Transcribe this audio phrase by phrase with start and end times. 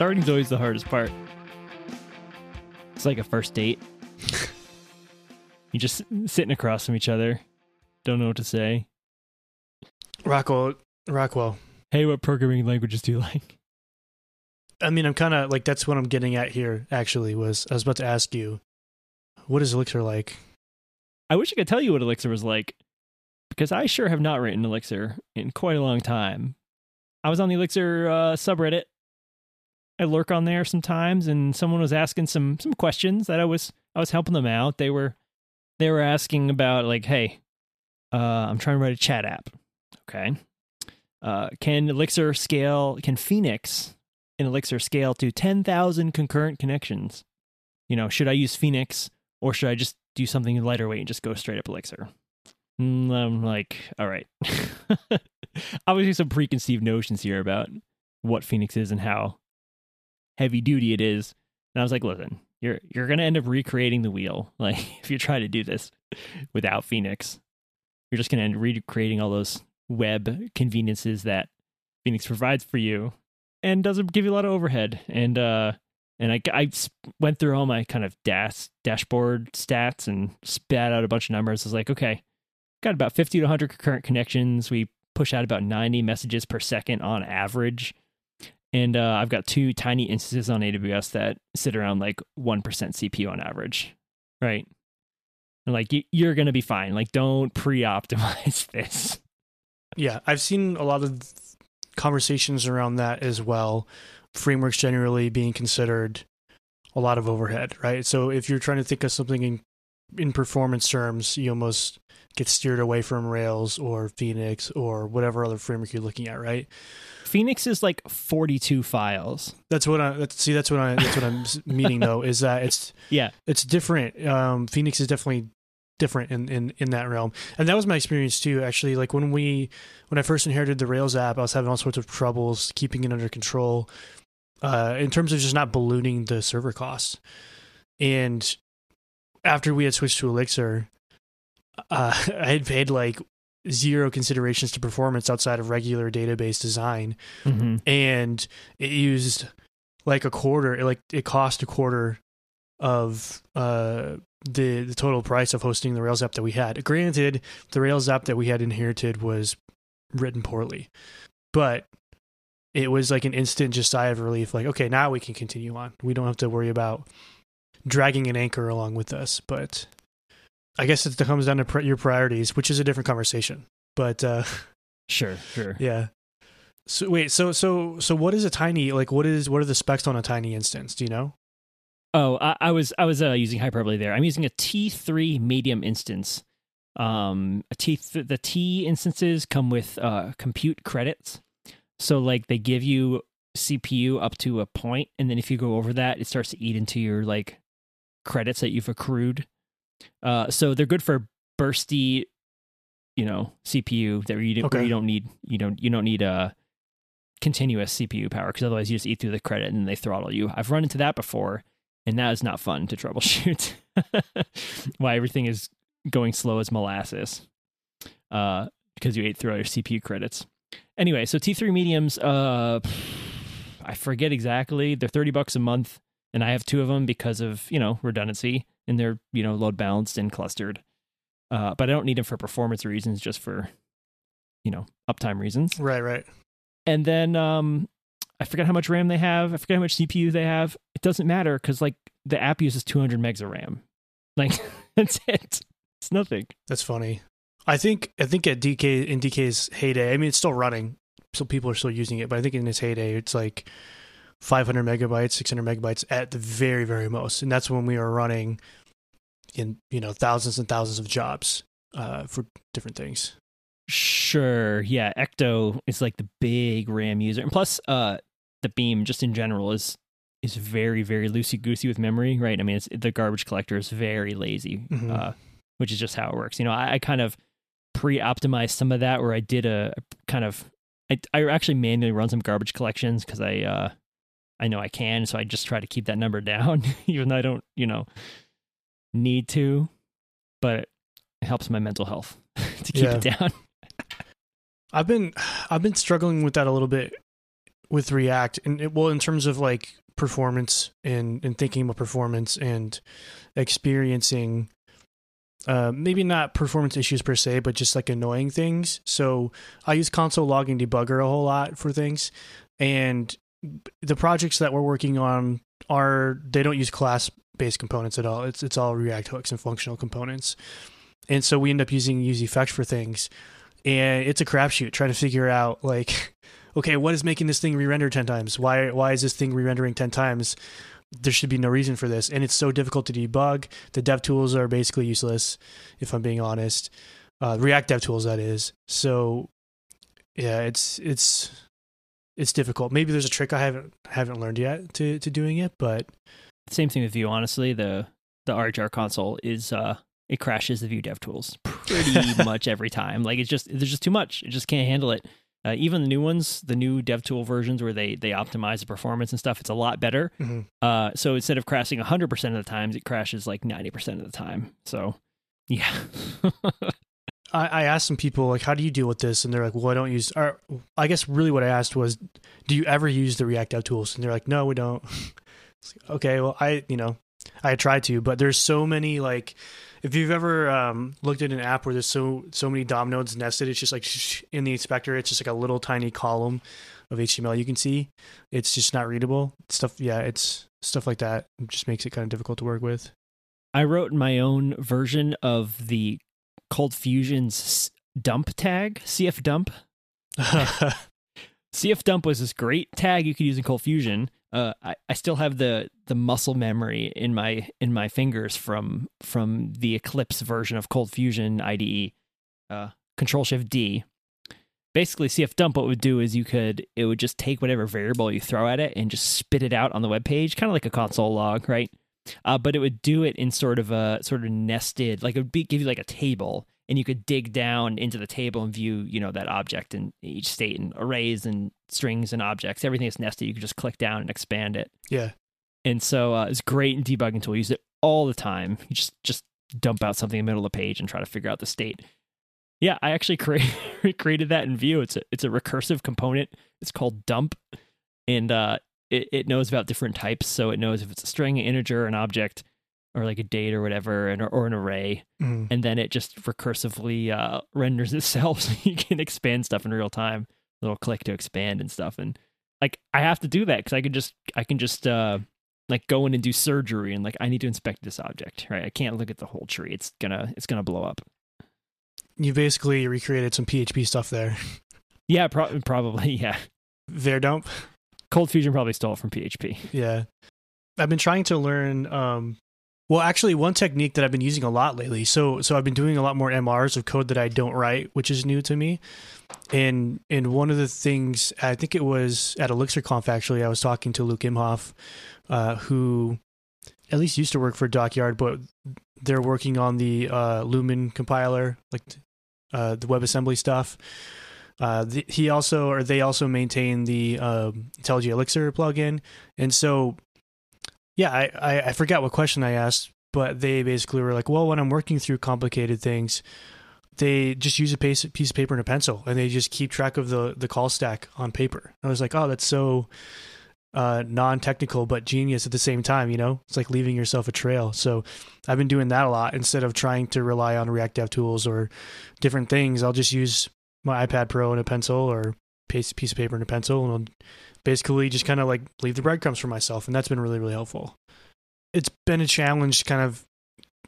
[0.00, 1.10] Starting's always the hardest part.
[2.96, 3.82] It's like a first date.
[5.72, 7.42] You're just sitting across from each other.
[8.06, 8.86] Don't know what to say.
[10.24, 10.72] Rockwell,
[11.06, 11.58] Rockwell.
[11.90, 13.58] Hey, what programming languages do you like?
[14.80, 16.86] I mean, I'm kind of like that's what I'm getting at here.
[16.90, 18.60] Actually, was I was about to ask you,
[19.48, 20.38] what is Elixir like?
[21.28, 22.74] I wish I could tell you what Elixir was like,
[23.50, 26.54] because I sure have not written Elixir in quite a long time.
[27.22, 28.84] I was on the Elixir uh, subreddit.
[30.00, 33.70] I lurk on there sometimes, and someone was asking some some questions that I was
[33.94, 34.78] I was helping them out.
[34.78, 35.14] They were
[35.78, 37.40] they were asking about like, hey,
[38.10, 39.50] uh, I'm trying to write a chat app.
[40.08, 40.36] Okay,
[41.20, 42.98] uh, can Elixir scale?
[43.02, 43.94] Can Phoenix
[44.38, 47.22] in Elixir scale to ten thousand concurrent connections?
[47.90, 49.10] You know, should I use Phoenix
[49.42, 52.08] or should I just do something lighter weight and just go straight up Elixir?
[52.78, 54.26] And I'm like, all right.
[55.86, 57.68] Obviously, some preconceived notions here about
[58.22, 59.39] what Phoenix is and how
[60.40, 61.34] heavy duty it is.
[61.74, 64.52] And I was like, listen, you're you're gonna end up recreating the wheel.
[64.58, 65.90] Like if you try to do this
[66.52, 67.38] without Phoenix,
[68.10, 71.48] you're just gonna end up recreating all those web conveniences that
[72.04, 73.12] Phoenix provides for you,
[73.62, 75.00] and doesn't give you a lot of overhead.
[75.08, 75.72] And uh,
[76.18, 76.70] and I I
[77.20, 81.32] went through all my kind of dash dashboard stats and spat out a bunch of
[81.32, 81.64] numbers.
[81.64, 82.22] I was like, okay,
[82.82, 84.70] got about 50 to 100 concurrent connections.
[84.70, 87.94] We push out about 90 messages per second on average.
[88.72, 93.30] And uh, I've got two tiny instances on AWS that sit around like 1% CPU
[93.30, 93.96] on average,
[94.40, 94.66] right?
[95.66, 96.94] And like, you're going to be fine.
[96.94, 99.20] Like, don't pre optimize this.
[99.96, 101.20] Yeah, I've seen a lot of
[101.96, 103.88] conversations around that as well.
[104.34, 106.22] Frameworks generally being considered
[106.94, 108.06] a lot of overhead, right?
[108.06, 109.60] So if you're trying to think of something in
[110.18, 111.98] in performance terms, you almost
[112.36, 116.66] get steered away from Rails or Phoenix or whatever other framework you're looking at, right?
[117.24, 119.54] Phoenix is like 42 files.
[119.68, 120.52] That's what I that's, see.
[120.52, 122.22] That's what I that's what I'm meaning though.
[122.22, 124.26] Is that it's yeah, it's different.
[124.26, 125.48] Um, Phoenix is definitely
[125.98, 128.62] different in, in in that realm, and that was my experience too.
[128.64, 129.70] Actually, like when we
[130.08, 133.04] when I first inherited the Rails app, I was having all sorts of troubles keeping
[133.04, 133.88] it under control.
[134.62, 137.18] Uh, in terms of just not ballooning the server costs,
[137.98, 138.56] and
[139.44, 140.88] after we had switched to Elixir,
[141.90, 143.18] uh, I had paid like
[143.68, 147.76] zero considerations to performance outside of regular database design, mm-hmm.
[147.86, 148.46] and
[148.78, 149.46] it used
[150.06, 150.74] like a quarter.
[150.74, 152.18] It, like it cost a quarter
[152.78, 156.82] of uh, the the total price of hosting the Rails app that we had.
[156.84, 157.40] Granted,
[157.72, 159.56] the Rails app that we had inherited was
[160.14, 160.88] written poorly,
[161.52, 161.86] but
[162.72, 164.54] it was like an instant just sigh of relief.
[164.54, 165.92] Like, okay, now we can continue on.
[166.02, 167.06] We don't have to worry about
[167.86, 169.40] dragging an anchor along with us.
[169.40, 169.86] But
[170.78, 173.66] I guess it comes down to your priorities, which is a different conversation.
[173.96, 174.44] But uh,
[175.08, 176.08] sure, sure, yeah.
[176.86, 179.12] So wait, so so so what is a tiny like?
[179.12, 180.94] What is what are the specs on a tiny instance?
[180.94, 181.34] Do you know?
[182.12, 184.12] Oh, I, I was I was uh, using hyperbole there.
[184.12, 186.42] I'm using a T3 medium instance.
[186.96, 191.40] Um, a T th- the T instances come with uh compute credits.
[192.00, 193.22] So like they give you
[193.56, 196.62] CPU up to a point, and then if you go over that, it starts to
[196.62, 197.59] eat into your like
[198.24, 199.46] credits that you've accrued.
[200.22, 202.24] Uh, so they're good for bursty,
[203.16, 204.82] you know, CPU that you, okay.
[204.82, 206.50] you don't need you don't you don't need a uh,
[207.40, 210.50] continuous CPU power because otherwise you just eat through the credit and they throttle you.
[210.54, 211.62] I've run into that before,
[212.06, 213.74] and that is not fun to troubleshoot.
[214.98, 215.68] Why everything is
[216.08, 217.46] going slow as molasses,
[218.30, 220.46] uh, because you ate through all your CPU credits.
[220.96, 222.80] Anyway, so T3 mediums, uh,
[223.82, 224.94] I forget exactly.
[224.94, 225.98] They're thirty bucks a month
[226.32, 229.54] and I have two of them because of you know redundancy and they're you know
[229.54, 230.82] load balanced and clustered.
[231.50, 233.68] Uh, but I don't need them for performance reasons, just for
[234.64, 235.78] you know uptime reasons.
[235.78, 236.24] Right, right.
[236.86, 237.88] And then um,
[238.40, 239.52] I forget how much RAM they have.
[239.52, 240.76] I forget how much CPU they have.
[240.94, 243.82] It doesn't matter because like the app uses 200 megs of RAM.
[244.36, 244.52] Like
[244.96, 245.60] that's it.
[246.00, 246.46] It's nothing.
[246.68, 247.20] That's funny.
[247.66, 250.96] I think I think at DK in DK's heyday, I mean it's still running,
[251.34, 252.28] so people are still using it.
[252.28, 253.68] But I think in its heyday, it's like
[254.40, 257.42] 500 megabytes, 600 megabytes at the very, very most.
[257.42, 258.60] And that's when we were running
[259.54, 261.62] in, you know, thousands and thousands of jobs
[261.94, 263.36] uh, for different things.
[263.88, 264.80] Sure.
[264.82, 265.12] Yeah.
[265.18, 267.42] Ecto is like the big RAM user.
[267.42, 268.18] And plus, uh,
[268.62, 269.96] the Beam just in general is
[270.42, 272.58] is very, very loosey goosey with memory, right?
[272.58, 275.10] I mean, it's, the garbage collector is very lazy, mm-hmm.
[275.10, 275.32] uh,
[275.76, 276.58] which is just how it works.
[276.58, 277.36] You know, I, I kind of
[277.92, 280.70] pre optimized some of that where I did a, a kind of
[281.10, 283.90] I, I actually manually run some garbage collections because I uh,
[284.60, 287.36] I know I can, so I just try to keep that number down, even though
[287.36, 288.06] I don't, you know,
[289.12, 289.88] need to.
[290.62, 290.88] But
[291.40, 293.14] it helps my mental health to keep yeah.
[293.14, 293.50] it down.
[294.92, 295.32] I've been
[295.70, 297.14] I've been struggling with that a little bit
[297.88, 302.56] with React, and it, well, in terms of like performance and and thinking about performance
[302.58, 303.00] and
[303.56, 304.68] experiencing
[305.66, 309.00] uh, maybe not performance issues per se, but just like annoying things.
[309.04, 309.52] So
[309.86, 312.32] I use console logging debugger a whole lot for things,
[312.78, 313.34] and
[314.02, 318.44] the projects that we're working on are they don't use class based components at all.
[318.44, 320.56] It's it's all React hooks and functional components,
[321.28, 323.28] and so we end up using use effect for things,
[323.84, 326.34] and it's a crapshoot trying to figure out like,
[326.76, 328.58] okay, what is making this thing re-render ten times?
[328.58, 330.56] Why why is this thing re-rendering ten times?
[331.18, 332.28] there should be no reason for this.
[332.28, 333.66] And it's so difficult to debug.
[333.92, 335.58] The dev tools are basically useless,
[335.98, 336.90] if I'm being honest.
[337.40, 338.72] Uh, React dev tools, that is.
[338.86, 339.50] So,
[340.36, 341.50] yeah, it's it's
[342.40, 342.90] it's difficult.
[342.90, 346.08] Maybe there's a trick I haven't haven't learned yet to to doing it, but
[346.70, 347.28] Same thing with Vue.
[347.28, 348.06] Honestly, the
[348.46, 349.98] the RHR console is uh
[350.28, 352.12] it crashes the Vue dev tools pretty
[352.44, 353.22] much every time.
[353.22, 354.42] Like it's just there's just too much.
[354.42, 355.26] It just can't handle it.
[355.62, 359.30] Uh, even the new ones, the new DevTool versions where they they optimize the performance
[359.30, 360.32] and stuff, it's a lot better.
[360.40, 360.64] mhm.
[360.80, 364.32] Uh, so instead of crashing 100% of the times, it crashes like 90% of the
[364.32, 364.74] time.
[364.86, 365.16] So,
[365.68, 365.92] yeah.
[367.52, 369.44] I, I asked some people like, how do you deal with this?
[369.44, 370.32] And they're like, well, I don't use.
[370.36, 370.60] Or
[370.96, 372.18] I guess really what I asked was,
[372.66, 374.14] do you ever use the React dev tools?
[374.14, 375.02] And they're like, no, we don't.
[375.82, 377.16] Like, okay, well, I you know,
[377.62, 379.54] I tried to, but there's so many like,
[380.02, 383.34] if you've ever um, looked at an app where there's so so many DOM nodes
[383.34, 384.04] nested, it's just like
[384.52, 386.60] in the inspector, it's just like a little tiny column
[387.10, 388.10] of HTML you can see.
[388.52, 389.98] It's just not readable stuff.
[389.98, 391.46] Yeah, it's stuff like that.
[391.58, 393.10] It just makes it kind of difficult to work with.
[393.72, 396.18] I wrote my own version of the
[396.70, 397.90] Cold Fusion's
[398.20, 399.70] dump tag, CF dump.
[400.38, 404.30] CF dump was this great tag you could use in Cold Fusion.
[404.52, 409.08] Uh, I, I still have the the muscle memory in my in my fingers from
[409.22, 412.12] from the Eclipse version of Cold Fusion IDE.
[412.68, 414.04] Uh, Control Shift D.
[414.92, 417.86] Basically, CF dump what it would do is you could it would just take whatever
[417.86, 420.68] variable you throw at it and just spit it out on the web page, kind
[420.68, 421.90] of like a console log, right?
[422.44, 425.40] Uh, but it would do it in sort of a sort of nested, like it
[425.40, 428.62] would be, give you like a table, and you could dig down into the table
[428.62, 432.84] and view, you know, that object in each state and arrays and strings and objects.
[432.84, 433.46] Everything is nested.
[433.48, 434.90] You could just click down and expand it.
[435.08, 435.30] yeah,
[435.84, 437.56] And so uh, it's great in debugging tool.
[437.56, 438.78] Use it all the time.
[438.88, 439.44] You just just
[439.78, 441.66] dump out something in the middle of the page and try to figure out the
[441.66, 442.02] state.
[442.80, 443.70] Yeah, I actually create,
[444.18, 445.00] created that in Vue.
[445.00, 446.50] It's a it's a recursive component.
[446.82, 447.54] It's called dump,
[448.26, 448.78] and uh,
[449.10, 450.46] it it knows about different types.
[450.46, 452.62] So it knows if it's a string, an integer, an object,
[453.14, 455.24] or like a date or whatever, and or an array.
[455.42, 455.68] Mhm.
[455.70, 460.10] And then it just recursively uh, renders itself, so you can expand stuff in real
[460.10, 460.46] time.
[460.82, 462.38] Little click to expand and stuff, and
[462.80, 465.38] like I have to do that because I can just I can just uh
[465.90, 468.84] like go in and do surgery and like I need to inspect this object, right?
[468.84, 469.92] I can't look at the whole tree.
[469.92, 471.20] It's gonna it's gonna blow up.
[472.36, 474.56] you basically recreated some PHP stuff there.
[475.28, 476.32] Yeah, pro- probably.
[476.40, 476.56] Yeah,
[477.10, 477.66] var_dump.
[478.30, 479.76] Cold Fusion probably stole it from PHP.
[479.92, 480.24] Yeah.
[480.98, 482.56] I've been trying to learn um
[483.08, 485.24] well actually one technique that I've been using a lot lately.
[485.24, 488.10] So so I've been doing a lot more MRs of code that I don't write,
[488.12, 489.00] which is new to me.
[489.72, 493.80] And and one of the things I think it was at ElixirConf actually, I was
[493.80, 494.92] talking to Luke Imhoff,
[495.48, 496.38] uh, who
[497.10, 498.60] at least used to work for Dockyard, but
[499.22, 502.02] they're working on the uh, Lumen compiler, like
[502.72, 503.98] uh, the WebAssembly stuff.
[504.80, 509.20] Uh, the, he also or they also maintain the um, IntelliJ Elixir plugin,
[509.58, 510.16] and so
[511.16, 514.66] yeah, I, I I forgot what question I asked, but they basically were like, well,
[514.66, 516.42] when I'm working through complicated things,
[517.18, 519.90] they just use a piece, piece of paper and a pencil, and they just keep
[519.90, 521.92] track of the the call stack on paper.
[522.02, 523.08] I was like, oh, that's so
[523.92, 526.30] uh, non-technical but genius at the same time.
[526.30, 527.92] You know, it's like leaving yourself a trail.
[527.92, 528.24] So
[528.66, 531.66] I've been doing that a lot instead of trying to rely on React Dev tools
[531.66, 531.90] or
[532.40, 533.02] different things.
[533.02, 533.68] I'll just use
[534.04, 535.54] my iPad Pro and a pencil or
[535.88, 537.48] piece piece of paper and a pencil, and I'll
[537.84, 540.72] basically just kind of like leave the breadcrumbs for myself, and that's been really really
[540.72, 541.16] helpful.
[541.92, 543.44] It's been a challenge, kind of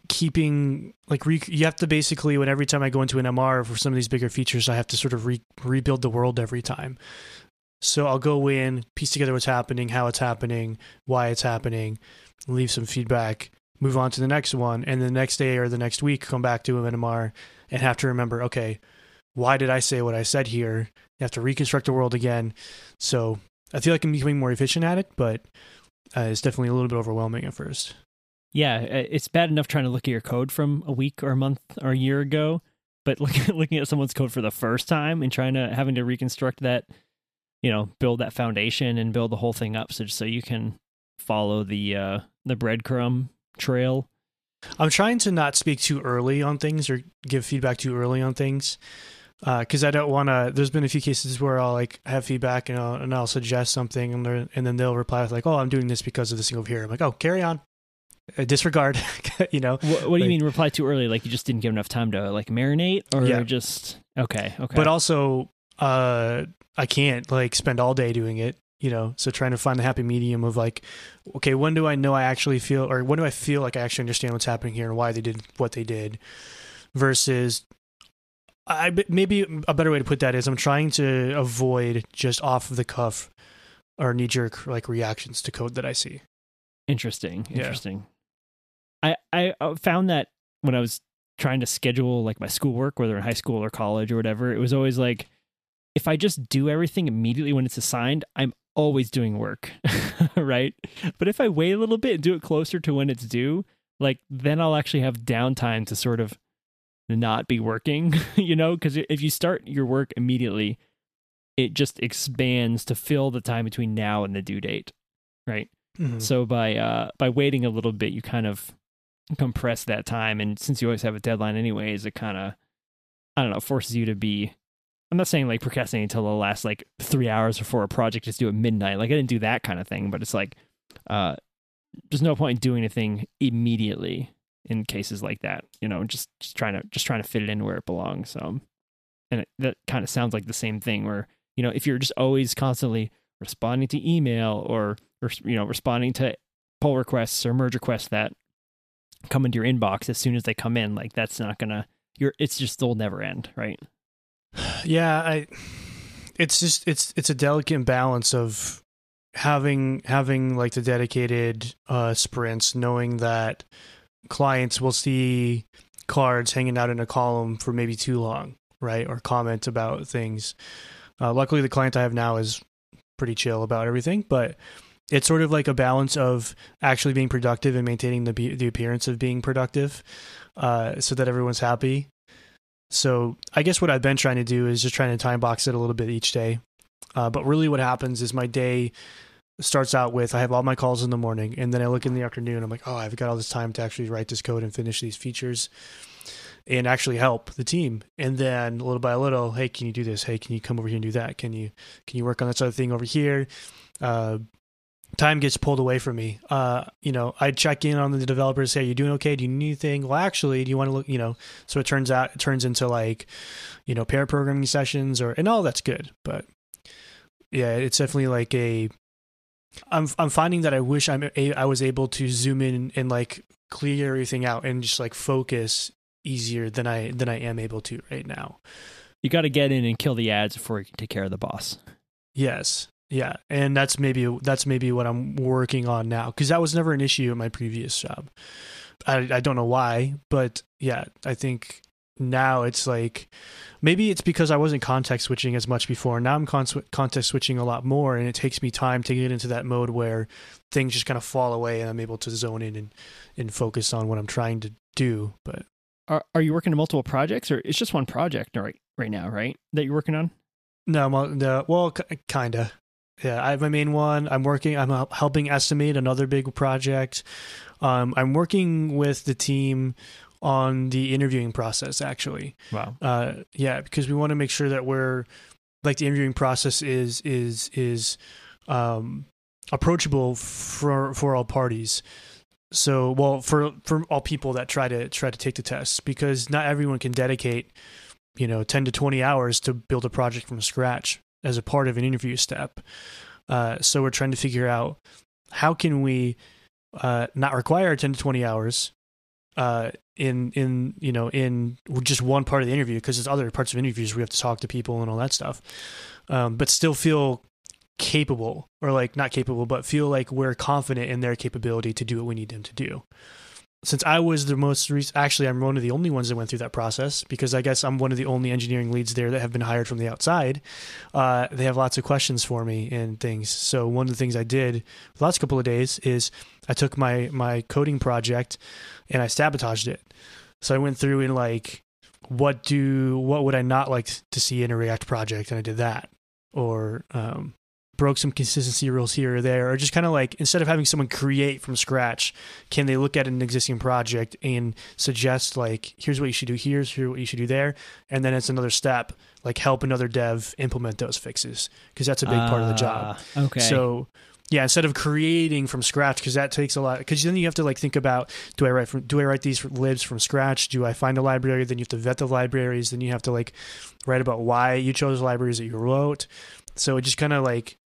[0.08, 3.64] keeping like re- you have to basically when every time I go into an MR
[3.64, 6.38] for some of these bigger features, I have to sort of re- rebuild the world
[6.38, 6.98] every time.
[7.80, 11.98] So I'll go in, piece together what's happening, how it's happening, why it's happening,
[12.46, 15.78] leave some feedback, move on to the next one, and the next day or the
[15.78, 17.32] next week come back to an MR
[17.70, 18.78] and have to remember, okay,
[19.34, 20.90] why did I say what I said here?
[21.18, 22.54] You have to reconstruct the world again.
[22.98, 23.38] So
[23.72, 25.42] I feel like I'm becoming more efficient at it, but
[26.16, 27.94] uh, it's definitely a little bit overwhelming at first.
[28.52, 31.30] Yeah, uh, it's bad enough trying to look at your code from a week or
[31.30, 32.60] a month or a year ago,
[33.04, 36.04] but looking looking at someone's code for the first time and trying to having to
[36.04, 36.84] reconstruct that,
[37.62, 40.76] you know, build that foundation and build the whole thing up so so you can
[41.18, 44.06] follow the uh the breadcrumb trail.
[44.78, 48.34] I'm trying to not speak too early on things or give feedback too early on
[48.34, 48.78] things.
[49.44, 50.52] Because I don't want to.
[50.54, 53.72] There's been a few cases where I'll like have feedback and I'll, and I'll suggest
[53.72, 56.38] something, and, they're- and then they'll reply with like, "Oh, I'm doing this because of
[56.38, 57.60] this thing over here." I'm like, "Oh, carry on."
[58.38, 58.96] Uh, disregard,
[59.50, 59.72] you know.
[59.82, 61.08] What, what do Like- you mean reply too early?
[61.08, 63.42] Like you just didn't give enough time to like marinate, or Yeah.
[63.42, 64.76] just okay, okay.
[64.76, 66.44] But also, uh,
[66.76, 68.56] I can't like spend all day doing it.
[68.78, 70.82] You know, so trying to find the happy medium of like,
[71.36, 73.80] okay, when do I know I actually feel, or when do I feel like I
[73.80, 76.18] actually understand what's happening here and why they did what they did,
[76.94, 77.64] versus,
[78.66, 82.70] I maybe a better way to put that is I'm trying to avoid just off
[82.70, 83.30] of the cuff
[83.98, 86.22] or knee jerk like reactions to code that I see.
[86.86, 87.46] Interesting.
[87.50, 87.58] Yeah.
[87.58, 88.06] Interesting.
[89.02, 90.28] I I uh, found that
[90.60, 91.00] when I was
[91.38, 94.58] trying to schedule like my schoolwork, whether in high school or college or whatever, it
[94.58, 95.28] was always like
[95.94, 99.70] if I just do everything immediately when it's assigned, I'm always doing work,
[100.36, 100.74] right?
[101.18, 103.64] But if I wait a little bit and do it closer to when it's due,
[104.00, 106.38] like then I'll actually have downtime to sort of
[107.16, 110.78] not be working, you know, because if you start your work immediately,
[111.56, 114.92] it just expands to fill the time between now and the due date,
[115.46, 115.68] right?
[115.98, 116.20] Mhm.
[116.22, 118.72] So by uh by waiting a little bit, you kind of
[119.38, 122.54] compress that time, and since you always have a deadline anyways, it kind of
[123.36, 124.54] I don't know forces you to be.
[125.10, 128.38] I'm not saying like procrastinating until the last like three hours before a project is
[128.38, 128.96] due at midnight.
[128.96, 130.56] Like I didn't do that kind of thing, but it's like
[131.10, 131.36] uh
[132.10, 134.30] there's no point in doing anything immediately
[134.66, 135.64] in cases like that.
[135.80, 138.30] You know, just just trying to just trying to fit it in where it belongs.
[138.30, 138.60] So,
[139.30, 141.98] and it, that kind of sounds like the same thing where you know if you're
[141.98, 146.36] just always constantly responding to email or or you know responding to
[146.80, 148.32] pull requests or merge requests that
[149.28, 151.86] come into your inbox as soon as they come in like that's not gonna
[152.18, 153.78] you're it's just still never end right
[154.84, 155.46] yeah i
[156.38, 158.82] it's just it's it's a delicate balance of
[159.34, 163.64] having having like the dedicated uh sprints knowing that
[164.28, 165.64] clients will see
[166.06, 170.54] cards hanging out in a column for maybe too long right or comment about things
[171.20, 172.60] uh, luckily the client i have now is
[173.18, 174.56] pretty chill about everything but
[175.10, 179.06] it's sort of like a balance of actually being productive and maintaining the the appearance
[179.06, 180.02] of being productive
[180.56, 182.08] uh, so that everyone's happy
[182.92, 185.66] so I guess what I've been trying to do is just trying to time box
[185.66, 186.60] it a little bit each day.
[187.14, 188.92] Uh, but really, what happens is my day
[189.60, 192.06] starts out with I have all my calls in the morning, and then I look
[192.06, 192.62] in the afternoon.
[192.62, 195.00] I'm like, oh, I've got all this time to actually write this code and finish
[195.00, 195.68] these features,
[196.66, 198.02] and actually help the team.
[198.18, 200.24] And then little by little, hey, can you do this?
[200.24, 201.38] Hey, can you come over here and do that?
[201.38, 201.70] Can you
[202.06, 203.46] can you work on this other thing over here?
[204.00, 204.38] Uh,
[205.16, 206.40] time gets pulled away from me.
[206.48, 208.74] Uh, you know, I check in on the developers.
[208.74, 209.36] Hey, you doing okay?
[209.36, 210.08] Do you need anything?
[210.08, 211.08] Well, actually, do you want to look?
[211.08, 213.26] You know, so it turns out it turns into like,
[213.84, 216.10] you know, pair programming sessions or and all that's good.
[216.24, 216.46] But
[217.50, 218.88] yeah, it's definitely like a.
[219.90, 223.10] I'm I'm finding that I wish I'm a, I was able to zoom in and
[223.10, 225.90] like clear everything out and just like focus
[226.24, 228.58] easier than I than I am able to right now.
[229.22, 231.30] you got to get in and kill the ads before you can take care of
[231.30, 231.78] the boss
[232.34, 232.88] Yes.
[233.10, 236.92] Yeah, and that's maybe that's maybe what I'm working on now because that was never
[236.94, 238.30] an issue in my previous job.
[239.06, 241.82] I I don't know why, but yeah, I think
[242.30, 243.28] now it's like
[243.80, 246.20] maybe it's because I wasn't context switching as much before.
[246.20, 249.32] Now I'm con- context switching a lot more, and it takes me time to get
[249.32, 250.28] into that mode where
[250.70, 252.94] things just kind of fall away, and I'm able to zone in and
[253.36, 255.34] and focus on what I'm trying to do.
[255.44, 255.66] But
[256.08, 259.28] are, are you working on multiple projects or it's just one project right right now
[259.28, 260.30] right that you're working on
[260.86, 262.72] No, well, no, well, k- kinda.
[263.22, 264.26] Yeah, I have my main one.
[264.28, 264.76] I'm working.
[264.76, 267.22] I'm helping estimate another big project.
[267.80, 269.94] Um, I'm working with the team
[270.42, 272.00] on the interviewing process.
[272.00, 275.24] Actually, wow uh, yeah, because we want to make sure that we're
[275.84, 278.18] like the interviewing process is is is
[278.68, 279.24] um,
[279.70, 282.02] approachable for for all parties.
[282.72, 286.48] So, well, for for all people that try to try to take the test because
[286.48, 287.70] not everyone can dedicate,
[288.36, 291.88] you know, ten to twenty hours to build a project from scratch as a part
[291.88, 292.80] of an interview step.
[293.48, 294.98] Uh, so we're trying to figure out
[295.50, 296.36] how can we
[296.94, 298.92] uh, not require ten to twenty hours
[299.56, 303.50] uh, in in you know in just one part of the interview because there's other
[303.50, 305.62] parts of interviews we have to talk to people and all that stuff,
[306.28, 307.42] um, but still feel
[307.98, 312.18] capable or like not capable, but feel like we're confident in their capability to do
[312.18, 313.02] what we need them to do.
[313.84, 316.48] Since I was the most rec- actually, I'm one of the only ones that went
[316.48, 319.40] through that process because I guess I'm one of the only engineering leads there that
[319.40, 320.60] have been hired from the outside.
[321.12, 323.50] Uh, they have lots of questions for me and things.
[323.50, 324.84] So one of the things I did
[325.16, 326.30] the last couple of days is
[326.68, 328.56] I took my my coding project
[329.10, 330.00] and I sabotaged it.
[330.60, 331.82] So I went through and like,
[332.28, 335.62] what do what would I not like to see in a React project, and I
[335.62, 336.08] did that,
[336.52, 337.54] or um,
[338.02, 340.84] broke some consistency rules here or there, or just kind of like instead of having
[340.84, 342.34] someone create from scratch,
[342.68, 346.54] can they look at an existing project and suggest like, here's what you should do
[346.54, 347.76] here, here's what you should do there,
[348.10, 349.12] and then it's another step,
[349.44, 353.16] like help another dev implement those fixes because that's a big part of the job.
[353.36, 353.60] Ah, Okay.
[353.60, 354.08] So
[354.50, 356.98] yeah, instead of creating from scratch, because that takes a lot.
[356.98, 359.02] Because then you have to like think about: do I write from?
[359.02, 360.70] Do I write these libs from scratch?
[360.70, 361.62] Do I find a library?
[361.64, 362.90] Then you have to vet the libraries.
[362.90, 363.52] Then you have to like
[364.06, 366.26] write about why you chose libraries that you wrote.
[366.74, 367.78] So it just kind of like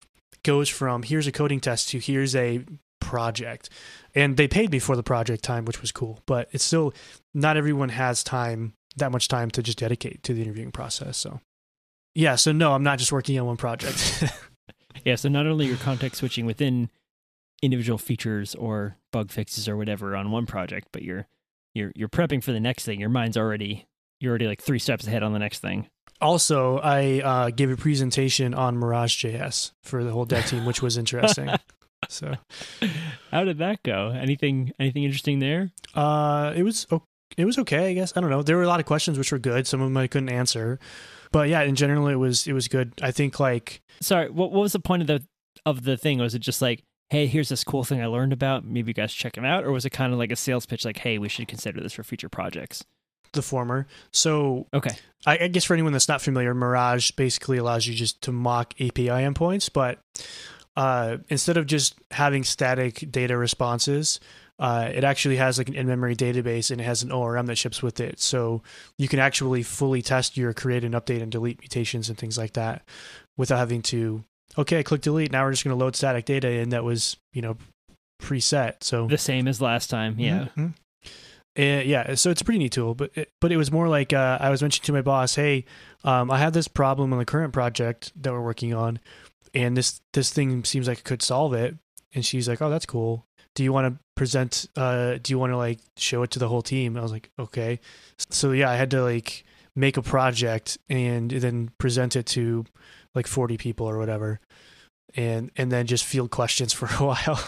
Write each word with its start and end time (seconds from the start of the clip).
goes 0.46 0.68
from 0.68 1.02
here's 1.02 1.26
a 1.26 1.32
coding 1.32 1.60
test 1.60 1.88
to 1.88 1.98
here's 1.98 2.36
a 2.36 2.64
project. 3.00 3.68
And 4.14 4.36
they 4.36 4.48
paid 4.48 4.70
me 4.70 4.78
for 4.78 4.96
the 4.96 5.02
project 5.02 5.42
time, 5.42 5.64
which 5.64 5.80
was 5.80 5.92
cool. 5.92 6.20
But 6.24 6.48
it's 6.52 6.64
still 6.64 6.94
not 7.34 7.56
everyone 7.56 7.90
has 7.90 8.24
time 8.24 8.74
that 8.96 9.12
much 9.12 9.28
time 9.28 9.50
to 9.50 9.62
just 9.62 9.78
dedicate 9.78 10.22
to 10.22 10.32
the 10.32 10.42
interviewing 10.42 10.72
process. 10.72 11.18
So 11.18 11.40
yeah, 12.14 12.36
so 12.36 12.52
no, 12.52 12.72
I'm 12.72 12.84
not 12.84 12.98
just 12.98 13.12
working 13.12 13.38
on 13.38 13.46
one 13.46 13.56
project. 13.56 14.24
yeah, 15.04 15.16
so 15.16 15.28
not 15.28 15.46
only 15.46 15.66
you're 15.66 15.76
context 15.76 16.20
switching 16.20 16.46
within 16.46 16.88
individual 17.60 17.98
features 17.98 18.54
or 18.54 18.96
bug 19.12 19.30
fixes 19.30 19.68
or 19.68 19.76
whatever 19.76 20.16
on 20.16 20.30
one 20.30 20.46
project, 20.46 20.88
but 20.92 21.02
you're 21.02 21.26
you're 21.74 21.92
you're 21.94 22.08
prepping 22.08 22.42
for 22.42 22.52
the 22.52 22.60
next 22.60 22.84
thing. 22.84 23.00
Your 23.00 23.10
mind's 23.10 23.36
already 23.36 23.86
you're 24.20 24.30
already 24.30 24.46
like 24.46 24.62
three 24.62 24.78
steps 24.78 25.06
ahead 25.06 25.22
on 25.22 25.32
the 25.32 25.38
next 25.38 25.58
thing. 25.58 25.88
Also, 26.20 26.78
I 26.78 27.20
uh, 27.20 27.50
gave 27.50 27.70
a 27.70 27.76
presentation 27.76 28.54
on 28.54 28.76
Mirage 28.78 29.24
JS 29.24 29.72
for 29.82 30.02
the 30.02 30.12
whole 30.12 30.24
dev 30.24 30.46
team, 30.46 30.64
which 30.64 30.80
was 30.82 30.96
interesting. 30.96 31.50
so, 32.08 32.34
How 33.30 33.44
did 33.44 33.58
that 33.58 33.82
go? 33.82 34.10
Anything 34.10 34.72
anything 34.78 35.04
interesting 35.04 35.38
there? 35.40 35.70
uh, 35.94 36.52
it 36.56 36.62
was 36.62 36.86
it 37.36 37.44
was 37.44 37.58
okay, 37.58 37.90
I 37.90 37.94
guess. 37.94 38.16
I 38.16 38.20
don't 38.20 38.30
know. 38.30 38.42
There 38.42 38.56
were 38.56 38.62
a 38.62 38.68
lot 38.68 38.80
of 38.80 38.86
questions 38.86 39.18
which 39.18 39.32
were 39.32 39.38
good. 39.38 39.66
Some 39.66 39.80
of 39.80 39.86
them 39.86 39.96
I 39.96 40.06
couldn't 40.06 40.28
answer, 40.30 40.78
but 41.32 41.48
yeah, 41.48 41.62
in 41.62 41.74
general, 41.74 42.08
it 42.08 42.14
was 42.14 42.46
it 42.46 42.52
was 42.52 42.68
good. 42.68 42.92
I 43.02 43.10
think 43.10 43.38
like 43.40 43.82
Sorry, 44.00 44.30
what 44.30 44.52
what 44.52 44.62
was 44.62 44.72
the 44.72 44.80
point 44.80 45.02
of 45.02 45.08
the 45.08 45.22
of 45.64 45.84
the 45.84 45.96
thing? 45.96 46.18
Was 46.18 46.34
it 46.34 46.40
just 46.40 46.62
like, 46.62 46.82
hey, 47.10 47.26
here's 47.26 47.48
this 47.48 47.64
cool 47.64 47.84
thing 47.84 48.00
I 48.00 48.06
learned 48.06 48.32
about. 48.32 48.64
Maybe 48.64 48.90
you 48.90 48.94
guys 48.94 49.12
check 49.12 49.34
them 49.34 49.44
out, 49.44 49.64
or 49.64 49.72
was 49.72 49.84
it 49.84 49.90
kind 49.90 50.12
of 50.12 50.18
like 50.18 50.32
a 50.32 50.36
sales 50.36 50.66
pitch, 50.66 50.84
like, 50.84 50.98
hey, 50.98 51.18
we 51.18 51.28
should 51.28 51.48
consider 51.48 51.80
this 51.80 51.92
for 51.92 52.02
future 52.04 52.28
projects? 52.28 52.84
The 53.32 53.42
former. 53.42 53.86
So 54.12 54.66
Okay. 54.74 54.96
I, 55.26 55.38
I 55.42 55.48
guess 55.48 55.64
for 55.64 55.74
anyone 55.74 55.92
that's 55.92 56.08
not 56.08 56.22
familiar, 56.22 56.54
Mirage 56.54 57.10
basically 57.12 57.58
allows 57.58 57.86
you 57.86 57.94
just 57.94 58.22
to 58.22 58.32
mock 58.32 58.74
API 58.80 59.08
endpoints, 59.08 59.70
but 59.72 59.98
uh, 60.76 61.16
instead 61.28 61.56
of 61.56 61.66
just 61.66 61.94
having 62.10 62.44
static 62.44 63.10
data 63.10 63.36
responses, 63.36 64.20
uh, 64.58 64.90
it 64.94 65.04
actually 65.04 65.36
has 65.36 65.58
like 65.58 65.68
an 65.68 65.74
in-memory 65.74 66.14
database 66.16 66.70
and 66.70 66.80
it 66.80 66.84
has 66.84 67.02
an 67.02 67.10
ORM 67.12 67.46
that 67.46 67.56
ships 67.56 67.82
with 67.82 67.98
it. 68.00 68.20
So 68.20 68.62
you 68.98 69.08
can 69.08 69.18
actually 69.18 69.62
fully 69.62 70.00
test 70.02 70.36
your 70.36 70.52
create 70.54 70.84
and 70.84 70.94
update 70.94 71.22
and 71.22 71.30
delete 71.32 71.60
mutations 71.60 72.08
and 72.08 72.16
things 72.16 72.38
like 72.38 72.52
that 72.54 72.82
without 73.36 73.58
having 73.58 73.82
to 73.82 74.22
okay, 74.58 74.82
click 74.82 75.02
delete. 75.02 75.32
Now 75.32 75.44
we're 75.44 75.50
just 75.50 75.64
going 75.64 75.76
to 75.78 75.84
load 75.84 75.94
static 75.96 76.24
data 76.24 76.48
in 76.48 76.70
that 76.70 76.84
was 76.84 77.16
you 77.34 77.42
know 77.42 77.56
preset. 78.22 78.82
So 78.82 79.06
The 79.06 79.18
same 79.18 79.46
as 79.48 79.60
last 79.60 79.90
time. 79.90 80.14
Yeah. 80.18 80.46
Mhm. 80.56 80.72
Uh, 81.58 81.82
yeah, 81.84 82.14
so 82.14 82.30
it's 82.30 82.42
a 82.42 82.44
pretty 82.44 82.58
neat 82.58 82.72
tool, 82.72 82.94
but 82.94 83.10
it, 83.14 83.32
but 83.40 83.50
it 83.50 83.56
was 83.56 83.72
more 83.72 83.88
like 83.88 84.12
uh, 84.12 84.36
I 84.40 84.50
was 84.50 84.60
mentioning 84.60 84.84
to 84.86 84.92
my 84.92 85.00
boss, 85.02 85.34
"Hey, 85.34 85.64
um, 86.04 86.30
I 86.30 86.38
have 86.38 86.52
this 86.52 86.68
problem 86.68 87.12
on 87.12 87.18
the 87.18 87.24
current 87.24 87.52
project 87.52 88.12
that 88.22 88.32
we're 88.32 88.42
working 88.42 88.74
on, 88.74 89.00
and 89.54 89.76
this 89.76 90.00
this 90.12 90.30
thing 90.30 90.64
seems 90.64 90.86
like 90.86 90.98
it 90.98 91.04
could 91.04 91.22
solve 91.22 91.54
it." 91.54 91.74
And 92.14 92.24
she's 92.24 92.46
like, 92.46 92.60
"Oh, 92.60 92.68
that's 92.68 92.84
cool. 92.84 93.26
Do 93.54 93.64
you 93.64 93.72
want 93.72 93.94
to 93.94 93.98
present? 94.16 94.66
Uh, 94.76 95.16
do 95.22 95.32
you 95.32 95.38
want 95.38 95.52
to 95.52 95.56
like 95.56 95.80
show 95.96 96.22
it 96.22 96.30
to 96.32 96.38
the 96.38 96.48
whole 96.48 96.62
team?" 96.62 96.96
I 96.96 97.00
was 97.00 97.12
like, 97.12 97.30
"Okay." 97.38 97.80
So 98.30 98.52
yeah, 98.52 98.70
I 98.70 98.76
had 98.76 98.90
to 98.90 99.02
like 99.02 99.44
make 99.74 99.96
a 99.96 100.02
project 100.02 100.76
and 100.90 101.30
then 101.30 101.70
present 101.78 102.16
it 102.16 102.26
to 102.26 102.66
like 103.14 103.26
forty 103.26 103.56
people 103.56 103.88
or 103.88 103.96
whatever, 103.96 104.40
and 105.14 105.50
and 105.56 105.72
then 105.72 105.86
just 105.86 106.04
field 106.04 106.30
questions 106.30 106.72
for 106.74 106.86
a 106.86 107.06
while. 107.06 107.40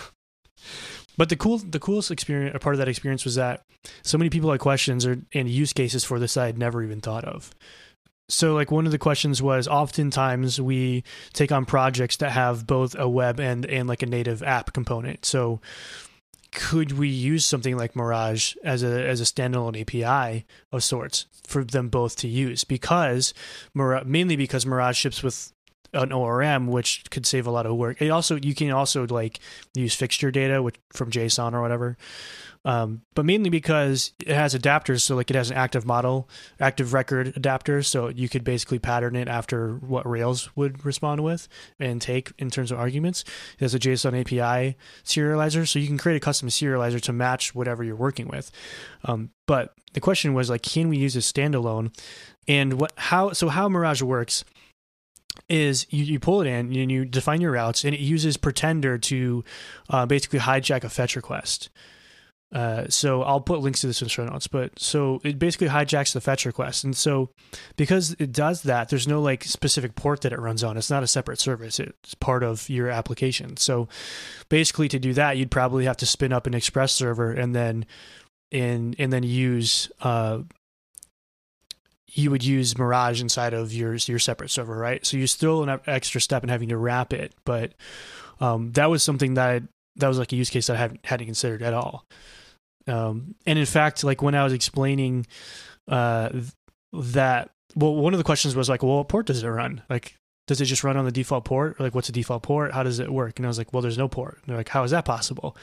But 1.18 1.28
the 1.28 1.36
cool, 1.36 1.58
the 1.58 1.80
coolest 1.80 2.12
experience, 2.12 2.54
or 2.54 2.60
part 2.60 2.76
of 2.76 2.78
that 2.78 2.88
experience 2.88 3.24
was 3.24 3.34
that 3.34 3.64
so 4.02 4.16
many 4.16 4.30
people 4.30 4.50
had 4.52 4.60
questions 4.60 5.04
or 5.04 5.20
and 5.34 5.50
use 5.50 5.72
cases 5.74 6.04
for 6.04 6.18
this 6.18 6.36
I 6.36 6.46
had 6.46 6.56
never 6.56 6.82
even 6.82 7.00
thought 7.00 7.24
of. 7.24 7.50
So, 8.30 8.54
like 8.54 8.70
one 8.70 8.86
of 8.86 8.92
the 8.92 8.98
questions 8.98 9.42
was, 9.42 9.66
oftentimes 9.66 10.60
we 10.60 11.02
take 11.32 11.50
on 11.50 11.64
projects 11.66 12.18
that 12.18 12.30
have 12.30 12.66
both 12.66 12.94
a 12.96 13.08
web 13.08 13.40
and 13.40 13.66
and 13.66 13.88
like 13.88 14.02
a 14.02 14.06
native 14.06 14.44
app 14.44 14.72
component. 14.72 15.24
So, 15.24 15.60
could 16.52 16.92
we 16.92 17.08
use 17.08 17.44
something 17.44 17.76
like 17.76 17.96
Mirage 17.96 18.54
as 18.62 18.84
a 18.84 19.04
as 19.04 19.20
a 19.20 19.24
standalone 19.24 19.80
API 19.80 20.46
of 20.70 20.84
sorts 20.84 21.26
for 21.48 21.64
them 21.64 21.88
both 21.88 22.14
to 22.16 22.28
use? 22.28 22.62
Because 22.62 23.34
mainly 23.74 24.36
because 24.36 24.64
Mirage 24.64 24.96
ships 24.96 25.22
with 25.22 25.52
an 25.92 26.12
ORM, 26.12 26.66
which 26.66 27.04
could 27.10 27.26
save 27.26 27.46
a 27.46 27.50
lot 27.50 27.66
of 27.66 27.76
work. 27.76 28.00
It 28.00 28.10
also 28.10 28.36
you 28.36 28.54
can 28.54 28.70
also 28.70 29.06
like 29.06 29.40
use 29.74 29.94
fixture 29.94 30.30
data 30.30 30.62
which, 30.62 30.76
from 30.92 31.10
JSON 31.10 31.52
or 31.52 31.62
whatever. 31.62 31.96
Um, 32.64 33.02
but 33.14 33.24
mainly 33.24 33.50
because 33.50 34.12
it 34.20 34.34
has 34.34 34.54
adapters, 34.54 35.00
so 35.00 35.16
like 35.16 35.30
it 35.30 35.36
has 35.36 35.50
an 35.50 35.56
active 35.56 35.86
model, 35.86 36.28
active 36.60 36.92
record 36.92 37.34
adapter, 37.36 37.82
so 37.82 38.08
you 38.08 38.28
could 38.28 38.44
basically 38.44 38.78
pattern 38.78 39.16
it 39.16 39.28
after 39.28 39.76
what 39.76 40.06
Rails 40.06 40.54
would 40.56 40.84
respond 40.84 41.22
with 41.22 41.48
and 41.78 42.02
take 42.02 42.32
in 42.38 42.50
terms 42.50 42.70
of 42.70 42.78
arguments. 42.78 43.24
It 43.54 43.60
has 43.60 43.74
a 43.74 43.78
JSON 43.78 44.20
API 44.20 44.76
serializer, 45.04 45.66
so 45.66 45.78
you 45.78 45.86
can 45.86 45.98
create 45.98 46.16
a 46.16 46.20
custom 46.20 46.48
serializer 46.48 47.00
to 47.02 47.12
match 47.12 47.54
whatever 47.54 47.84
you're 47.84 47.96
working 47.96 48.28
with. 48.28 48.50
Um, 49.04 49.30
but 49.46 49.74
the 49.94 50.00
question 50.00 50.34
was 50.34 50.50
like, 50.50 50.62
can 50.62 50.88
we 50.88 50.98
use 50.98 51.14
this 51.14 51.30
standalone? 51.30 51.96
And 52.46 52.74
what 52.74 52.92
how 52.96 53.32
so 53.32 53.48
how 53.48 53.68
Mirage 53.68 54.02
works 54.02 54.44
is 55.48 55.86
you, 55.90 56.04
you 56.04 56.20
pull 56.20 56.40
it 56.40 56.46
in 56.46 56.74
and 56.74 56.90
you 56.90 57.04
define 57.04 57.40
your 57.40 57.52
routes 57.52 57.84
and 57.84 57.94
it 57.94 58.00
uses 58.00 58.36
pretender 58.36 58.98
to 58.98 59.44
uh, 59.90 60.06
basically 60.06 60.38
hijack 60.38 60.84
a 60.84 60.88
fetch 60.88 61.16
request 61.16 61.70
uh, 62.50 62.88
so 62.88 63.22
I'll 63.22 63.42
put 63.42 63.60
links 63.60 63.82
to 63.82 63.86
this 63.86 64.00
in 64.00 64.06
the 64.06 64.10
show 64.10 64.24
notes, 64.24 64.46
but 64.46 64.78
so 64.78 65.20
it 65.22 65.38
basically 65.38 65.68
hijacks 65.68 66.14
the 66.14 66.20
fetch 66.20 66.46
request. 66.46 66.82
And 66.82 66.96
so 66.96 67.30
because 67.76 68.16
it 68.18 68.32
does 68.32 68.62
that, 68.62 68.88
there's 68.88 69.06
no 69.06 69.20
like 69.20 69.44
specific 69.44 69.94
port 69.94 70.22
that 70.22 70.32
it 70.32 70.38
runs 70.38 70.64
on. 70.64 70.76
It's 70.78 70.90
not 70.90 71.02
a 71.02 71.06
separate 71.06 71.40
service. 71.40 71.78
It's 71.78 72.14
part 72.14 72.42
of 72.42 72.68
your 72.70 72.88
application. 72.88 73.58
So 73.58 73.88
basically 74.48 74.88
to 74.88 74.98
do 74.98 75.12
that, 75.14 75.36
you'd 75.36 75.50
probably 75.50 75.84
have 75.84 75.98
to 75.98 76.06
spin 76.06 76.32
up 76.32 76.46
an 76.46 76.54
express 76.54 76.92
server 76.92 77.32
and 77.32 77.54
then 77.54 77.84
and 78.50 78.96
and 78.98 79.12
then 79.12 79.24
use 79.24 79.92
uh 80.00 80.38
you 82.18 82.32
would 82.32 82.44
use 82.44 82.76
Mirage 82.76 83.20
inside 83.20 83.54
of 83.54 83.72
your 83.72 83.94
your 83.94 84.18
separate 84.18 84.50
server, 84.50 84.76
right? 84.76 85.06
So 85.06 85.16
you 85.16 85.26
still 85.28 85.62
an 85.62 85.80
extra 85.86 86.20
step 86.20 86.42
in 86.42 86.48
having 86.48 86.70
to 86.70 86.76
wrap 86.76 87.12
it, 87.12 87.32
but 87.44 87.74
um, 88.40 88.72
that 88.72 88.90
was 88.90 89.04
something 89.04 89.34
that 89.34 89.48
I, 89.48 89.60
that 89.96 90.08
was 90.08 90.18
like 90.18 90.32
a 90.32 90.36
use 90.36 90.50
case 90.50 90.66
that 90.66 90.76
I 90.76 90.80
hadn't 90.80 91.06
hadn't 91.06 91.26
considered 91.26 91.62
at 91.62 91.74
all. 91.74 92.04
Um, 92.88 93.36
and 93.46 93.58
in 93.58 93.66
fact, 93.66 94.02
like 94.02 94.20
when 94.20 94.34
I 94.34 94.42
was 94.42 94.52
explaining 94.52 95.26
uh, 95.86 96.30
that, 96.92 97.50
well, 97.76 97.94
one 97.94 98.14
of 98.14 98.18
the 98.18 98.24
questions 98.24 98.56
was 98.56 98.68
like, 98.68 98.82
well, 98.82 98.96
what 98.96 99.08
port 99.08 99.26
does 99.26 99.42
it 99.42 99.48
run? 99.48 99.82
Like, 99.88 100.16
does 100.48 100.60
it 100.60 100.64
just 100.64 100.82
run 100.82 100.96
on 100.96 101.04
the 101.04 101.12
default 101.12 101.44
port? 101.44 101.76
Or 101.78 101.84
like, 101.84 101.94
what's 101.94 102.08
the 102.08 102.12
default 102.12 102.42
port? 102.42 102.72
How 102.72 102.82
does 102.82 102.98
it 102.98 103.12
work? 103.12 103.38
And 103.38 103.46
I 103.46 103.48
was 103.48 103.58
like, 103.58 103.72
well, 103.72 103.82
there's 103.82 103.98
no 103.98 104.08
port. 104.08 104.38
And 104.38 104.46
they're 104.46 104.56
like, 104.56 104.70
how 104.70 104.82
is 104.82 104.90
that 104.90 105.04
possible? 105.04 105.56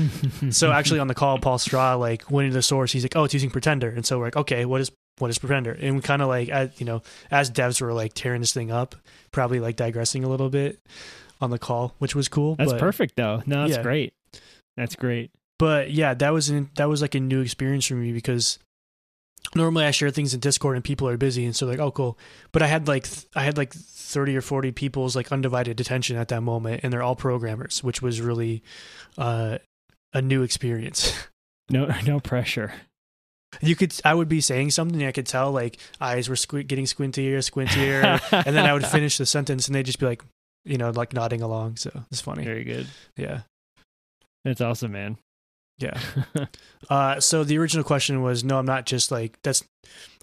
so 0.50 0.72
actually, 0.72 0.98
on 0.98 1.08
the 1.08 1.14
call, 1.14 1.38
Paul 1.38 1.58
Straw 1.58 1.94
like 1.94 2.30
went 2.30 2.46
into 2.46 2.54
the 2.54 2.62
source. 2.62 2.90
He's 2.90 3.04
like, 3.04 3.14
oh, 3.14 3.24
it's 3.24 3.34
using 3.34 3.50
Pretender. 3.50 3.90
And 3.90 4.04
so 4.04 4.18
we're 4.18 4.24
like, 4.24 4.36
okay, 4.36 4.64
what 4.64 4.80
is 4.80 4.90
what 5.20 5.30
is 5.30 5.38
Pretender? 5.38 5.72
And 5.72 5.96
we 5.96 6.02
kind 6.02 6.22
of 6.22 6.28
like, 6.28 6.48
as, 6.48 6.70
you 6.80 6.86
know, 6.86 7.02
as 7.30 7.50
devs 7.50 7.80
were 7.80 7.92
like 7.92 8.14
tearing 8.14 8.40
this 8.40 8.52
thing 8.52 8.70
up, 8.70 8.94
probably 9.32 9.60
like 9.60 9.76
digressing 9.76 10.24
a 10.24 10.28
little 10.28 10.50
bit 10.50 10.78
on 11.40 11.50
the 11.50 11.58
call, 11.58 11.94
which 11.98 12.14
was 12.14 12.28
cool. 12.28 12.56
That's 12.56 12.72
but, 12.72 12.80
perfect 12.80 13.16
though. 13.16 13.42
No, 13.46 13.62
that's 13.62 13.76
Yeah. 13.76 13.82
great. 13.82 14.14
That's 14.76 14.96
great. 14.96 15.30
but 15.58 15.90
yeah, 15.90 16.14
that 16.14 16.32
was 16.32 16.48
an, 16.48 16.70
that 16.76 16.88
was 16.88 17.02
like 17.02 17.14
a 17.14 17.20
new 17.20 17.40
experience 17.40 17.86
for 17.86 17.94
me 17.94 18.12
because 18.12 18.58
normally 19.54 19.84
I 19.84 19.90
share 19.90 20.10
things 20.10 20.32
in 20.34 20.40
Discord 20.40 20.76
and 20.76 20.84
people 20.84 21.08
are 21.08 21.16
busy 21.16 21.44
and 21.44 21.54
so 21.56 21.66
like 21.66 21.78
oh 21.78 21.90
cool, 21.90 22.18
but 22.52 22.62
I 22.62 22.66
had 22.66 22.88
like 22.88 23.04
th- 23.04 23.26
I 23.34 23.42
had 23.44 23.56
like 23.56 23.72
thirty 23.74 24.36
or 24.36 24.40
forty 24.42 24.70
people's 24.72 25.14
like 25.16 25.32
undivided 25.32 25.80
attention 25.80 26.16
at 26.16 26.28
that 26.28 26.42
moment 26.42 26.80
and 26.82 26.92
they're 26.92 27.02
all 27.02 27.16
programmers, 27.16 27.82
which 27.84 28.00
was 28.00 28.20
really 28.20 28.62
uh, 29.18 29.58
a 30.12 30.22
new 30.22 30.42
experience. 30.42 31.12
No, 31.72 31.86
no 32.04 32.18
pressure. 32.18 32.72
You 33.60 33.76
could 33.76 33.94
I 34.04 34.14
would 34.14 34.28
be 34.28 34.40
saying 34.40 34.70
something 34.70 35.04
I 35.04 35.12
could 35.12 35.26
tell 35.26 35.50
like 35.52 35.78
eyes 36.00 36.28
were 36.28 36.34
squ- 36.34 36.66
getting 36.66 36.84
squintier, 36.84 37.38
squintier, 37.38 38.20
and 38.46 38.56
then 38.56 38.66
I 38.66 38.72
would 38.72 38.86
finish 38.86 39.18
the 39.18 39.26
sentence 39.26 39.66
and 39.66 39.74
they'd 39.74 39.86
just 39.86 39.98
be 39.98 40.06
like 40.06 40.22
you 40.64 40.78
know 40.78 40.90
like 40.90 41.12
nodding 41.12 41.42
along. 41.42 41.76
So 41.76 41.90
it's 42.10 42.20
funny. 42.20 42.44
Very 42.44 42.64
good. 42.64 42.86
Yeah. 43.16 43.42
That's 44.44 44.60
awesome, 44.60 44.92
man. 44.92 45.18
Yeah. 45.78 45.98
Uh, 46.88 47.20
so 47.20 47.44
the 47.44 47.56
original 47.56 47.84
question 47.84 48.20
was, 48.20 48.42
no, 48.42 48.58
I'm 48.58 48.66
not 48.66 48.84
just 48.84 49.12
like 49.12 49.38
that's. 49.42 49.62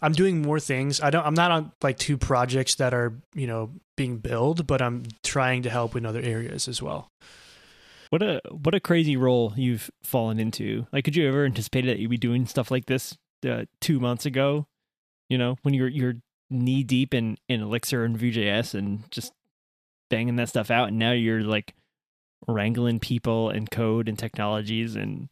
I'm 0.02 0.12
doing 0.12 0.42
more 0.42 0.60
things. 0.60 1.00
I 1.00 1.12
don't. 1.12 1.26
I'm 1.26 1.36
not 1.36 1.50
on 1.52 1.72
like 1.82 1.98
two 1.98 2.18
projects 2.18 2.76
that 2.76 2.94
are 2.94 3.14
you 3.36 3.48
know 3.48 3.72
being 3.96 4.18
billed, 4.18 4.68
but 4.68 4.82
I'm 4.82 5.04
trying 5.24 5.62
to 5.62 5.70
help 5.70 5.96
in 5.96 6.06
other 6.06 6.20
areas 6.20 6.68
as 6.68 6.82
well. 6.82 7.08
What 8.10 8.24
a 8.24 8.42
what 8.50 8.76
a 8.76 8.80
crazy 8.80 9.18
role 9.18 9.54
you've 9.56 9.90
fallen 10.04 10.40
into. 10.40 10.88
Like, 10.92 11.06
could 11.06 11.16
you 11.16 11.28
ever 11.28 11.46
anticipate 11.46 11.86
that 11.86 12.00
you'd 12.00 12.10
be 12.10 12.18
doing 12.18 12.46
stuff 12.46 12.72
like 12.72 12.86
this 12.86 13.18
uh, 13.48 13.66
two 13.82 14.00
months 14.00 14.26
ago? 14.26 14.68
You 15.30 15.38
know, 15.38 15.58
when 15.64 15.74
you're 15.74 15.90
you're 15.90 16.16
knee 16.50 16.84
deep 16.84 17.14
in 17.14 17.38
in 17.50 17.62
Elixir 17.62 18.04
and 18.04 18.18
Vue.js 18.18 18.74
and 18.74 19.10
just 19.12 19.34
banging 20.10 20.38
that 20.38 20.50
stuff 20.50 20.72
out, 20.72 20.90
and 20.90 21.00
now 21.00 21.12
you're 21.12 21.42
like 21.42 21.74
wrangling 22.48 23.00
people 23.00 23.50
and 23.50 23.70
code 23.70 24.08
and 24.08 24.18
technologies 24.18 24.96
and 24.96 25.28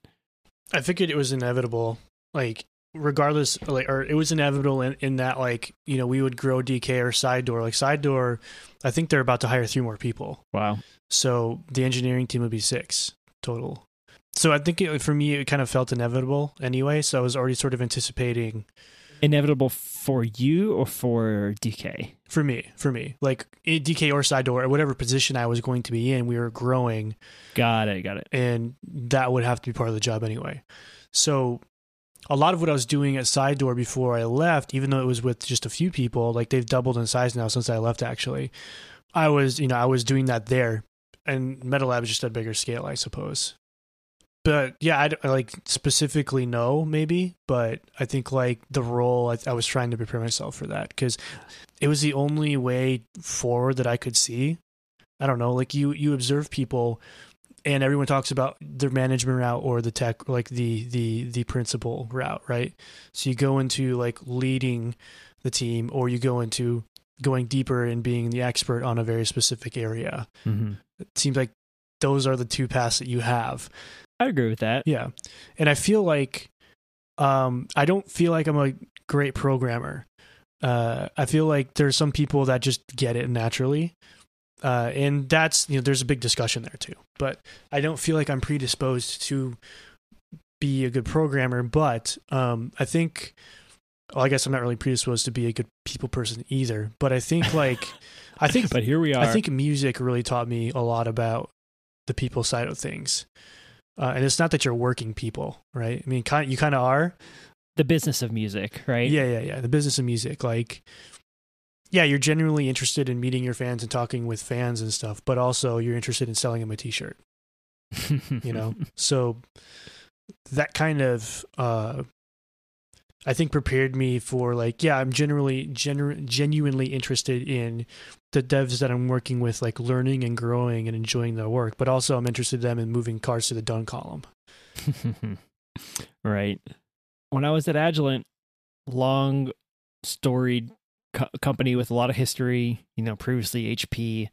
I 0.73 0.81
figured 0.81 1.09
it 1.09 1.15
was 1.15 1.31
inevitable. 1.31 1.99
Like 2.33 2.65
regardless 2.93 3.61
like 3.67 3.89
or 3.89 4.03
it 4.03 4.13
was 4.13 4.31
inevitable 4.31 4.81
in, 4.81 4.95
in 5.01 5.15
that 5.17 5.37
like 5.37 5.75
you 5.85 5.97
know 5.97 6.07
we 6.07 6.21
would 6.21 6.37
grow 6.37 6.61
dk 6.61 7.03
or 7.03 7.11
side 7.11 7.43
door 7.43 7.61
like 7.61 7.73
side 7.73 8.01
door 8.01 8.39
i 8.85 8.91
think 8.91 9.09
they're 9.09 9.19
about 9.19 9.41
to 9.41 9.49
hire 9.49 9.65
three 9.65 9.81
more 9.81 9.97
people 9.97 10.41
wow 10.53 10.77
so 11.09 11.63
the 11.71 11.83
engineering 11.83 12.27
team 12.27 12.41
would 12.41 12.51
be 12.51 12.59
six 12.59 13.13
total. 13.41 13.87
So 14.33 14.51
i 14.51 14.57
think 14.57 14.81
it, 14.81 15.01
for 15.01 15.13
me 15.13 15.33
it 15.33 15.45
kind 15.45 15.61
of 15.61 15.69
felt 15.69 15.91
inevitable 15.91 16.55
anyway. 16.61 17.01
So 17.01 17.19
i 17.19 17.21
was 17.21 17.35
already 17.35 17.55
sort 17.55 17.73
of 17.73 17.81
anticipating 17.81 18.65
inevitable 19.21 19.69
for 19.69 20.25
you 20.25 20.73
or 20.73 20.85
for 20.85 21.55
dk 21.61 22.15
for 22.27 22.43
me 22.43 22.71
for 22.75 22.91
me. 22.91 23.15
Like 23.21 23.47
eh, 23.65 23.77
in 23.77 23.83
dk 23.83 24.11
or 24.13 24.23
side 24.23 24.45
door 24.45 24.63
or 24.63 24.69
whatever 24.69 24.93
position 24.93 25.37
i 25.37 25.47
was 25.47 25.61
going 25.61 25.83
to 25.83 25.91
be 25.91 26.11
in 26.11 26.27
we 26.27 26.37
were 26.37 26.51
growing. 26.51 27.15
Got 27.53 27.87
it 27.87 28.01
got 28.03 28.17
it. 28.17 28.27
And 28.31 28.75
that 28.83 29.31
would 29.31 29.43
have 29.43 29.61
to 29.61 29.69
be 29.69 29.73
part 29.73 29.89
of 29.89 29.95
the 29.95 30.01
job 30.01 30.23
anyway. 30.23 30.63
So 31.11 31.61
a 32.29 32.35
lot 32.35 32.53
of 32.53 32.59
what 32.59 32.69
I 32.69 32.73
was 32.73 32.85
doing 32.85 33.17
at 33.17 33.27
Side 33.27 33.57
Door 33.57 33.75
before 33.75 34.17
I 34.17 34.23
left, 34.23 34.73
even 34.73 34.89
though 34.89 35.01
it 35.01 35.05
was 35.05 35.21
with 35.21 35.45
just 35.45 35.65
a 35.65 35.69
few 35.69 35.91
people, 35.91 36.33
like 36.33 36.49
they've 36.49 36.65
doubled 36.65 36.97
in 36.97 37.05
size 37.07 37.35
now 37.35 37.47
since 37.47 37.69
I 37.69 37.77
left. 37.77 38.01
Actually, 38.01 38.51
I 39.13 39.29
was, 39.29 39.59
you 39.59 39.67
know, 39.67 39.75
I 39.75 39.85
was 39.85 40.03
doing 40.03 40.25
that 40.25 40.47
there, 40.47 40.83
and 41.25 41.59
MetaLab 41.61 42.03
is 42.03 42.09
just 42.09 42.23
a 42.23 42.29
bigger 42.29 42.53
scale, 42.53 42.85
I 42.85 42.95
suppose. 42.95 43.55
But 44.43 44.75
yeah, 44.79 44.99
I, 44.99 45.09
I 45.23 45.29
like 45.29 45.51
specifically 45.65 46.45
no, 46.45 46.85
maybe, 46.85 47.35
but 47.47 47.81
I 47.99 48.05
think 48.05 48.31
like 48.31 48.59
the 48.69 48.83
role 48.83 49.31
I, 49.31 49.37
I 49.49 49.53
was 49.53 49.65
trying 49.65 49.89
to 49.91 49.97
prepare 49.97 50.19
myself 50.19 50.55
for 50.55 50.67
that 50.67 50.89
because 50.89 51.17
it 51.81 51.87
was 51.87 52.01
the 52.01 52.13
only 52.13 52.55
way 52.55 53.01
forward 53.19 53.77
that 53.77 53.87
I 53.87 53.97
could 53.97 54.15
see. 54.15 54.59
I 55.19 55.25
don't 55.25 55.39
know, 55.39 55.53
like 55.53 55.73
you 55.73 55.93
you 55.93 56.13
observe 56.13 56.51
people 56.51 57.01
and 57.65 57.83
everyone 57.83 58.05
talks 58.05 58.31
about 58.31 58.57
the 58.61 58.89
management 58.89 59.39
route 59.39 59.63
or 59.63 59.81
the 59.81 59.91
tech 59.91 60.29
like 60.29 60.49
the 60.49 60.83
the 60.89 61.23
the 61.23 61.43
principal 61.45 62.07
route 62.11 62.43
right 62.47 62.73
so 63.11 63.29
you 63.29 63.35
go 63.35 63.59
into 63.59 63.95
like 63.97 64.19
leading 64.25 64.95
the 65.41 65.49
team 65.49 65.89
or 65.91 66.07
you 66.07 66.19
go 66.19 66.39
into 66.39 66.83
going 67.21 67.45
deeper 67.45 67.85
and 67.85 68.03
being 68.03 68.29
the 68.29 68.41
expert 68.41 68.83
on 68.83 68.97
a 68.97 69.03
very 69.03 69.25
specific 69.25 69.77
area 69.77 70.27
mm-hmm. 70.45 70.73
it 70.99 71.07
seems 71.15 71.37
like 71.37 71.51
those 72.01 72.27
are 72.27 72.35
the 72.35 72.45
two 72.45 72.67
paths 72.67 72.99
that 72.99 73.07
you 73.07 73.19
have 73.19 73.69
i 74.19 74.25
agree 74.25 74.49
with 74.49 74.59
that 74.59 74.83
yeah 74.85 75.09
and 75.57 75.69
i 75.69 75.73
feel 75.73 76.03
like 76.03 76.49
um 77.17 77.67
i 77.75 77.85
don't 77.85 78.09
feel 78.09 78.31
like 78.31 78.47
i'm 78.47 78.57
a 78.57 78.73
great 79.07 79.33
programmer 79.33 80.05
uh 80.61 81.07
i 81.17 81.25
feel 81.25 81.45
like 81.45 81.73
there's 81.75 81.95
some 81.95 82.11
people 82.11 82.45
that 82.45 82.61
just 82.61 82.85
get 82.95 83.15
it 83.15 83.29
naturally 83.29 83.93
uh, 84.63 84.91
and 84.95 85.29
that's 85.29 85.69
you 85.69 85.75
know 85.75 85.81
there's 85.81 86.01
a 86.01 86.05
big 86.05 86.19
discussion 86.19 86.63
there 86.63 86.77
too. 86.79 86.95
But 87.19 87.39
I 87.71 87.81
don't 87.81 87.99
feel 87.99 88.15
like 88.15 88.29
I'm 88.29 88.41
predisposed 88.41 89.21
to 89.23 89.57
be 90.59 90.85
a 90.85 90.89
good 90.89 91.05
programmer. 91.05 91.61
But 91.63 92.17
um, 92.29 92.71
I 92.79 92.85
think, 92.85 93.35
well, 94.13 94.25
I 94.25 94.29
guess 94.29 94.45
I'm 94.45 94.51
not 94.51 94.61
really 94.61 94.75
predisposed 94.75 95.25
to 95.25 95.31
be 95.31 95.47
a 95.47 95.53
good 95.53 95.67
people 95.85 96.09
person 96.09 96.43
either. 96.49 96.91
But 96.99 97.13
I 97.13 97.19
think 97.19 97.53
like 97.53 97.87
I 98.39 98.47
think, 98.47 98.69
but 98.69 98.83
here 98.83 98.99
we 98.99 99.13
are. 99.13 99.23
I 99.23 99.27
think 99.27 99.49
music 99.49 99.99
really 99.99 100.23
taught 100.23 100.47
me 100.47 100.71
a 100.71 100.79
lot 100.79 101.07
about 101.07 101.49
the 102.07 102.13
people 102.13 102.43
side 102.43 102.67
of 102.67 102.77
things. 102.77 103.25
Uh, 103.97 104.13
and 104.15 104.25
it's 104.25 104.39
not 104.39 104.51
that 104.51 104.65
you're 104.65 104.73
working 104.73 105.13
people, 105.13 105.61
right? 105.73 106.03
I 106.05 106.09
mean, 106.09 106.23
kind 106.23 106.51
you 106.51 106.57
kind 106.57 106.75
of 106.75 106.81
are. 106.81 107.15
The 107.77 107.85
business 107.85 108.21
of 108.21 108.31
music, 108.31 108.81
right? 108.87 109.09
Yeah, 109.09 109.25
yeah, 109.25 109.39
yeah. 109.39 109.59
The 109.59 109.67
business 109.67 109.99
of 109.99 110.05
music, 110.05 110.43
like 110.43 110.81
yeah, 111.91 112.03
you're 112.03 112.19
genuinely 112.19 112.67
interested 112.67 113.09
in 113.09 113.19
meeting 113.19 113.43
your 113.43 113.53
fans 113.53 113.81
and 113.81 113.91
talking 113.91 114.27
with 114.27 114.41
fans 114.41 114.81
and 114.81 114.93
stuff, 114.93 115.21
but 115.23 115.37
also 115.37 115.77
you're 115.77 115.95
interested 115.95 116.27
in 116.27 116.35
selling 116.35 116.61
them 116.61 116.71
a 116.71 116.75
t-shirt. 116.75 117.17
you 118.43 118.53
know? 118.53 118.75
So 118.95 119.37
that 120.51 120.73
kind 120.73 121.01
of 121.01 121.45
uh 121.57 122.03
I 123.25 123.33
think 123.33 123.51
prepared 123.51 123.95
me 123.95 124.19
for 124.19 124.53
like, 124.53 124.83
yeah, 124.83 124.97
I'm 124.97 125.11
generally 125.11 125.65
genu- 125.67 126.21
genuinely 126.21 126.87
interested 126.87 127.47
in 127.47 127.85
the 128.33 128.43
devs 128.43 128.79
that 128.79 128.91
I'm 128.91 129.07
working 129.07 129.39
with, 129.39 129.61
like 129.61 129.79
learning 129.79 130.23
and 130.23 130.37
growing 130.37 130.87
and 130.87 130.95
enjoying 130.95 131.35
their 131.35 131.49
work, 131.49 131.75
but 131.77 131.87
also 131.87 132.17
I'm 132.17 132.27
interested 132.27 132.57
in 132.57 132.61
them 132.61 132.79
in 132.79 132.91
moving 132.91 133.19
cars 133.19 133.47
to 133.47 133.53
the 133.53 133.61
done 133.61 133.85
column. 133.85 134.23
right. 136.23 136.61
When 137.31 137.45
I 137.45 137.51
was 137.51 137.67
at 137.67 137.75
Agilent, 137.75 138.23
long 138.87 139.51
storied 140.03 140.71
co- 141.13 141.29
company 141.41 141.75
with 141.75 141.89
a 141.89 141.95
lot 141.95 142.09
of 142.09 142.15
history, 142.15 142.85
you 142.95 143.03
know, 143.03 143.15
previously 143.15 143.75
HP, 143.75 144.27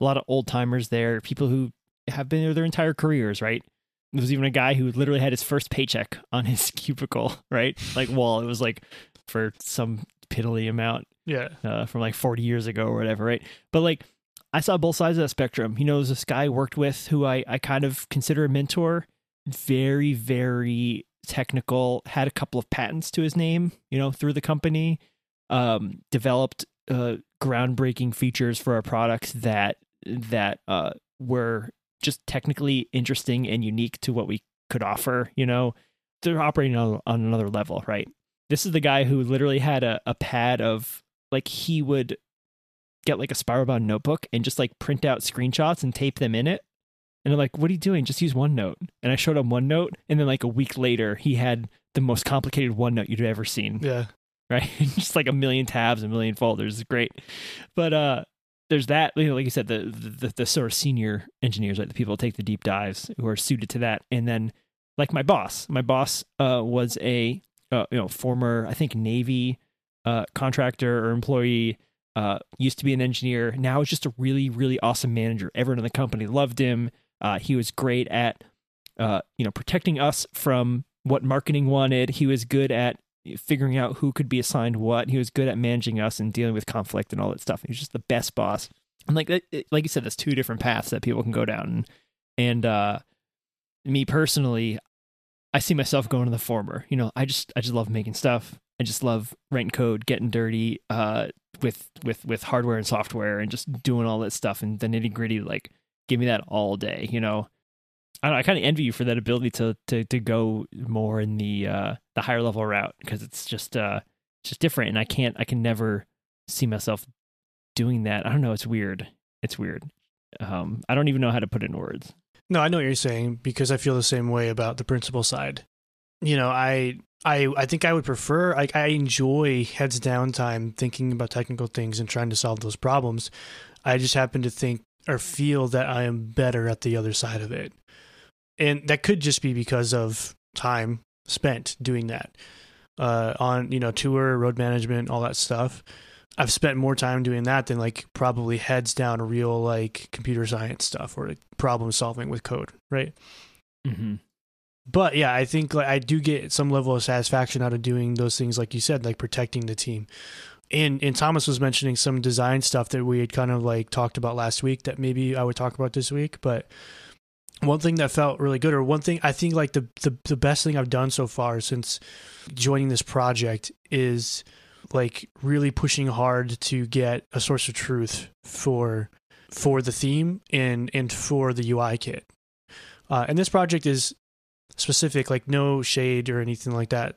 a 0.00 0.04
lot 0.04 0.16
of 0.16 0.24
old 0.26 0.46
timers 0.46 0.88
there, 0.88 1.20
people 1.20 1.48
who 1.48 1.70
have 2.08 2.28
been 2.28 2.42
there 2.42 2.54
their 2.54 2.64
entire 2.64 2.94
careers, 2.94 3.42
right? 3.42 3.62
There 4.12 4.22
was 4.22 4.32
even 4.32 4.44
a 4.44 4.50
guy 4.50 4.74
who 4.74 4.90
literally 4.92 5.20
had 5.20 5.32
his 5.32 5.42
first 5.42 5.70
paycheck 5.70 6.18
on 6.32 6.46
his 6.46 6.70
cubicle, 6.76 7.36
right? 7.50 7.78
Like 7.94 8.08
wall. 8.08 8.40
It 8.40 8.46
was 8.46 8.60
like 8.60 8.82
for 9.26 9.52
some 9.60 10.04
piddly 10.30 10.68
amount. 10.68 11.06
Yeah. 11.26 11.48
Uh, 11.62 11.84
from 11.84 12.00
like 12.00 12.14
40 12.14 12.42
years 12.42 12.66
ago 12.66 12.86
or 12.86 12.96
whatever, 12.96 13.24
right? 13.24 13.42
But 13.72 13.80
like 13.80 14.04
I 14.52 14.60
saw 14.60 14.78
both 14.78 14.96
sides 14.96 15.18
of 15.18 15.22
that 15.22 15.28
spectrum. 15.28 15.76
You 15.78 15.84
know, 15.84 15.96
there's 15.96 16.08
this 16.08 16.24
guy 16.24 16.44
I 16.44 16.48
worked 16.48 16.76
with 16.76 17.08
who 17.08 17.26
I, 17.26 17.44
I 17.46 17.58
kind 17.58 17.84
of 17.84 18.08
consider 18.08 18.46
a 18.46 18.48
mentor, 18.48 19.06
very, 19.46 20.14
very 20.14 21.06
technical, 21.26 22.02
had 22.06 22.26
a 22.28 22.30
couple 22.30 22.58
of 22.58 22.70
patents 22.70 23.10
to 23.12 23.22
his 23.22 23.36
name, 23.36 23.72
you 23.90 23.98
know, 23.98 24.10
through 24.10 24.32
the 24.32 24.40
company 24.40 24.98
um, 25.50 26.02
developed 26.10 26.64
uh, 26.90 27.16
groundbreaking 27.42 28.14
features 28.14 28.58
for 28.58 28.74
our 28.74 28.82
products 28.82 29.32
that 29.32 29.76
that 30.06 30.60
uh, 30.68 30.92
were 31.18 31.70
just 32.02 32.26
technically 32.26 32.88
interesting 32.92 33.48
and 33.48 33.64
unique 33.64 34.00
to 34.00 34.12
what 34.12 34.28
we 34.28 34.42
could 34.70 34.82
offer. 34.82 35.30
You 35.36 35.46
know, 35.46 35.74
they're 36.22 36.40
operating 36.40 36.76
on, 36.76 37.00
on 37.06 37.20
another 37.20 37.48
level, 37.48 37.82
right? 37.86 38.08
This 38.50 38.64
is 38.64 38.72
the 38.72 38.80
guy 38.80 39.04
who 39.04 39.22
literally 39.22 39.58
had 39.58 39.84
a, 39.84 40.00
a 40.06 40.14
pad 40.14 40.60
of 40.60 41.02
like 41.30 41.48
he 41.48 41.82
would 41.82 42.16
get 43.04 43.18
like 43.18 43.30
a 43.30 43.36
spiral 43.36 43.66
bound 43.66 43.86
notebook 43.86 44.26
and 44.32 44.44
just 44.44 44.58
like 44.58 44.78
print 44.78 45.04
out 45.04 45.20
screenshots 45.20 45.82
and 45.82 45.94
tape 45.94 46.18
them 46.18 46.34
in 46.34 46.46
it. 46.46 46.62
And 47.24 47.32
they're 47.32 47.38
like, 47.38 47.58
"What 47.58 47.70
are 47.70 47.72
you 47.72 47.78
doing? 47.78 48.04
Just 48.04 48.22
use 48.22 48.32
OneNote." 48.32 48.76
And 49.02 49.12
I 49.12 49.16
showed 49.16 49.36
him 49.36 49.50
OneNote, 49.50 49.90
and 50.08 50.18
then 50.18 50.26
like 50.26 50.44
a 50.44 50.48
week 50.48 50.78
later, 50.78 51.16
he 51.16 51.34
had 51.34 51.68
the 51.94 52.00
most 52.00 52.24
complicated 52.24 52.76
OneNote 52.76 53.08
you'd 53.08 53.20
ever 53.20 53.44
seen. 53.44 53.80
Yeah 53.82 54.06
right? 54.50 54.68
Just 54.78 55.16
like 55.16 55.28
a 55.28 55.32
million 55.32 55.66
tabs, 55.66 56.02
a 56.02 56.08
million 56.08 56.34
folders. 56.34 56.82
Great. 56.84 57.12
But 57.76 57.92
uh 57.92 58.24
there's 58.70 58.86
that, 58.86 59.12
you 59.16 59.28
know, 59.28 59.34
like 59.34 59.44
you 59.44 59.50
said, 59.50 59.66
the, 59.66 59.78
the 59.78 60.32
the 60.36 60.46
sort 60.46 60.66
of 60.66 60.74
senior 60.74 61.26
engineers, 61.42 61.78
right? 61.78 61.88
The 61.88 61.94
people 61.94 62.16
take 62.16 62.36
the 62.36 62.42
deep 62.42 62.64
dives 62.64 63.10
who 63.18 63.26
are 63.26 63.36
suited 63.36 63.68
to 63.70 63.78
that. 63.80 64.02
And 64.10 64.28
then 64.28 64.52
like 64.96 65.12
my 65.12 65.22
boss, 65.22 65.66
my 65.68 65.82
boss 65.82 66.24
uh 66.38 66.62
was 66.64 66.98
a 67.00 67.42
uh, 67.70 67.84
you 67.90 67.98
know, 67.98 68.08
former, 68.08 68.66
I 68.68 68.74
think 68.74 68.94
Navy 68.94 69.58
uh 70.04 70.24
contractor 70.34 71.06
or 71.06 71.10
employee, 71.10 71.78
uh 72.16 72.38
used 72.58 72.78
to 72.78 72.84
be 72.84 72.92
an 72.92 73.00
engineer, 73.00 73.54
now 73.58 73.80
is 73.80 73.88
just 73.88 74.06
a 74.06 74.14
really, 74.18 74.50
really 74.50 74.78
awesome 74.80 75.14
manager. 75.14 75.50
Everyone 75.54 75.78
in 75.78 75.84
the 75.84 75.90
company 75.90 76.26
loved 76.26 76.58
him. 76.58 76.90
Uh 77.20 77.38
he 77.38 77.56
was 77.56 77.70
great 77.70 78.08
at 78.08 78.44
uh, 78.98 79.20
you 79.36 79.44
know, 79.44 79.50
protecting 79.50 79.98
us 79.98 80.26
from 80.34 80.84
what 81.04 81.22
marketing 81.22 81.66
wanted. 81.66 82.10
He 82.10 82.26
was 82.26 82.44
good 82.44 82.72
at 82.72 82.96
figuring 83.36 83.76
out 83.76 83.98
who 83.98 84.12
could 84.12 84.28
be 84.28 84.38
assigned 84.38 84.76
what. 84.76 85.10
He 85.10 85.18
was 85.18 85.30
good 85.30 85.48
at 85.48 85.58
managing 85.58 86.00
us 86.00 86.20
and 86.20 86.32
dealing 86.32 86.54
with 86.54 86.66
conflict 86.66 87.12
and 87.12 87.20
all 87.20 87.30
that 87.30 87.40
stuff. 87.40 87.62
He 87.62 87.70
was 87.70 87.78
just 87.78 87.92
the 87.92 87.98
best 88.00 88.34
boss. 88.34 88.68
And 89.06 89.16
like 89.16 89.30
like 89.70 89.84
you 89.84 89.88
said, 89.88 90.04
there's 90.04 90.16
two 90.16 90.32
different 90.32 90.60
paths 90.60 90.90
that 90.90 91.02
people 91.02 91.22
can 91.22 91.32
go 91.32 91.44
down. 91.44 91.64
And, 91.64 91.86
and 92.36 92.66
uh, 92.66 92.98
me 93.84 94.04
personally, 94.04 94.78
I 95.52 95.60
see 95.60 95.74
myself 95.74 96.08
going 96.08 96.26
to 96.26 96.30
the 96.30 96.38
former. 96.38 96.84
You 96.88 96.96
know, 96.96 97.10
I 97.16 97.24
just 97.24 97.52
I 97.56 97.60
just 97.60 97.74
love 97.74 97.88
making 97.88 98.14
stuff. 98.14 98.58
I 98.80 98.84
just 98.84 99.02
love 99.02 99.34
writing 99.50 99.70
code, 99.70 100.06
getting 100.06 100.30
dirty 100.30 100.80
uh, 100.90 101.28
with 101.62 101.90
with 102.04 102.24
with 102.24 102.42
hardware 102.44 102.76
and 102.76 102.86
software, 102.86 103.40
and 103.40 103.50
just 103.50 103.72
doing 103.82 104.06
all 104.06 104.20
that 104.20 104.32
stuff 104.32 104.62
and 104.62 104.78
the 104.78 104.86
nitty 104.86 105.12
gritty. 105.12 105.40
Like, 105.40 105.70
give 106.06 106.20
me 106.20 106.26
that 106.26 106.44
all 106.46 106.76
day. 106.76 107.08
You 107.10 107.20
know, 107.20 107.48
I, 108.22 108.32
I 108.34 108.42
kind 108.42 108.58
of 108.58 108.64
envy 108.64 108.82
you 108.84 108.92
for 108.92 109.04
that 109.04 109.18
ability 109.18 109.50
to 109.52 109.76
to 109.88 110.04
to 110.04 110.20
go 110.20 110.66
more 110.74 111.20
in 111.20 111.36
the 111.36 111.66
uh, 111.68 111.94
the 112.14 112.22
higher 112.22 112.42
level 112.42 112.64
route 112.64 112.94
because 113.00 113.22
it's 113.22 113.44
just 113.44 113.76
uh 113.76 114.00
just 114.44 114.60
different, 114.60 114.90
and 114.90 114.98
I 114.98 115.04
can't 115.04 115.36
I 115.38 115.44
can 115.44 115.62
never 115.62 116.06
see 116.48 116.66
myself 116.66 117.06
doing 117.74 118.04
that. 118.04 118.26
I 118.26 118.30
don't 118.30 118.40
know. 118.40 118.52
It's 118.52 118.66
weird. 118.66 119.08
It's 119.42 119.58
weird. 119.58 119.84
Um, 120.40 120.82
I 120.88 120.94
don't 120.94 121.08
even 121.08 121.20
know 121.20 121.30
how 121.30 121.38
to 121.38 121.46
put 121.46 121.62
it 121.62 121.70
in 121.70 121.76
words. 121.76 122.12
No, 122.50 122.60
I 122.60 122.68
know 122.68 122.78
what 122.78 122.84
you're 122.84 122.94
saying 122.94 123.36
because 123.42 123.70
I 123.70 123.76
feel 123.76 123.94
the 123.94 124.02
same 124.02 124.30
way 124.30 124.48
about 124.48 124.78
the 124.78 124.84
principal 124.84 125.22
side. 125.22 125.64
you 126.20 126.36
know, 126.36 126.48
I 126.48 126.98
I 127.24 127.48
I 127.56 127.66
think 127.66 127.84
I 127.84 127.92
would 127.92 128.04
prefer 128.04 128.54
like 128.54 128.74
I 128.74 128.86
enjoy 128.88 129.64
heads 129.64 130.00
down 130.00 130.32
time 130.32 130.72
thinking 130.72 131.12
about 131.12 131.30
technical 131.30 131.66
things 131.66 132.00
and 132.00 132.08
trying 132.08 132.30
to 132.30 132.36
solve 132.36 132.60
those 132.60 132.76
problems. 132.76 133.30
I 133.84 133.98
just 133.98 134.14
happen 134.14 134.42
to 134.42 134.50
think 134.50 134.82
or 135.06 135.18
feel 135.18 135.68
that 135.68 135.88
I 135.88 136.02
am 136.04 136.26
better 136.32 136.68
at 136.68 136.82
the 136.82 136.96
other 136.96 137.12
side 137.12 137.40
of 137.40 137.52
it. 137.52 137.72
And 138.58 138.86
that 138.88 139.02
could 139.02 139.20
just 139.20 139.42
be 139.42 139.52
because 139.52 139.94
of 139.94 140.34
time 140.54 141.00
spent 141.26 141.76
doing 141.80 142.08
that. 142.08 142.36
Uh, 142.98 143.32
on, 143.38 143.70
you 143.70 143.78
know, 143.78 143.92
tour, 143.92 144.36
road 144.36 144.58
management, 144.58 145.08
all 145.08 145.20
that 145.20 145.36
stuff. 145.36 145.84
I've 146.36 146.52
spent 146.52 146.76
more 146.76 146.96
time 146.96 147.22
doing 147.22 147.44
that 147.44 147.66
than 147.66 147.78
like 147.78 148.06
probably 148.12 148.58
heads 148.58 148.92
down 148.92 149.22
real 149.22 149.60
like 149.60 150.08
computer 150.10 150.46
science 150.46 150.84
stuff 150.84 151.16
or 151.16 151.28
like 151.28 151.38
problem 151.58 151.92
solving 151.92 152.28
with 152.28 152.42
code, 152.42 152.70
right? 152.90 153.12
Mm-hmm. 153.86 154.16
But 154.90 155.16
yeah, 155.16 155.34
I 155.34 155.44
think 155.44 155.74
like 155.74 155.86
I 155.86 155.98
do 155.98 156.18
get 156.18 156.50
some 156.50 156.70
level 156.70 156.94
of 156.94 157.02
satisfaction 157.02 157.60
out 157.60 157.74
of 157.74 157.82
doing 157.82 158.14
those 158.14 158.38
things, 158.38 158.56
like 158.56 158.72
you 158.72 158.80
said, 158.80 159.04
like 159.04 159.18
protecting 159.18 159.66
the 159.66 159.74
team. 159.74 160.06
And 160.70 161.02
and 161.02 161.14
Thomas 161.14 161.46
was 161.46 161.60
mentioning 161.60 161.96
some 161.96 162.20
design 162.20 162.62
stuff 162.62 162.88
that 162.90 163.04
we 163.04 163.20
had 163.20 163.32
kind 163.32 163.50
of 163.50 163.62
like 163.62 163.90
talked 163.90 164.16
about 164.16 164.36
last 164.36 164.62
week 164.62 164.84
that 164.84 164.98
maybe 164.98 165.36
I 165.36 165.42
would 165.42 165.56
talk 165.56 165.74
about 165.74 165.92
this 165.92 166.10
week. 166.10 166.40
But 166.40 166.70
one 167.62 167.80
thing 167.80 167.96
that 167.96 168.10
felt 168.10 168.40
really 168.40 168.58
good, 168.58 168.74
or 168.74 168.82
one 168.82 169.00
thing 169.00 169.20
I 169.22 169.32
think 169.32 169.54
like 169.54 169.72
the 169.72 169.86
the, 170.02 170.16
the 170.24 170.36
best 170.36 170.64
thing 170.64 170.76
I've 170.76 170.90
done 170.90 171.10
so 171.10 171.26
far 171.26 171.60
since 171.60 172.00
joining 172.54 172.88
this 172.88 173.02
project 173.02 173.72
is 173.90 174.44
like 174.92 175.28
really 175.42 175.70
pushing 175.70 176.06
hard 176.06 176.60
to 176.60 176.86
get 176.86 177.26
a 177.32 177.40
source 177.40 177.68
of 177.68 177.74
truth 177.74 178.28
for 178.44 179.10
for 179.50 179.82
the 179.82 179.92
theme 179.92 180.40
and 180.50 180.90
and 180.94 181.12
for 181.12 181.52
the 181.52 181.70
UI 181.70 181.98
kit. 181.98 182.24
Uh, 183.10 183.24
and 183.28 183.38
this 183.38 183.48
project 183.48 183.86
is 183.86 184.14
specific, 184.76 185.30
like 185.30 185.48
no 185.48 185.82
shade 185.82 186.28
or 186.28 186.40
anything 186.40 186.72
like 186.72 186.90
that 186.90 187.16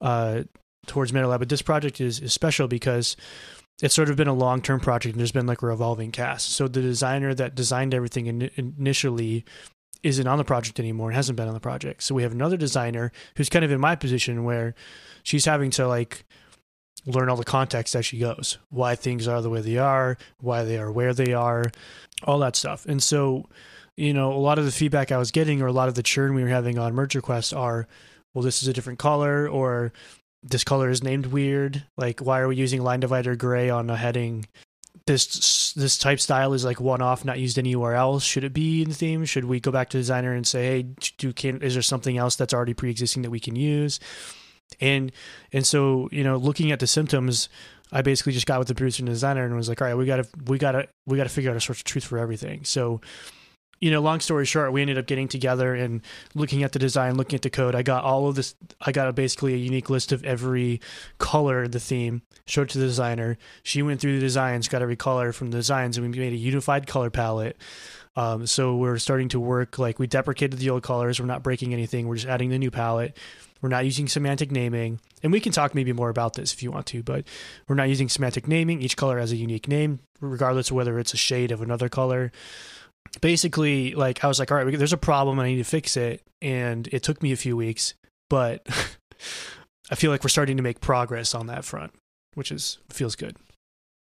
uh, 0.00 0.42
towards 0.86 1.12
MetaLab, 1.12 1.40
but 1.40 1.48
this 1.48 1.62
project 1.62 2.00
is, 2.00 2.20
is 2.20 2.32
special 2.32 2.68
because 2.68 3.16
it's 3.82 3.94
sort 3.94 4.08
of 4.08 4.16
been 4.16 4.28
a 4.28 4.34
long 4.34 4.62
term 4.62 4.80
project 4.80 5.14
and 5.14 5.20
there's 5.20 5.32
been 5.32 5.46
like 5.46 5.62
a 5.62 5.66
revolving 5.66 6.10
cast. 6.10 6.50
So 6.50 6.68
the 6.68 6.82
designer 6.82 7.34
that 7.34 7.54
designed 7.54 7.94
everything 7.94 8.26
in, 8.26 8.50
initially 8.56 9.44
isn't 10.02 10.26
on 10.26 10.38
the 10.38 10.44
project 10.44 10.78
anymore 10.78 11.08
and 11.08 11.16
hasn't 11.16 11.36
been 11.36 11.48
on 11.48 11.54
the 11.54 11.60
project. 11.60 12.02
So 12.02 12.14
we 12.14 12.22
have 12.22 12.32
another 12.32 12.56
designer 12.56 13.12
who's 13.36 13.48
kind 13.48 13.64
of 13.64 13.70
in 13.70 13.80
my 13.80 13.96
position 13.96 14.44
where 14.44 14.74
she's 15.22 15.44
having 15.44 15.70
to 15.72 15.86
like 15.88 16.24
learn 17.04 17.28
all 17.28 17.36
the 17.36 17.44
context 17.44 17.94
as 17.94 18.06
she 18.06 18.18
goes, 18.18 18.58
why 18.70 18.94
things 18.94 19.28
are 19.28 19.42
the 19.42 19.50
way 19.50 19.60
they 19.60 19.78
are, 19.78 20.16
why 20.40 20.64
they 20.64 20.78
are 20.78 20.90
where 20.90 21.14
they 21.14 21.32
are, 21.32 21.64
all 22.24 22.38
that 22.38 22.56
stuff. 22.56 22.86
And 22.86 23.02
so, 23.02 23.46
you 23.96 24.12
know, 24.12 24.32
a 24.32 24.38
lot 24.38 24.58
of 24.58 24.64
the 24.64 24.72
feedback 24.72 25.12
I 25.12 25.18
was 25.18 25.30
getting 25.30 25.62
or 25.62 25.66
a 25.66 25.72
lot 25.72 25.88
of 25.88 25.94
the 25.94 26.02
churn 26.02 26.34
we 26.34 26.42
were 26.42 26.48
having 26.48 26.78
on 26.78 26.94
merge 26.94 27.14
requests 27.14 27.52
are, 27.52 27.86
well, 28.34 28.42
this 28.42 28.62
is 28.62 28.68
a 28.68 28.72
different 28.72 28.98
color 28.98 29.48
or 29.48 29.92
this 30.42 30.64
color 30.64 30.90
is 30.90 31.02
named 31.02 31.26
weird. 31.26 31.84
Like, 31.96 32.20
why 32.20 32.40
are 32.40 32.48
we 32.48 32.56
using 32.56 32.82
line 32.82 33.00
divider 33.00 33.36
gray 33.36 33.70
on 33.70 33.90
a 33.90 33.96
heading? 33.96 34.46
This 35.06 35.72
this 35.74 35.98
type 35.98 36.18
style 36.20 36.52
is 36.52 36.64
like 36.64 36.80
one 36.80 37.02
off, 37.02 37.24
not 37.24 37.38
used 37.38 37.58
anywhere 37.58 37.94
else. 37.94 38.24
Should 38.24 38.44
it 38.44 38.52
be 38.52 38.82
in 38.82 38.88
the 38.88 38.94
theme? 38.94 39.24
Should 39.24 39.44
we 39.44 39.60
go 39.60 39.70
back 39.70 39.90
to 39.90 39.98
designer 39.98 40.32
and 40.32 40.46
say, 40.46 40.66
hey, 40.66 40.82
do 41.18 41.32
can 41.32 41.62
is 41.62 41.74
there 41.74 41.82
something 41.82 42.16
else 42.16 42.36
that's 42.36 42.54
already 42.54 42.74
pre 42.74 42.90
existing 42.90 43.22
that 43.22 43.30
we 43.30 43.40
can 43.40 43.54
use? 43.56 44.00
And 44.80 45.12
and 45.52 45.66
so 45.66 46.08
you 46.10 46.24
know, 46.24 46.36
looking 46.36 46.72
at 46.72 46.80
the 46.80 46.86
symptoms, 46.86 47.48
I 47.92 48.02
basically 48.02 48.32
just 48.32 48.46
got 48.46 48.58
with 48.58 48.68
the 48.68 48.74
producer 48.74 49.02
and 49.02 49.08
designer 49.08 49.44
and 49.44 49.54
was 49.54 49.68
like, 49.68 49.80
all 49.80 49.86
right, 49.86 49.96
we 49.96 50.06
gotta 50.06 50.26
we 50.44 50.58
gotta 50.58 50.88
we 51.06 51.16
gotta 51.16 51.28
figure 51.28 51.50
out 51.50 51.56
a 51.56 51.60
source 51.60 51.78
of 51.78 51.84
truth 51.84 52.04
for 52.04 52.18
everything. 52.18 52.64
So 52.64 53.00
you 53.80 53.90
know, 53.90 54.00
long 54.00 54.20
story 54.20 54.46
short, 54.46 54.72
we 54.72 54.80
ended 54.80 54.98
up 54.98 55.06
getting 55.06 55.28
together 55.28 55.74
and 55.74 56.00
looking 56.34 56.62
at 56.62 56.72
the 56.72 56.78
design, 56.78 57.16
looking 57.16 57.36
at 57.36 57.42
the 57.42 57.50
code. 57.50 57.74
I 57.74 57.82
got 57.82 58.04
all 58.04 58.28
of 58.28 58.34
this. 58.34 58.54
I 58.80 58.92
got 58.92 59.08
a, 59.08 59.12
basically 59.12 59.54
a 59.54 59.58
unique 59.58 59.90
list 59.90 60.12
of 60.12 60.24
every 60.24 60.80
color, 61.18 61.68
the 61.68 61.80
theme, 61.80 62.22
showed 62.46 62.62
it 62.62 62.70
to 62.70 62.78
the 62.78 62.86
designer. 62.86 63.36
She 63.62 63.82
went 63.82 64.00
through 64.00 64.14
the 64.14 64.20
designs, 64.20 64.68
got 64.68 64.82
every 64.82 64.96
color 64.96 65.32
from 65.32 65.50
the 65.50 65.58
designs, 65.58 65.98
and 65.98 66.10
we 66.10 66.18
made 66.18 66.32
a 66.32 66.36
unified 66.36 66.86
color 66.86 67.10
palette. 67.10 67.56
Um, 68.16 68.46
so 68.46 68.76
we're 68.76 68.98
starting 68.98 69.28
to 69.30 69.40
work 69.40 69.78
like 69.78 69.98
we 69.98 70.06
deprecated 70.06 70.58
the 70.58 70.70
old 70.70 70.82
colors. 70.82 71.20
We're 71.20 71.26
not 71.26 71.42
breaking 71.42 71.74
anything. 71.74 72.08
We're 72.08 72.16
just 72.16 72.28
adding 72.28 72.48
the 72.48 72.58
new 72.58 72.70
palette. 72.70 73.16
We're 73.60 73.68
not 73.68 73.84
using 73.84 74.08
semantic 74.08 74.50
naming. 74.50 75.00
And 75.22 75.32
we 75.32 75.40
can 75.40 75.52
talk 75.52 75.74
maybe 75.74 75.92
more 75.92 76.08
about 76.08 76.34
this 76.34 76.52
if 76.52 76.62
you 76.62 76.70
want 76.70 76.86
to, 76.86 77.02
but 77.02 77.26
we're 77.68 77.74
not 77.74 77.90
using 77.90 78.08
semantic 78.08 78.48
naming. 78.48 78.80
Each 78.80 78.96
color 78.96 79.18
has 79.18 79.32
a 79.32 79.36
unique 79.36 79.68
name, 79.68 80.00
regardless 80.20 80.70
of 80.70 80.76
whether 80.76 80.98
it's 80.98 81.12
a 81.12 81.18
shade 81.18 81.50
of 81.52 81.60
another 81.60 81.90
color 81.90 82.32
basically 83.20 83.94
like 83.94 84.24
I 84.24 84.28
was 84.28 84.38
like, 84.38 84.50
all 84.50 84.58
right, 84.58 84.78
there's 84.78 84.92
a 84.92 84.98
problem. 84.98 85.38
And 85.38 85.46
I 85.46 85.50
need 85.50 85.58
to 85.58 85.64
fix 85.64 85.96
it, 85.96 86.22
and 86.42 86.88
it 86.92 87.02
took 87.02 87.22
me 87.22 87.32
a 87.32 87.36
few 87.36 87.56
weeks, 87.56 87.94
but 88.28 88.66
I 89.90 89.94
feel 89.94 90.10
like 90.10 90.24
we're 90.24 90.28
starting 90.28 90.56
to 90.56 90.62
make 90.62 90.80
progress 90.80 91.34
on 91.34 91.46
that 91.46 91.64
front, 91.64 91.92
which 92.34 92.50
is 92.50 92.78
feels 92.90 93.16
good. 93.16 93.36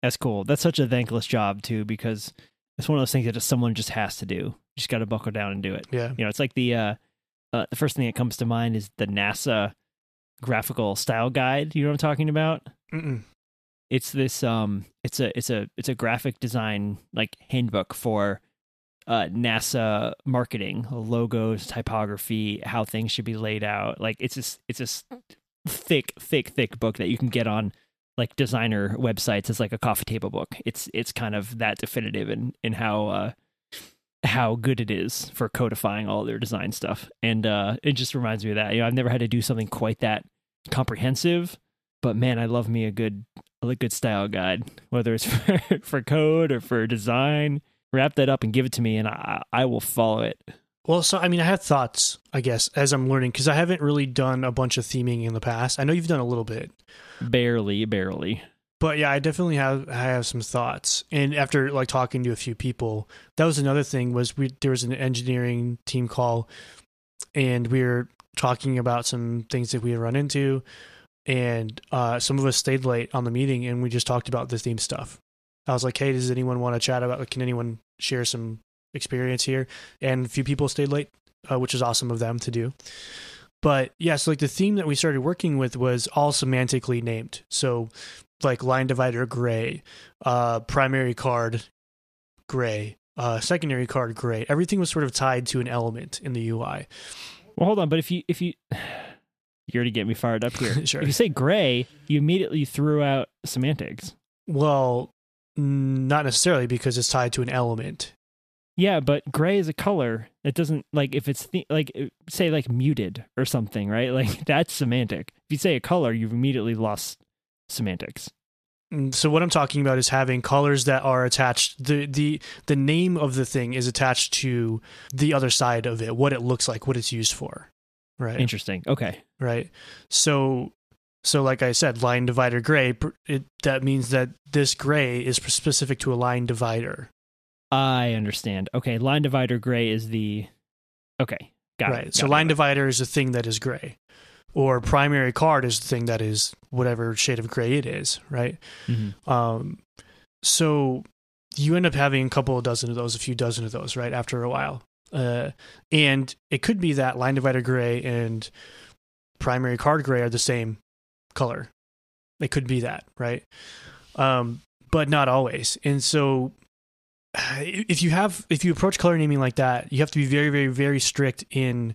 That's 0.02 0.16
cool. 0.16 0.44
That's 0.44 0.62
such 0.62 0.78
a 0.78 0.86
thankless 0.86 1.26
job 1.26 1.62
too, 1.62 1.84
because 1.84 2.32
it's 2.78 2.88
one 2.88 2.98
of 2.98 3.00
those 3.00 3.12
things 3.12 3.24
that 3.26 3.32
just 3.32 3.48
someone 3.48 3.74
just 3.74 3.90
has 3.90 4.16
to 4.18 4.26
do. 4.26 4.34
You 4.34 4.54
just 4.76 4.88
got 4.88 4.98
to 4.98 5.06
buckle 5.06 5.32
down 5.32 5.52
and 5.52 5.62
do 5.62 5.74
it. 5.74 5.86
Yeah, 5.90 6.12
you 6.16 6.24
know, 6.24 6.28
it's 6.28 6.40
like 6.40 6.54
the 6.54 6.74
uh, 6.74 6.94
uh, 7.52 7.66
the 7.70 7.76
first 7.76 7.96
thing 7.96 8.06
that 8.06 8.14
comes 8.14 8.36
to 8.38 8.46
mind 8.46 8.76
is 8.76 8.90
the 8.98 9.06
NASA 9.06 9.72
graphical 10.42 10.96
style 10.96 11.30
guide. 11.30 11.74
You 11.74 11.84
know 11.84 11.90
what 11.90 11.94
I'm 11.94 12.08
talking 12.08 12.28
about? 12.28 12.62
Mm-mm. 12.92 13.22
It's 13.90 14.12
this 14.12 14.42
um, 14.42 14.86
it's 15.04 15.20
a 15.20 15.36
it's 15.36 15.50
a 15.50 15.68
it's 15.76 15.88
a 15.88 15.94
graphic 15.94 16.40
design 16.40 16.98
like 17.12 17.36
handbook 17.50 17.94
for 17.94 18.40
uh, 19.06 19.26
NASA 19.30 20.12
marketing, 20.24 20.86
logos, 20.90 21.66
typography, 21.66 22.62
how 22.64 22.84
things 22.84 23.12
should 23.12 23.24
be 23.24 23.36
laid 23.36 23.62
out. 23.64 24.00
Like 24.00 24.16
it's 24.18 24.36
a, 24.36 24.58
it's 24.68 24.80
a 24.80 25.18
thick, 25.68 26.12
thick, 26.18 26.48
thick 26.48 26.78
book 26.78 26.96
that 26.98 27.08
you 27.08 27.18
can 27.18 27.28
get 27.28 27.46
on 27.46 27.72
like 28.16 28.36
designer 28.36 28.96
websites 28.98 29.50
as 29.50 29.60
like 29.60 29.72
a 29.72 29.78
coffee 29.78 30.04
table 30.04 30.30
book. 30.30 30.56
It's 30.64 30.88
it's 30.94 31.12
kind 31.12 31.34
of 31.34 31.58
that 31.58 31.78
definitive 31.78 32.30
in 32.30 32.54
in 32.62 32.74
how 32.74 33.08
uh, 33.08 33.32
how 34.24 34.56
good 34.56 34.80
it 34.80 34.90
is 34.90 35.30
for 35.34 35.48
codifying 35.48 36.08
all 36.08 36.24
their 36.24 36.38
design 36.38 36.72
stuff. 36.72 37.10
And 37.22 37.46
uh, 37.46 37.76
it 37.82 37.92
just 37.92 38.14
reminds 38.14 38.44
me 38.44 38.52
of 38.52 38.56
that. 38.56 38.72
You 38.72 38.80
know, 38.80 38.86
I've 38.86 38.94
never 38.94 39.10
had 39.10 39.20
to 39.20 39.28
do 39.28 39.42
something 39.42 39.66
quite 39.66 40.00
that 40.00 40.24
comprehensive, 40.70 41.58
but 42.02 42.16
man, 42.16 42.38
I 42.38 42.46
love 42.46 42.68
me 42.68 42.84
a 42.84 42.90
good 42.90 43.24
a 43.62 43.74
good 43.74 43.92
style 43.92 44.28
guide, 44.28 44.62
whether 44.90 45.14
it's 45.14 45.26
for, 45.26 45.60
for 45.82 46.02
code 46.02 46.52
or 46.52 46.60
for 46.60 46.86
design 46.86 47.62
wrap 47.94 48.16
that 48.16 48.28
up 48.28 48.44
and 48.44 48.52
give 48.52 48.66
it 48.66 48.72
to 48.72 48.82
me, 48.82 48.96
and 48.96 49.08
I 49.08 49.42
I 49.52 49.64
will 49.64 49.80
follow 49.80 50.22
it. 50.22 50.38
Well, 50.86 51.02
so 51.02 51.18
I 51.18 51.28
mean, 51.28 51.40
I 51.40 51.44
have 51.44 51.62
thoughts, 51.62 52.18
I 52.32 52.40
guess, 52.40 52.68
as 52.76 52.92
I'm 52.92 53.08
learning 53.08 53.30
because 53.30 53.48
I 53.48 53.54
haven't 53.54 53.80
really 53.80 54.06
done 54.06 54.44
a 54.44 54.52
bunch 54.52 54.76
of 54.76 54.84
theming 54.84 55.24
in 55.24 55.32
the 55.32 55.40
past. 55.40 55.80
I 55.80 55.84
know 55.84 55.92
you've 55.92 56.06
done 56.06 56.20
a 56.20 56.26
little 56.26 56.44
bit, 56.44 56.70
barely, 57.20 57.84
barely. 57.86 58.42
But 58.80 58.98
yeah, 58.98 59.10
I 59.10 59.18
definitely 59.18 59.56
have 59.56 59.88
I 59.88 59.94
have 59.94 60.26
some 60.26 60.42
thoughts. 60.42 61.04
And 61.10 61.34
after 61.34 61.70
like 61.70 61.88
talking 61.88 62.22
to 62.24 62.32
a 62.32 62.36
few 62.36 62.54
people, 62.54 63.08
that 63.36 63.46
was 63.46 63.58
another 63.58 63.82
thing 63.82 64.12
was 64.12 64.36
we 64.36 64.54
there 64.60 64.72
was 64.72 64.84
an 64.84 64.92
engineering 64.92 65.78
team 65.86 66.06
call, 66.06 66.50
and 67.34 67.66
we 67.68 67.82
were 67.82 68.08
talking 68.36 68.78
about 68.78 69.06
some 69.06 69.46
things 69.48 69.70
that 69.70 69.80
we 69.82 69.92
had 69.92 70.00
run 70.00 70.16
into, 70.16 70.62
and 71.24 71.80
uh, 71.92 72.18
some 72.18 72.38
of 72.38 72.44
us 72.44 72.58
stayed 72.58 72.84
late 72.84 73.08
on 73.14 73.24
the 73.24 73.30
meeting, 73.30 73.64
and 73.64 73.82
we 73.82 73.88
just 73.88 74.06
talked 74.06 74.28
about 74.28 74.50
the 74.50 74.58
theme 74.58 74.76
stuff. 74.76 75.18
I 75.66 75.72
was 75.72 75.84
like, 75.84 75.96
hey, 75.96 76.12
does 76.12 76.30
anyone 76.30 76.60
want 76.60 76.74
to 76.74 76.80
chat 76.80 77.02
about? 77.02 77.30
Can 77.30 77.40
anyone 77.40 77.78
share 77.98 78.24
some 78.24 78.60
experience 78.92 79.44
here? 79.44 79.66
And 80.00 80.26
a 80.26 80.28
few 80.28 80.44
people 80.44 80.68
stayed 80.68 80.88
late, 80.88 81.08
uh, 81.50 81.58
which 81.58 81.74
is 81.74 81.82
awesome 81.82 82.10
of 82.10 82.18
them 82.18 82.38
to 82.40 82.50
do. 82.50 82.72
But 83.62 83.94
yeah, 83.98 84.16
so 84.16 84.30
like 84.30 84.40
the 84.40 84.48
theme 84.48 84.74
that 84.74 84.86
we 84.86 84.94
started 84.94 85.20
working 85.20 85.56
with 85.56 85.76
was 85.76 86.06
all 86.08 86.32
semantically 86.32 87.02
named. 87.02 87.42
So 87.48 87.88
like 88.42 88.62
line 88.62 88.86
divider 88.86 89.24
gray, 89.24 89.82
uh, 90.24 90.60
primary 90.60 91.14
card 91.14 91.62
gray, 92.46 92.96
uh, 93.16 93.40
secondary 93.40 93.86
card 93.86 94.14
gray. 94.14 94.44
Everything 94.48 94.80
was 94.80 94.90
sort 94.90 95.04
of 95.04 95.12
tied 95.12 95.46
to 95.46 95.60
an 95.60 95.68
element 95.68 96.20
in 96.22 96.34
the 96.34 96.46
UI. 96.50 96.86
Well, 97.56 97.66
hold 97.66 97.78
on, 97.78 97.88
but 97.88 97.98
if 97.98 98.10
you 98.10 98.22
if 98.28 98.42
you 98.42 98.52
you're 99.66 99.80
already 99.80 99.92
get 99.92 100.06
me 100.06 100.14
fired 100.14 100.44
up 100.44 100.56
here. 100.58 100.84
sure. 100.86 101.00
If 101.00 101.06
you 101.06 101.12
say 101.12 101.28
gray, 101.28 101.86
you 102.06 102.18
immediately 102.18 102.64
threw 102.64 103.02
out 103.02 103.28
semantics. 103.46 104.14
Well, 104.46 105.13
not 105.56 106.24
necessarily 106.24 106.66
because 106.66 106.98
it's 106.98 107.08
tied 107.08 107.32
to 107.34 107.42
an 107.42 107.48
element. 107.48 108.14
Yeah, 108.76 109.00
but 109.00 109.30
gray 109.30 109.58
is 109.58 109.68
a 109.68 109.72
color. 109.72 110.28
It 110.42 110.54
doesn't 110.54 110.84
like 110.92 111.14
if 111.14 111.28
it's 111.28 111.46
th- 111.46 111.66
like 111.70 111.92
uh, 111.98 112.06
say 112.28 112.50
like 112.50 112.68
muted 112.68 113.24
or 113.36 113.44
something, 113.44 113.88
right? 113.88 114.10
Like 114.14 114.44
that's 114.44 114.72
semantic. 114.72 115.32
If 115.36 115.42
you 115.50 115.58
say 115.58 115.76
a 115.76 115.80
color, 115.80 116.12
you've 116.12 116.32
immediately 116.32 116.74
lost 116.74 117.20
semantics. 117.68 118.30
Mm, 118.92 119.14
so 119.14 119.30
what 119.30 119.42
I'm 119.42 119.50
talking 119.50 119.80
about 119.80 119.98
is 119.98 120.08
having 120.08 120.42
colors 120.42 120.84
that 120.84 121.02
are 121.02 121.24
attached 121.24 121.84
the 121.84 122.06
the 122.06 122.40
the 122.66 122.76
name 122.76 123.16
of 123.16 123.34
the 123.34 123.44
thing 123.44 123.74
is 123.74 123.86
attached 123.86 124.32
to 124.34 124.80
the 125.12 125.32
other 125.34 125.50
side 125.50 125.86
of 125.86 126.02
it, 126.02 126.16
what 126.16 126.32
it 126.32 126.42
looks 126.42 126.66
like, 126.68 126.86
what 126.86 126.96
it's 126.96 127.12
used 127.12 127.32
for. 127.32 127.70
Right. 128.18 128.40
Interesting. 128.40 128.82
Okay. 128.86 129.22
Right. 129.40 129.70
So 130.08 130.72
so, 131.24 131.42
like 131.42 131.62
I 131.62 131.72
said, 131.72 132.02
line 132.02 132.26
divider 132.26 132.60
gray, 132.60 132.94
it, 133.26 133.44
that 133.62 133.82
means 133.82 134.10
that 134.10 134.30
this 134.50 134.74
gray 134.74 135.24
is 135.24 135.36
specific 135.36 135.98
to 136.00 136.12
a 136.12 136.16
line 136.16 136.46
divider. 136.46 137.08
I 137.72 138.12
understand. 138.12 138.68
Okay, 138.74 138.98
line 138.98 139.22
divider 139.22 139.58
gray 139.58 139.88
is 139.90 140.08
the. 140.08 140.46
Okay, 141.20 141.50
Got 141.80 141.90
right. 141.90 142.06
it. 142.08 142.14
so 142.14 142.26
it, 142.26 142.28
line 142.28 142.46
divider 142.48 142.86
is 142.86 143.00
a 143.00 143.06
thing 143.06 143.32
that 143.32 143.46
is 143.46 143.58
gray, 143.58 143.96
or 144.52 144.80
primary 144.80 145.32
card 145.32 145.64
is 145.64 145.80
the 145.80 145.88
thing 145.88 146.04
that 146.06 146.20
is 146.20 146.54
whatever 146.70 147.14
shade 147.16 147.38
of 147.38 147.48
gray 147.48 147.74
it 147.78 147.86
is, 147.86 148.20
right? 148.30 148.58
Mhm. 148.86 149.14
Um, 149.26 149.78
so 150.42 151.04
you 151.56 151.74
end 151.76 151.86
up 151.86 151.94
having 151.94 152.26
a 152.26 152.30
couple 152.30 152.58
of 152.58 152.64
dozen 152.64 152.90
of 152.90 152.96
those, 152.96 153.14
a 153.14 153.18
few 153.18 153.34
dozen 153.34 153.64
of 153.64 153.72
those, 153.72 153.96
right? 153.96 154.12
After 154.12 154.42
a 154.42 154.50
while, 154.50 154.82
uh, 155.12 155.50
and 155.90 156.34
it 156.50 156.62
could 156.62 156.80
be 156.80 156.92
that 156.94 157.16
line 157.16 157.36
divider 157.36 157.60
gray 157.62 158.02
and 158.02 158.48
primary 159.38 159.76
card 159.76 160.04
gray 160.04 160.20
are 160.20 160.28
the 160.28 160.38
same 160.38 160.78
color. 161.34 161.68
It 162.40 162.50
could 162.50 162.66
be 162.66 162.80
that, 162.80 163.04
right? 163.18 163.44
Um, 164.16 164.60
but 164.90 165.08
not 165.08 165.28
always. 165.28 165.78
And 165.84 166.02
so, 166.02 166.52
if 167.58 168.02
you 168.02 168.10
have, 168.10 168.46
if 168.50 168.64
you 168.64 168.72
approach 168.72 168.98
color 168.98 169.18
naming 169.18 169.40
like 169.40 169.56
that, 169.56 169.92
you 169.92 169.98
have 170.00 170.10
to 170.12 170.18
be 170.18 170.26
very, 170.26 170.50
very, 170.50 170.68
very 170.68 171.00
strict 171.00 171.44
in, 171.50 171.94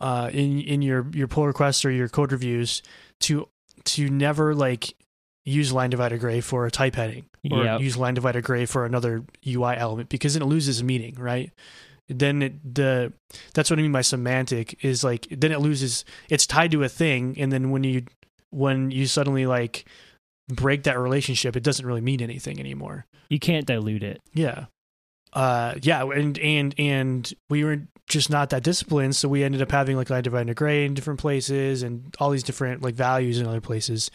uh, 0.00 0.30
in 0.32 0.60
in 0.60 0.82
your 0.82 1.06
your 1.12 1.28
pull 1.28 1.46
requests 1.46 1.84
or 1.84 1.90
your 1.90 2.08
code 2.08 2.32
reviews 2.32 2.82
to 3.20 3.48
to 3.84 4.08
never 4.08 4.54
like 4.54 4.94
use 5.44 5.72
line 5.72 5.90
divider 5.90 6.18
gray 6.18 6.40
for 6.40 6.66
a 6.66 6.70
type 6.70 6.94
heading 6.94 7.24
or 7.50 7.64
Yep. 7.64 7.80
use 7.80 7.96
line 7.96 8.14
divider 8.14 8.40
gray 8.40 8.66
for 8.66 8.84
another 8.84 9.24
UI 9.46 9.74
element 9.76 10.08
because 10.08 10.34
then 10.34 10.42
it 10.42 10.46
loses 10.46 10.82
meaning, 10.82 11.14
right? 11.18 11.50
Then 12.08 12.42
it, 12.42 12.74
the 12.74 13.12
that's 13.54 13.70
what 13.70 13.78
I 13.78 13.82
mean 13.82 13.92
by 13.92 14.02
semantic 14.02 14.82
is 14.84 15.04
like 15.04 15.26
then 15.30 15.52
it 15.52 15.60
loses 15.60 16.04
it's 16.28 16.46
tied 16.46 16.70
to 16.72 16.82
a 16.82 16.88
thing 16.88 17.36
and 17.38 17.52
then 17.52 17.70
when 17.70 17.84
you 17.84 18.04
when 18.50 18.90
you 18.90 19.06
suddenly 19.06 19.46
like 19.46 19.84
break 20.48 20.82
that 20.82 20.98
relationship 20.98 21.54
it 21.56 21.62
doesn't 21.62 21.86
really 21.86 22.00
mean 22.00 22.20
anything 22.20 22.58
anymore. 22.58 23.06
You 23.28 23.38
can't 23.38 23.66
dilute 23.66 24.02
it. 24.02 24.20
Yeah. 24.34 24.66
Uh 25.32 25.74
yeah, 25.82 26.02
and 26.04 26.38
and 26.38 26.74
and 26.76 27.32
we 27.48 27.62
were 27.62 27.82
just 28.08 28.28
not 28.28 28.50
that 28.50 28.64
disciplined, 28.64 29.14
so 29.14 29.28
we 29.28 29.44
ended 29.44 29.62
up 29.62 29.70
having 29.70 29.96
like 29.96 30.10
line 30.10 30.24
divider 30.24 30.54
gray 30.54 30.84
in 30.84 30.94
different 30.94 31.20
places 31.20 31.84
and 31.84 32.14
all 32.18 32.30
these 32.30 32.42
different 32.42 32.82
like 32.82 32.94
values 32.94 33.38
in 33.38 33.46
other 33.46 33.60
places. 33.60 34.10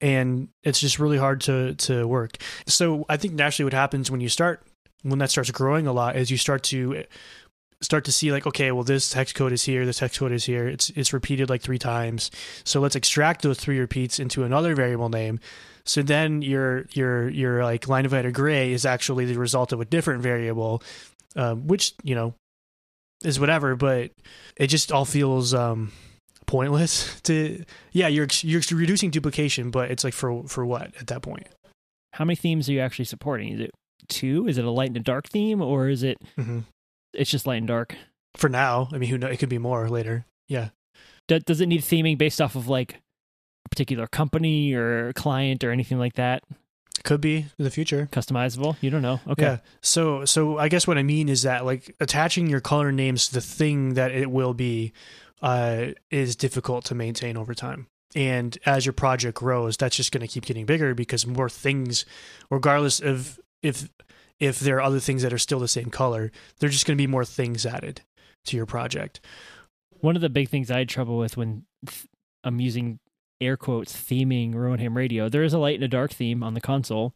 And 0.00 0.48
it's 0.62 0.80
just 0.80 0.98
really 0.98 1.16
hard 1.16 1.40
to 1.42 1.74
to 1.74 2.06
work. 2.06 2.36
So 2.66 3.06
I 3.08 3.16
think 3.16 3.34
naturally 3.34 3.64
what 3.64 3.72
happens 3.72 4.10
when 4.10 4.20
you 4.20 4.28
start 4.28 4.62
when 5.02 5.18
that 5.18 5.30
starts 5.30 5.50
growing 5.50 5.86
a 5.86 5.92
lot 5.92 6.16
is 6.16 6.30
you 6.30 6.36
start 6.36 6.62
to 6.64 7.04
start 7.84 8.04
to 8.04 8.12
see 8.12 8.32
like 8.32 8.46
okay 8.46 8.72
well 8.72 8.84
this 8.84 9.12
hex 9.12 9.32
code 9.32 9.52
is 9.52 9.62
here 9.62 9.86
this 9.86 9.98
hex 9.98 10.18
code 10.18 10.32
is 10.32 10.44
here 10.44 10.66
it's 10.66 10.90
it's 10.90 11.12
repeated 11.12 11.50
like 11.50 11.62
three 11.62 11.78
times 11.78 12.30
so 12.64 12.80
let's 12.80 12.96
extract 12.96 13.42
those 13.42 13.58
three 13.58 13.78
repeats 13.78 14.18
into 14.18 14.44
another 14.44 14.74
variable 14.74 15.08
name 15.08 15.38
so 15.84 16.02
then 16.02 16.42
your 16.42 16.86
your 16.92 17.28
your 17.28 17.62
like 17.62 17.88
line 17.88 18.04
divider 18.04 18.30
gray 18.30 18.72
is 18.72 18.86
actually 18.86 19.26
the 19.26 19.38
result 19.38 19.72
of 19.72 19.80
a 19.80 19.84
different 19.84 20.22
variable, 20.22 20.82
um, 21.36 21.66
which 21.66 21.94
you 22.02 22.14
know 22.14 22.34
is 23.22 23.38
whatever, 23.38 23.76
but 23.76 24.10
it 24.56 24.68
just 24.68 24.90
all 24.90 25.04
feels 25.04 25.52
um, 25.52 25.92
pointless. 26.46 27.20
To 27.24 27.64
yeah, 27.92 28.08
you're 28.08 28.28
you're 28.40 28.62
reducing 28.72 29.10
duplication, 29.10 29.70
but 29.70 29.90
it's 29.90 30.04
like 30.04 30.14
for 30.14 30.44
for 30.44 30.64
what 30.64 30.94
at 30.98 31.08
that 31.08 31.22
point? 31.22 31.48
How 32.14 32.24
many 32.24 32.36
themes 32.36 32.68
are 32.68 32.72
you 32.72 32.80
actually 32.80 33.06
supporting? 33.06 33.52
Is 33.52 33.60
it 33.60 33.70
two? 34.08 34.46
Is 34.46 34.56
it 34.56 34.64
a 34.64 34.70
light 34.70 34.88
and 34.88 34.96
a 34.96 35.00
dark 35.00 35.28
theme, 35.28 35.60
or 35.60 35.88
is 35.88 36.02
it 36.02 36.16
hmm 36.36 36.60
it's 37.14 37.30
just 37.30 37.46
light 37.46 37.56
and 37.56 37.68
dark? 37.68 37.96
For 38.36 38.48
now, 38.48 38.88
I 38.92 38.98
mean, 38.98 39.10
who 39.10 39.18
know? 39.18 39.28
It 39.28 39.38
could 39.38 39.48
be 39.48 39.58
more 39.58 39.88
later. 39.88 40.26
Yeah. 40.48 40.70
Do, 41.28 41.38
does 41.38 41.60
it 41.60 41.66
need 41.66 41.82
theming 41.82 42.18
based 42.18 42.40
off 42.40 42.56
of 42.56 42.68
like 42.68 43.00
a 43.64 43.68
particular 43.68 44.06
company 44.06 44.74
or 44.74 45.12
client 45.14 45.64
or 45.64 45.70
anything 45.70 45.98
like 45.98 46.14
that? 46.14 46.42
Could 47.04 47.20
be 47.20 47.46
in 47.58 47.64
the 47.64 47.70
future. 47.70 48.08
Customizable? 48.12 48.76
You 48.80 48.90
don't 48.90 49.02
know. 49.02 49.20
Okay. 49.28 49.42
Yeah. 49.42 49.58
So 49.82 50.24
so 50.24 50.58
I 50.58 50.68
guess 50.68 50.86
what 50.86 50.96
I 50.96 51.02
mean 51.02 51.28
is 51.28 51.42
that 51.42 51.64
like 51.64 51.94
attaching 52.00 52.46
your 52.46 52.60
color 52.60 52.92
names 52.92 53.28
to 53.28 53.34
the 53.34 53.40
thing 53.40 53.94
that 53.94 54.10
it 54.10 54.30
will 54.30 54.54
be 54.54 54.92
uh, 55.42 55.88
is 56.10 56.34
difficult 56.34 56.86
to 56.86 56.94
maintain 56.94 57.36
over 57.36 57.54
time. 57.54 57.88
And 58.16 58.56
as 58.64 58.86
your 58.86 58.92
project 58.92 59.38
grows, 59.38 59.76
that's 59.76 59.96
just 59.96 60.12
going 60.12 60.22
to 60.22 60.28
keep 60.28 60.46
getting 60.46 60.66
bigger 60.66 60.94
because 60.94 61.26
more 61.26 61.48
things, 61.48 62.04
regardless 62.48 63.00
of 63.00 63.40
if 63.60 63.88
if 64.40 64.58
there 64.60 64.76
are 64.78 64.82
other 64.82 65.00
things 65.00 65.22
that 65.22 65.32
are 65.32 65.38
still 65.38 65.60
the 65.60 65.68
same 65.68 65.90
color, 65.90 66.30
there's 66.58 66.72
just 66.72 66.86
going 66.86 66.96
to 66.96 67.02
be 67.02 67.06
more 67.06 67.24
things 67.24 67.64
added 67.64 68.02
to 68.46 68.56
your 68.56 68.66
project. 68.66 69.20
One 70.00 70.16
of 70.16 70.22
the 70.22 70.28
big 70.28 70.48
things 70.48 70.70
I 70.70 70.78
had 70.78 70.88
trouble 70.88 71.16
with 71.18 71.36
when 71.36 71.64
th- 71.86 72.06
I'm 72.42 72.60
using 72.60 72.98
air 73.40 73.56
quotes 73.56 73.94
theming 73.96 74.54
Rowan 74.54 74.94
Radio, 74.94 75.28
there 75.28 75.42
is 75.44 75.54
a 75.54 75.58
light 75.58 75.76
and 75.76 75.84
a 75.84 75.88
dark 75.88 76.12
theme 76.12 76.42
on 76.42 76.54
the 76.54 76.60
console, 76.60 77.14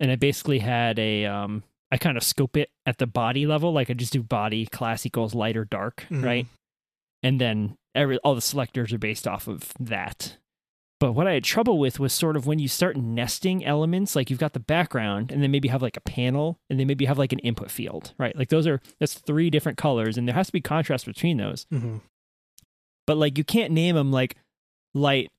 and 0.00 0.10
I 0.10 0.16
basically 0.16 0.58
had 0.60 0.98
a 0.98 1.26
um 1.26 1.62
I 1.92 1.96
kind 1.96 2.16
of 2.16 2.24
scope 2.24 2.56
it 2.56 2.70
at 2.86 2.98
the 2.98 3.06
body 3.06 3.46
level, 3.46 3.72
like 3.72 3.88
I 3.88 3.92
just 3.92 4.12
do 4.12 4.22
body 4.22 4.66
class 4.66 5.06
equals 5.06 5.34
light 5.34 5.56
or 5.56 5.64
dark, 5.64 6.06
Mhm. 6.10 6.24
right? 6.24 6.46
And 7.22 7.40
then 7.40 7.76
every 7.94 8.18
all 8.18 8.34
the 8.34 8.40
selectors 8.40 8.92
are 8.92 8.98
based 8.98 9.28
off 9.28 9.46
of 9.46 9.72
that. 9.78 10.38
But 11.04 11.12
what 11.12 11.26
I 11.26 11.34
had 11.34 11.44
trouble 11.44 11.78
with 11.78 12.00
was 12.00 12.14
sort 12.14 12.34
of 12.34 12.46
when 12.46 12.58
you 12.58 12.66
start 12.66 12.96
nesting 12.96 13.62
elements, 13.62 14.16
like 14.16 14.30
you've 14.30 14.38
got 14.38 14.54
the 14.54 14.58
background, 14.58 15.30
and 15.30 15.42
then 15.42 15.50
maybe 15.50 15.68
have 15.68 15.82
like 15.82 15.98
a 15.98 16.00
panel, 16.00 16.58
and 16.70 16.80
then 16.80 16.86
maybe 16.86 17.04
have 17.04 17.18
like 17.18 17.34
an 17.34 17.40
input 17.40 17.70
field, 17.70 18.14
right? 18.16 18.34
Like 18.34 18.48
those 18.48 18.66
are 18.66 18.80
that's 18.98 19.12
three 19.12 19.50
different 19.50 19.76
colors, 19.76 20.16
and 20.16 20.26
there 20.26 20.34
has 20.34 20.46
to 20.46 20.52
be 20.52 20.62
contrast 20.62 21.04
between 21.04 21.36
those 21.36 21.66
hmm 21.68 21.98
but 23.06 23.16
like 23.16 23.36
you 23.36 23.44
can't 23.44 23.72
name 23.72 23.94
them 23.94 24.10
like 24.10 24.36
light 24.94 25.30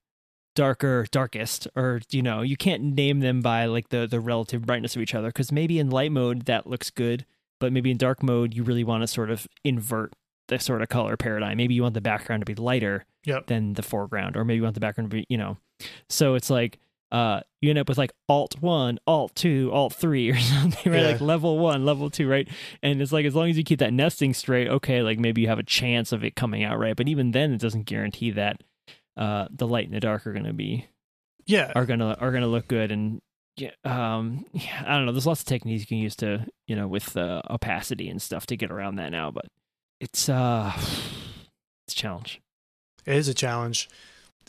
darker 0.54 1.06
darkest 1.10 1.68
or 1.76 2.00
you 2.10 2.22
know 2.22 2.42
you 2.42 2.56
can't 2.56 2.82
name 2.82 3.20
them 3.20 3.42
by 3.42 3.66
like 3.66 3.90
the 3.90 4.06
the 4.06 4.20
relative 4.20 4.64
brightness 4.64 4.96
of 4.96 5.02
each 5.02 5.14
other 5.14 5.28
because 5.28 5.52
maybe 5.52 5.78
in 5.78 5.90
light 5.90 6.12
mode 6.12 6.46
that 6.46 6.66
looks 6.66 6.90
good 6.90 7.26
but 7.58 7.72
maybe 7.72 7.90
in 7.90 7.96
dark 7.96 8.22
mode 8.22 8.54
you 8.54 8.62
really 8.62 8.84
want 8.84 9.02
to 9.02 9.06
sort 9.06 9.30
of 9.30 9.46
invert 9.64 10.14
the 10.48 10.58
sort 10.58 10.82
of 10.82 10.88
color 10.88 11.16
paradigm 11.16 11.56
maybe 11.56 11.74
you 11.74 11.82
want 11.82 11.94
the 11.94 12.00
background 12.00 12.40
to 12.40 12.44
be 12.52 12.54
lighter 12.60 13.04
Yep. 13.24 13.46
than 13.48 13.72
the 13.74 13.82
foreground 13.82 14.36
or 14.36 14.44
maybe 14.44 14.56
you 14.58 14.62
want 14.62 14.74
the 14.74 14.80
background 14.80 15.10
to 15.10 15.16
be 15.16 15.26
you 15.28 15.36
know 15.36 15.56
so 16.08 16.34
it's 16.36 16.48
like 16.50 16.78
uh 17.12 17.40
you 17.60 17.70
end 17.70 17.78
up 17.78 17.88
with 17.88 17.98
like 17.98 18.12
alt 18.28 18.60
1 18.60 18.98
alt 19.06 19.34
2 19.34 19.70
alt 19.72 19.92
3 19.94 20.30
or 20.32 20.36
something 20.38 20.92
right 20.92 21.00
Yeah. 21.02 21.08
like 21.08 21.20
level 21.20 21.58
1 21.58 21.84
level 21.84 22.08
2 22.10 22.28
right 22.28 22.48
and 22.82 23.02
it's 23.02 23.12
like 23.12 23.26
as 23.26 23.34
long 23.34 23.48
as 23.50 23.56
you 23.58 23.64
keep 23.64 23.80
that 23.80 23.92
nesting 23.92 24.32
straight 24.34 24.68
okay 24.68 25.02
like 25.02 25.18
maybe 25.18 25.40
you 25.40 25.48
have 25.48 25.58
a 25.58 25.64
chance 25.64 26.12
of 26.12 26.22
it 26.24 26.36
coming 26.36 26.62
out 26.64 26.78
right 26.78 26.94
but 26.96 27.08
even 27.08 27.32
then 27.32 27.52
it 27.52 27.60
doesn't 27.60 27.84
guarantee 27.86 28.30
that 28.30 28.62
uh 29.16 29.46
the 29.50 29.66
light 29.66 29.86
and 29.86 29.94
the 29.94 30.00
dark 30.00 30.26
are 30.26 30.32
going 30.32 30.44
to 30.44 30.52
be 30.52 30.86
Yeah. 31.46 31.72
are 31.74 31.86
going 31.86 32.00
to 32.00 32.16
are 32.20 32.30
going 32.30 32.42
to 32.42 32.48
look 32.48 32.68
good 32.68 32.90
and 32.92 33.20
yeah, 33.58 33.70
um, 33.84 34.44
yeah, 34.52 34.84
I 34.86 34.96
don't 34.96 35.06
know. 35.06 35.12
There's 35.12 35.24
lots 35.26 35.40
of 35.40 35.46
techniques 35.46 35.80
you 35.80 35.86
can 35.86 35.96
use 35.96 36.14
to, 36.16 36.46
you 36.66 36.76
know, 36.76 36.86
with 36.86 37.16
uh, 37.16 37.40
opacity 37.48 38.10
and 38.10 38.20
stuff 38.20 38.44
to 38.48 38.56
get 38.58 38.70
around 38.70 38.96
that 38.96 39.10
now, 39.10 39.30
but 39.30 39.46
it's 40.00 40.28
uh, 40.28 40.72
it's 41.86 41.94
a 41.94 41.96
challenge. 41.96 42.40
It 43.04 43.16
is 43.16 43.28
a 43.28 43.34
challenge. 43.34 43.88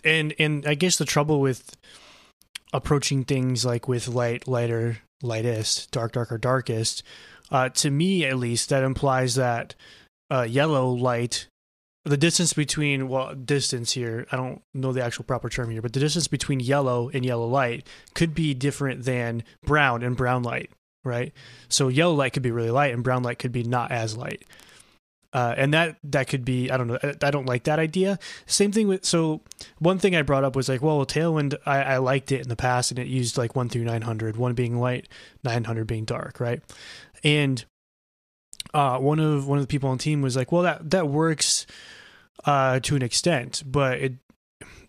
And 0.03 0.33
and 0.39 0.65
I 0.65 0.75
guess 0.75 0.97
the 0.97 1.05
trouble 1.05 1.41
with 1.41 1.75
approaching 2.73 3.23
things 3.23 3.65
like 3.65 3.88
with 3.88 4.07
light, 4.07 4.47
lighter, 4.47 4.99
lightest, 5.21 5.91
dark, 5.91 6.13
darker, 6.13 6.38
darkest, 6.38 7.03
uh, 7.51 7.69
to 7.69 7.89
me 7.89 8.25
at 8.25 8.38
least, 8.38 8.69
that 8.69 8.83
implies 8.83 9.36
that 9.36 9.75
uh, 10.29 10.41
yellow 10.41 10.89
light, 10.89 11.47
the 12.03 12.17
distance 12.17 12.53
between 12.53 13.07
well, 13.07 13.33
distance 13.33 13.93
here, 13.93 14.27
I 14.31 14.36
don't 14.36 14.62
know 14.73 14.91
the 14.91 15.03
actual 15.03 15.23
proper 15.23 15.49
term 15.49 15.69
here, 15.69 15.81
but 15.81 15.93
the 15.93 15.99
distance 15.99 16.27
between 16.27 16.60
yellow 16.60 17.10
and 17.13 17.25
yellow 17.25 17.47
light 17.47 17.88
could 18.13 18.33
be 18.33 18.53
different 18.53 19.05
than 19.05 19.43
brown 19.63 20.03
and 20.03 20.17
brown 20.17 20.43
light, 20.43 20.71
right? 21.03 21.33
So 21.69 21.88
yellow 21.88 22.13
light 22.13 22.33
could 22.33 22.43
be 22.43 22.51
really 22.51 22.71
light, 22.71 22.93
and 22.93 23.03
brown 23.03 23.23
light 23.23 23.39
could 23.39 23.51
be 23.51 23.63
not 23.63 23.91
as 23.91 24.17
light. 24.17 24.43
Uh, 25.33 25.53
and 25.57 25.73
that 25.73 25.97
that 26.03 26.27
could 26.27 26.45
be 26.45 26.71
I 26.71 26.77
don't 26.77 26.87
know 26.87 26.97
I, 27.03 27.13
I 27.21 27.31
don't 27.31 27.45
like 27.45 27.65
that 27.65 27.79
idea. 27.79 28.17
Same 28.45 28.71
thing 28.71 28.87
with 28.87 29.05
so 29.05 29.41
one 29.79 29.99
thing 29.99 30.15
I 30.15 30.21
brought 30.21 30.43
up 30.43 30.55
was 30.55 30.69
like 30.69 30.81
well 30.81 31.05
Tailwind 31.05 31.55
I, 31.65 31.83
I 31.83 31.97
liked 31.97 32.31
it 32.31 32.41
in 32.41 32.49
the 32.49 32.55
past 32.55 32.91
and 32.91 32.99
it 32.99 33.07
used 33.07 33.37
like 33.37 33.55
one 33.55 33.67
through 33.67 33.83
900 33.83 34.37
one 34.37 34.53
being 34.53 34.79
light 34.79 35.09
900 35.43 35.85
being 35.85 36.05
dark 36.05 36.39
right 36.39 36.61
and 37.23 37.65
uh, 38.73 38.97
one 38.99 39.19
of 39.19 39.47
one 39.47 39.57
of 39.57 39.63
the 39.63 39.67
people 39.67 39.89
on 39.89 39.97
the 39.97 40.03
team 40.03 40.21
was 40.21 40.35
like 40.35 40.51
well 40.51 40.63
that 40.63 40.89
that 40.89 41.09
works 41.09 41.65
uh, 42.45 42.79
to 42.79 42.95
an 42.95 43.01
extent 43.01 43.63
but 43.65 43.99
it 43.99 44.13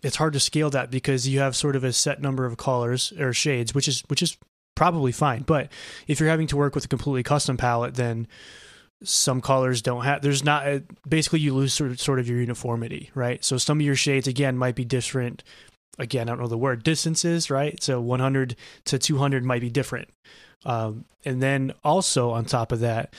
it's 0.01 0.15
hard 0.15 0.33
to 0.33 0.39
scale 0.39 0.69
that 0.69 0.89
because 0.89 1.27
you 1.27 1.39
have 1.39 1.55
sort 1.55 1.75
of 1.75 1.83
a 1.83 1.91
set 1.91 2.21
number 2.21 2.45
of 2.45 2.55
colors 2.55 3.11
or 3.19 3.33
shades 3.33 3.75
which 3.75 3.87
is 3.87 4.03
which 4.07 4.21
is 4.21 4.37
probably 4.75 5.11
fine 5.11 5.41
but 5.41 5.69
if 6.07 6.19
you're 6.19 6.29
having 6.29 6.47
to 6.47 6.55
work 6.55 6.73
with 6.73 6.85
a 6.85 6.87
completely 6.87 7.23
custom 7.23 7.57
palette 7.57 7.95
then 7.95 8.25
some 9.03 9.41
colors 9.41 9.81
don't 9.81 10.03
have 10.03 10.21
there's 10.21 10.43
not 10.43 10.65
basically 11.07 11.39
you 11.39 11.53
lose 11.53 11.73
sort 11.73 11.91
of, 11.91 11.99
sort 11.99 12.19
of 12.19 12.27
your 12.27 12.39
uniformity 12.39 13.09
right? 13.15 13.43
So 13.43 13.57
some 13.57 13.79
of 13.79 13.85
your 13.85 13.95
shades 13.95 14.27
again 14.27 14.57
might 14.57 14.75
be 14.75 14.85
different. 14.85 15.43
Again 15.97 16.29
i 16.29 16.31
don't 16.31 16.41
know 16.41 16.47
the 16.47 16.57
word 16.57 16.83
distances 16.83 17.49
right? 17.49 17.81
So 17.81 18.01
100 18.01 18.55
to 18.85 18.99
200 18.99 19.43
might 19.43 19.61
be 19.61 19.69
different. 19.69 20.09
Um, 20.65 21.05
and 21.25 21.41
then 21.41 21.73
also 21.83 22.31
on 22.31 22.45
top 22.45 22.71
of 22.71 22.81
that 22.81 23.13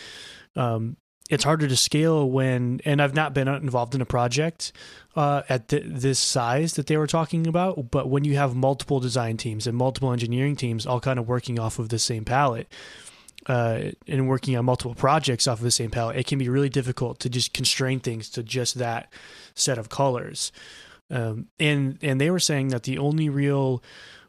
um, 0.57 0.97
it's 1.31 1.45
harder 1.45 1.69
to 1.69 1.77
scale 1.77 2.29
when 2.29 2.81
and 2.85 3.01
i've 3.01 3.15
not 3.15 3.33
been 3.33 3.49
involved 3.49 3.95
in 3.95 4.01
a 4.01 4.07
project 4.07 4.73
uh, 5.17 5.43
at 5.49 5.69
th- 5.69 5.85
this 5.87 6.19
size 6.19 6.75
that 6.75 6.87
they 6.87 6.97
were 6.97 7.07
talking 7.07 7.47
about 7.47 7.91
but 7.91 8.11
when 8.11 8.25
you 8.25 8.37
have 8.37 8.55
multiple 8.55 9.01
design 9.01 9.37
teams 9.37 9.67
and 9.67 9.77
multiple 9.77 10.13
engineering 10.13 10.57
teams 10.57 10.87
all 10.87 11.01
kind 11.01 11.19
of 11.19 11.29
working 11.29 11.59
off 11.59 11.79
of 11.79 11.89
the 11.89 11.99
same 11.99 12.25
palette 12.25 12.69
uh, 13.47 13.91
and 14.07 14.29
working 14.29 14.57
on 14.57 14.65
multiple 14.65 14.95
projects 14.95 15.47
off 15.47 15.59
of 15.59 15.65
the 15.65 15.71
same 15.71 15.91
palette, 15.91 16.17
it 16.17 16.27
can 16.27 16.39
be 16.39 16.49
really 16.49 16.69
difficult 16.69 17.19
to 17.21 17.29
just 17.29 17.53
constrain 17.53 18.01
things 18.01 18.29
to 18.31 18.43
just 18.43 18.77
that 18.77 19.13
set 19.55 19.79
of 19.79 19.89
colors. 19.89 20.53
Um, 21.11 21.49
and 21.59 21.99
and 22.03 22.21
they 22.21 22.31
were 22.31 22.39
saying 22.39 22.69
that 22.69 22.85
the 22.85 22.99
only 22.99 23.29
real 23.29 23.83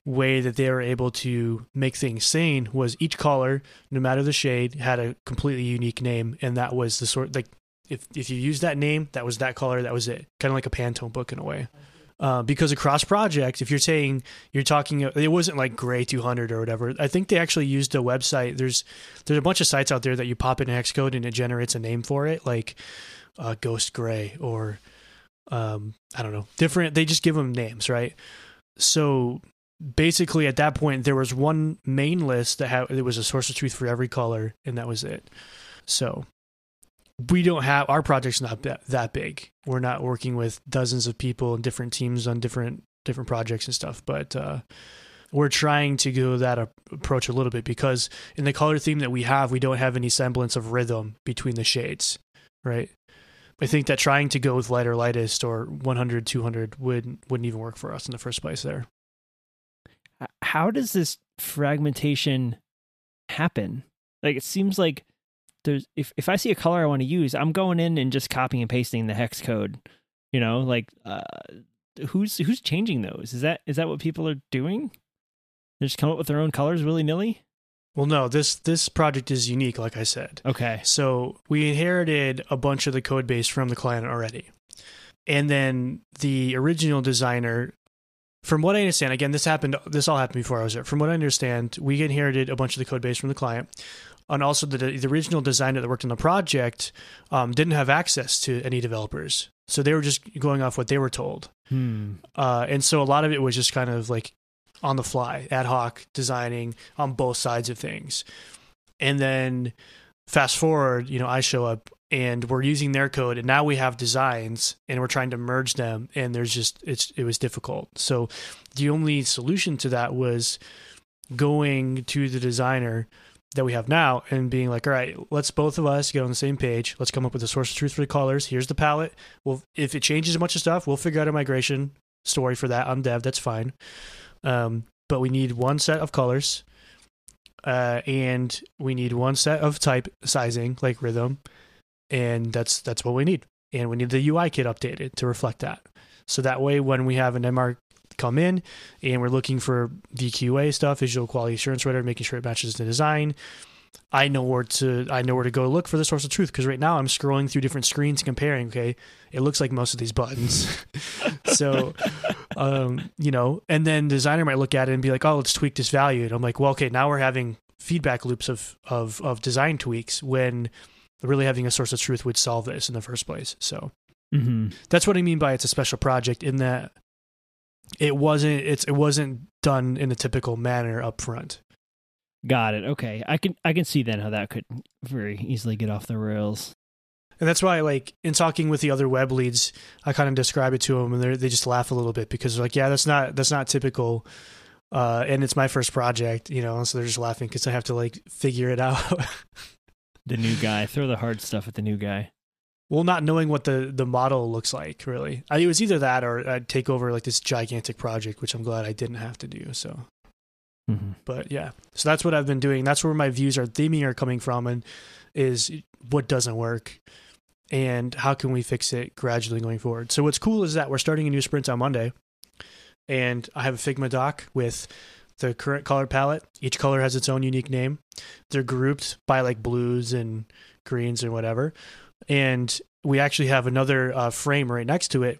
way 0.03 0.41
that 0.41 0.55
they 0.55 0.69
were 0.69 0.81
able 0.81 1.11
to 1.11 1.65
make 1.75 1.95
things 1.95 2.25
sane 2.25 2.69
was 2.73 2.97
each 2.99 3.17
color, 3.17 3.61
no 3.91 3.99
matter 3.99 4.23
the 4.23 4.33
shade, 4.33 4.75
had 4.75 4.99
a 4.99 5.15
completely 5.25 5.63
unique 5.63 6.01
name, 6.01 6.37
and 6.41 6.57
that 6.57 6.73
was 6.73 6.99
the 6.99 7.05
sort 7.05 7.35
like 7.35 7.47
if 7.89 8.07
if 8.15 8.29
you 8.29 8.37
use 8.37 8.61
that 8.61 8.77
name, 8.77 9.09
that 9.11 9.25
was 9.25 9.37
that 9.37 9.55
color, 9.55 9.81
that 9.81 9.93
was 9.93 10.07
it, 10.07 10.25
kind 10.39 10.51
of 10.51 10.55
like 10.55 10.65
a 10.65 10.71
Pantone 10.71 11.13
book 11.13 11.31
in 11.31 11.39
a 11.39 11.43
way. 11.43 11.67
Uh, 12.21 12.43
because 12.43 12.71
across 12.71 13.03
projects, 13.03 13.63
if 13.63 13.71
you're 13.71 13.79
saying 13.79 14.21
you're 14.51 14.61
talking, 14.61 15.01
it 15.01 15.31
wasn't 15.31 15.57
like 15.57 15.75
Gray 15.75 16.05
200 16.05 16.51
or 16.51 16.59
whatever. 16.59 16.93
I 16.99 17.07
think 17.07 17.29
they 17.29 17.39
actually 17.39 17.65
used 17.65 17.95
a 17.95 17.97
website. 17.97 18.57
There's 18.57 18.83
there's 19.25 19.39
a 19.39 19.41
bunch 19.41 19.59
of 19.59 19.65
sites 19.65 19.91
out 19.91 20.03
there 20.03 20.15
that 20.15 20.27
you 20.27 20.35
pop 20.35 20.61
in 20.61 20.67
hex 20.67 20.91
code 20.91 21.15
and 21.15 21.25
it 21.25 21.33
generates 21.33 21.73
a 21.73 21.79
name 21.79 22.03
for 22.03 22.27
it, 22.27 22.45
like 22.45 22.75
uh, 23.39 23.55
Ghost 23.59 23.93
Gray 23.93 24.37
or 24.39 24.79
um, 25.51 25.95
I 26.15 26.21
don't 26.21 26.31
know, 26.31 26.45
different. 26.57 26.93
They 26.93 27.05
just 27.05 27.23
give 27.23 27.33
them 27.33 27.53
names, 27.53 27.89
right? 27.89 28.13
So 28.77 29.41
basically, 29.95 30.45
at 30.45 30.57
that 30.57 30.75
point, 30.75 31.03
there 31.03 31.15
was 31.15 31.33
one 31.33 31.77
main 31.85 32.25
list 32.27 32.59
that 32.59 32.67
had 32.67 32.91
it 32.91 33.01
was 33.01 33.17
a 33.17 33.23
source 33.23 33.49
of 33.49 33.55
truth 33.55 33.73
for 33.73 33.87
every 33.87 34.07
color, 34.07 34.53
and 34.63 34.77
that 34.77 34.87
was 34.87 35.03
it. 35.03 35.29
So 35.85 36.25
we 37.29 37.43
don't 37.43 37.63
have 37.63 37.89
our 37.89 38.01
project's 38.01 38.41
not 38.41 38.63
that, 38.63 38.85
that 38.87 39.13
big. 39.13 39.51
We're 39.65 39.79
not 39.79 40.01
working 40.01 40.35
with 40.35 40.61
dozens 40.69 41.07
of 41.07 41.17
people 41.17 41.53
and 41.53 41.63
different 41.63 41.93
teams 41.93 42.27
on 42.27 42.39
different 42.39 42.83
different 43.03 43.27
projects 43.27 43.65
and 43.65 43.73
stuff, 43.73 44.03
but 44.05 44.35
uh, 44.35 44.61
we're 45.31 45.49
trying 45.49 45.97
to 45.97 46.11
go 46.11 46.37
that 46.37 46.59
approach 46.91 47.29
a 47.29 47.33
little 47.33 47.49
bit 47.49 47.63
because 47.63 48.09
in 48.35 48.43
the 48.43 48.53
color 48.53 48.77
theme 48.77 48.99
that 48.99 49.11
we 49.11 49.23
have, 49.23 49.51
we 49.51 49.59
don't 49.59 49.77
have 49.77 49.95
any 49.95 50.09
semblance 50.09 50.55
of 50.55 50.71
rhythm 50.71 51.15
between 51.25 51.55
the 51.55 51.63
shades, 51.63 52.19
right? 52.63 52.89
I 53.61 53.67
think 53.67 53.87
that 53.87 53.99
trying 53.99 54.29
to 54.29 54.39
go 54.39 54.55
with 54.55 54.69
lighter 54.69 54.95
lightest 54.95 55.43
or 55.43 55.65
100 55.65 56.25
200 56.25 56.79
would 56.79 57.19
wouldn't 57.29 57.45
even 57.45 57.59
work 57.59 57.77
for 57.77 57.93
us 57.93 58.07
in 58.07 58.11
the 58.11 58.17
first 58.17 58.41
place 58.41 58.63
there. 58.63 58.85
How 60.41 60.71
does 60.71 60.93
this 60.93 61.17
fragmentation 61.39 62.57
happen? 63.29 63.83
Like 64.23 64.35
it 64.35 64.43
seems 64.43 64.77
like 64.77 65.03
there's 65.63 65.87
if 65.95 66.13
if 66.17 66.29
I 66.29 66.35
see 66.35 66.51
a 66.51 66.55
color 66.55 66.81
I 66.81 66.85
want 66.85 67.01
to 67.01 67.07
use, 67.07 67.35
I'm 67.35 67.51
going 67.51 67.79
in 67.79 67.97
and 67.97 68.11
just 68.11 68.29
copying 68.29 68.61
and 68.61 68.69
pasting 68.69 69.07
the 69.07 69.13
hex 69.13 69.41
code. 69.41 69.79
You 70.31 70.39
know, 70.39 70.61
like 70.61 70.89
uh, 71.05 71.21
who's 72.09 72.37
who's 72.37 72.61
changing 72.61 73.01
those? 73.01 73.33
Is 73.33 73.41
that 73.41 73.61
is 73.65 73.75
that 73.75 73.87
what 73.87 73.99
people 73.99 74.27
are 74.27 74.41
doing? 74.51 74.91
They 75.79 75.87
just 75.87 75.97
come 75.97 76.09
up 76.09 76.17
with 76.17 76.27
their 76.27 76.39
own 76.39 76.51
colors 76.51 76.83
willy 76.83 77.03
nilly. 77.03 77.43
Well, 77.95 78.05
no 78.05 78.27
this 78.27 78.55
this 78.55 78.89
project 78.89 79.31
is 79.31 79.49
unique, 79.49 79.77
like 79.77 79.97
I 79.97 80.03
said. 80.03 80.41
Okay. 80.45 80.81
So 80.83 81.39
we 81.49 81.69
inherited 81.69 82.43
a 82.49 82.57
bunch 82.57 82.87
of 82.87 82.93
the 82.93 83.01
code 83.01 83.27
base 83.27 83.47
from 83.47 83.69
the 83.69 83.75
client 83.75 84.07
already, 84.07 84.49
and 85.27 85.49
then 85.49 86.01
the 86.19 86.55
original 86.55 87.01
designer. 87.01 87.73
From 88.43 88.63
what 88.63 88.75
I 88.75 88.79
understand, 88.79 89.13
again, 89.13 89.29
this 89.29 89.45
happened. 89.45 89.75
This 89.85 90.07
all 90.07 90.17
happened 90.17 90.41
before 90.43 90.61
I 90.61 90.63
was 90.63 90.73
there. 90.73 90.83
From 90.83 90.97
what 90.97 91.11
I 91.11 91.13
understand, 91.13 91.77
we 91.79 92.01
inherited 92.01 92.49
a 92.49 92.55
bunch 92.55 92.75
of 92.75 92.79
the 92.79 92.85
code 92.85 93.01
base 93.01 93.17
from 93.17 93.29
the 93.29 93.35
client 93.35 93.69
and 94.31 94.41
also 94.41 94.65
the, 94.65 94.77
the 94.77 95.07
original 95.07 95.41
designer 95.41 95.81
that 95.81 95.87
worked 95.87 96.05
on 96.05 96.09
the 96.09 96.15
project 96.15 96.91
um, 97.29 97.51
didn't 97.51 97.73
have 97.73 97.89
access 97.89 98.39
to 98.41 98.61
any 98.63 98.81
developers, 98.81 99.49
so 99.67 99.83
they 99.83 99.93
were 99.93 100.01
just 100.01 100.21
going 100.39 100.61
off 100.61 100.77
what 100.77 100.87
they 100.87 100.97
were 100.97 101.09
told. 101.09 101.49
Hmm. 101.69 102.13
Uh, 102.35 102.65
and 102.67 102.83
so 102.83 103.01
a 103.01 103.03
lot 103.03 103.25
of 103.25 103.31
it 103.31 103.41
was 103.41 103.55
just 103.55 103.73
kind 103.73 103.89
of 103.89 104.09
like 104.09 104.33
on 104.83 104.95
the 104.95 105.03
fly, 105.03 105.47
ad 105.51 105.65
hoc 105.65 106.05
designing 106.13 106.75
on 106.97 107.13
both 107.13 107.37
sides 107.37 107.69
of 107.69 107.77
things. 107.77 108.23
And 108.99 109.19
then 109.19 109.73
fast 110.27 110.57
forward, 110.57 111.09
you 111.09 111.19
know, 111.19 111.27
I 111.27 111.41
show 111.41 111.65
up 111.65 111.89
and 112.09 112.43
we're 112.49 112.61
using 112.61 112.91
their 112.91 113.09
code 113.09 113.37
and 113.37 113.47
now 113.47 113.63
we 113.63 113.77
have 113.77 113.97
designs 113.97 114.75
and 114.89 114.99
we're 114.99 115.07
trying 115.07 115.29
to 115.31 115.37
merge 115.37 115.75
them 115.75 116.09
and 116.13 116.35
there's 116.35 116.53
just 116.53 116.79
it's 116.85 117.11
it 117.11 117.23
was 117.23 117.37
difficult. 117.37 117.89
So 117.97 118.29
the 118.75 118.89
only 118.89 119.23
solution 119.23 119.77
to 119.77 119.89
that 119.89 120.13
was 120.13 120.59
going 121.35 122.03
to 122.05 122.27
the 122.27 122.39
designer 122.39 123.07
that 123.55 123.65
we 123.65 123.73
have 123.73 123.89
now 123.89 124.23
and 124.29 124.49
being 124.49 124.69
like, 124.69 124.87
all 124.87 124.93
right, 124.93 125.15
let's 125.29 125.51
both 125.51 125.77
of 125.77 125.85
us 125.85 126.11
get 126.11 126.23
on 126.23 126.29
the 126.29 126.35
same 126.35 126.57
page. 126.57 126.95
Let's 126.99 127.11
come 127.11 127.25
up 127.25 127.33
with 127.33 127.43
a 127.43 127.47
source 127.47 127.71
of 127.71 127.77
truth 127.77 127.93
for 127.93 128.01
the 128.01 128.07
colors. 128.07 128.47
Here's 128.47 128.67
the 128.67 128.75
palette. 128.75 129.13
Well, 129.43 129.61
if 129.75 129.93
it 129.93 130.03
changes 130.03 130.35
a 130.35 130.39
bunch 130.39 130.55
of 130.55 130.61
stuff, 130.61 130.87
we'll 130.87 130.97
figure 130.97 131.21
out 131.21 131.27
a 131.27 131.33
migration 131.33 131.91
story 132.23 132.55
for 132.55 132.67
that 132.69 132.87
on 132.87 133.01
dev. 133.01 133.23
That's 133.23 133.39
fine. 133.39 133.73
Um, 134.43 134.85
but 135.09 135.19
we 135.19 135.29
need 135.29 135.51
one 135.53 135.79
set 135.79 135.99
of 135.99 136.13
colors, 136.13 136.63
uh, 137.65 138.01
and 138.07 138.61
we 138.79 138.95
need 138.95 139.11
one 139.11 139.35
set 139.35 139.59
of 139.59 139.77
type 139.79 140.07
sizing, 140.23 140.77
like 140.81 141.01
rhythm, 141.01 141.39
and 142.09 142.53
that's 142.53 142.79
that's 142.79 143.03
what 143.03 143.15
we 143.15 143.25
need. 143.25 143.45
And 143.73 143.89
we 143.89 143.97
need 143.97 144.09
the 144.09 144.29
UI 144.29 144.49
kit 144.49 144.65
updated 144.65 145.15
to 145.15 145.27
reflect 145.27 145.59
that. 145.59 145.81
So 146.27 146.41
that 146.41 146.61
way, 146.61 146.79
when 146.79 147.05
we 147.05 147.15
have 147.15 147.35
an 147.35 147.43
MR 147.43 147.75
come 148.21 148.37
in 148.37 148.61
and 149.01 149.21
we're 149.21 149.29
looking 149.29 149.59
for 149.59 149.91
VQA 150.15 150.73
stuff, 150.73 150.99
visual 150.99 151.27
quality 151.27 151.55
assurance 151.55 151.85
writer, 151.85 152.03
making 152.03 152.25
sure 152.25 152.37
it 152.37 152.45
matches 152.45 152.75
the 152.75 152.85
design. 152.85 153.33
I 154.13 154.27
know 154.27 154.43
where 154.43 154.63
to 154.63 155.07
I 155.09 155.21
know 155.21 155.35
where 155.35 155.45
to 155.45 155.51
go 155.51 155.67
look 155.69 155.87
for 155.87 155.97
the 155.97 156.03
source 156.03 156.25
of 156.25 156.29
truth 156.29 156.51
because 156.51 156.65
right 156.65 156.79
now 156.79 156.97
I'm 156.97 157.07
scrolling 157.07 157.49
through 157.49 157.61
different 157.61 157.85
screens 157.85 158.23
comparing. 158.23 158.67
Okay, 158.67 158.95
it 159.31 159.39
looks 159.39 159.61
like 159.61 159.71
most 159.71 159.93
of 159.93 159.99
these 159.99 160.11
buttons. 160.11 160.85
so, 161.45 161.93
um, 162.57 163.09
you 163.17 163.31
know, 163.31 163.63
and 163.69 163.87
then 163.87 164.09
the 164.09 164.15
designer 164.15 164.43
might 164.43 164.57
look 164.57 164.75
at 164.75 164.89
it 164.89 164.93
and 164.93 165.01
be 165.01 165.11
like, 165.11 165.23
"Oh, 165.23 165.37
let's 165.37 165.53
tweak 165.53 165.75
this 165.75 165.89
value." 165.89 166.23
And 166.23 166.33
I'm 166.33 166.41
like, 166.41 166.59
"Well, 166.59 166.71
okay, 166.71 166.89
now 166.89 167.07
we're 167.07 167.19
having 167.19 167.57
feedback 167.79 168.25
loops 168.25 168.49
of 168.49 168.75
of 168.85 169.21
of 169.21 169.41
design 169.41 169.77
tweaks 169.77 170.21
when 170.21 170.69
really 171.21 171.45
having 171.45 171.65
a 171.65 171.71
source 171.71 171.93
of 171.93 171.99
truth 171.99 172.25
would 172.25 172.37
solve 172.37 172.65
this 172.65 172.89
in 172.89 172.93
the 172.93 173.01
first 173.01 173.25
place." 173.25 173.55
So, 173.59 173.91
mm-hmm. 174.33 174.69
that's 174.89 175.07
what 175.07 175.15
I 175.15 175.21
mean 175.21 175.39
by 175.39 175.53
it's 175.53 175.63
a 175.65 175.69
special 175.69 175.97
project 175.97 176.43
in 176.43 176.57
that 176.57 176.91
it 177.99 178.15
wasn't 178.15 178.61
it's 178.61 178.83
it 178.85 178.91
wasn't 178.91 179.41
done 179.61 179.97
in 179.97 180.11
a 180.11 180.15
typical 180.15 180.57
manner 180.57 181.01
up 181.01 181.21
front. 181.21 181.61
Got 182.45 182.73
it. 182.73 182.83
Okay, 182.83 183.23
I 183.27 183.37
can 183.37 183.55
I 183.63 183.73
can 183.73 183.85
see 183.85 184.03
then 184.03 184.19
how 184.19 184.31
that 184.31 184.49
could 184.49 184.65
very 185.03 185.37
easily 185.37 185.75
get 185.75 185.89
off 185.89 186.07
the 186.07 186.17
rails. 186.17 186.73
And 187.39 187.47
that's 187.47 187.63
why, 187.63 187.81
like, 187.81 188.13
in 188.23 188.33
talking 188.33 188.69
with 188.69 188.81
the 188.81 188.91
other 188.91 189.09
web 189.09 189.31
leads, 189.31 189.73
I 190.05 190.13
kind 190.13 190.29
of 190.29 190.35
describe 190.35 190.73
it 190.73 190.81
to 190.81 190.99
them, 190.99 191.13
and 191.13 191.23
they 191.23 191.35
they 191.35 191.49
just 191.49 191.65
laugh 191.67 191.89
a 191.91 191.95
little 191.95 192.13
bit 192.13 192.29
because 192.29 192.55
they're 192.55 192.63
like, 192.63 192.75
"Yeah, 192.75 192.89
that's 192.89 193.07
not 193.07 193.35
that's 193.35 193.51
not 193.51 193.67
typical." 193.67 194.25
Uh, 194.91 195.23
and 195.25 195.43
it's 195.43 195.55
my 195.55 195.67
first 195.67 195.93
project, 195.93 196.49
you 196.49 196.61
know, 196.61 196.83
so 196.83 196.97
they're 196.97 197.07
just 197.07 197.17
laughing 197.17 197.47
because 197.47 197.65
I 197.65 197.71
have 197.71 197.85
to 197.85 197.93
like 197.93 198.21
figure 198.29 198.69
it 198.69 198.79
out. 198.79 199.01
the 200.25 200.37
new 200.37 200.55
guy, 200.55 200.85
throw 200.85 201.07
the 201.07 201.15
hard 201.15 201.41
stuff 201.41 201.67
at 201.67 201.75
the 201.75 201.81
new 201.81 201.95
guy 201.97 202.31
well, 202.91 203.05
not 203.05 203.23
knowing 203.23 203.47
what 203.47 203.63
the 203.63 203.89
the 203.91 204.05
model 204.05 204.51
looks 204.51 204.73
like, 204.73 205.05
really. 205.07 205.43
I, 205.49 205.59
it 205.59 205.65
was 205.65 205.81
either 205.81 205.97
that 205.99 206.25
or 206.25 206.47
I'd 206.47 206.67
take 206.67 206.89
over 206.89 207.13
like 207.13 207.23
this 207.23 207.39
gigantic 207.39 207.97
project, 207.97 208.41
which 208.41 208.53
I'm 208.53 208.63
glad 208.63 208.83
I 208.83 208.91
didn't 208.91 209.15
have 209.15 209.37
to 209.39 209.47
do. 209.47 209.71
So, 209.71 210.01
mm-hmm. 210.91 211.13
but 211.23 211.49
yeah, 211.49 211.71
so 211.95 212.09
that's 212.09 212.25
what 212.25 212.33
I've 212.33 212.45
been 212.45 212.59
doing. 212.59 212.83
That's 212.83 213.01
where 213.01 213.13
my 213.13 213.29
views 213.29 213.57
are 213.57 213.65
theming 213.65 214.03
are 214.03 214.13
coming 214.13 214.41
from, 214.41 214.67
and 214.67 214.83
is 215.33 215.71
what 216.09 216.27
doesn't 216.27 216.57
work, 216.57 216.99
and 217.71 218.13
how 218.13 218.33
can 218.33 218.51
we 218.51 218.61
fix 218.61 218.91
it 218.91 219.15
gradually 219.15 219.61
going 219.61 219.79
forward. 219.79 220.11
So 220.11 220.23
what's 220.23 220.37
cool 220.37 220.63
is 220.63 220.73
that 220.73 220.89
we're 220.89 220.97
starting 220.97 221.27
a 221.27 221.31
new 221.31 221.41
sprint 221.41 221.69
on 221.69 221.79
Monday, 221.79 222.11
and 223.07 223.49
I 223.55 223.63
have 223.63 223.75
a 223.75 223.77
Figma 223.77 224.09
doc 224.09 224.47
with 224.53 224.89
the 225.37 225.53
current 225.53 225.85
color 225.85 226.07
palette. 226.07 226.43
Each 226.59 226.77
color 226.77 226.99
has 226.99 227.15
its 227.15 227.29
own 227.29 227.41
unique 227.41 227.69
name. 227.69 227.99
They're 228.49 228.63
grouped 228.63 229.17
by 229.27 229.39
like 229.39 229.63
blues 229.63 230.11
and 230.11 230.43
greens 230.85 231.23
and 231.23 231.31
whatever 231.31 231.73
and 232.29 232.79
we 233.03 233.19
actually 233.19 233.47
have 233.47 233.67
another 233.67 234.13
uh, 234.15 234.29
frame 234.29 234.71
right 234.71 234.85
next 234.85 235.09
to 235.09 235.23
it 235.23 235.39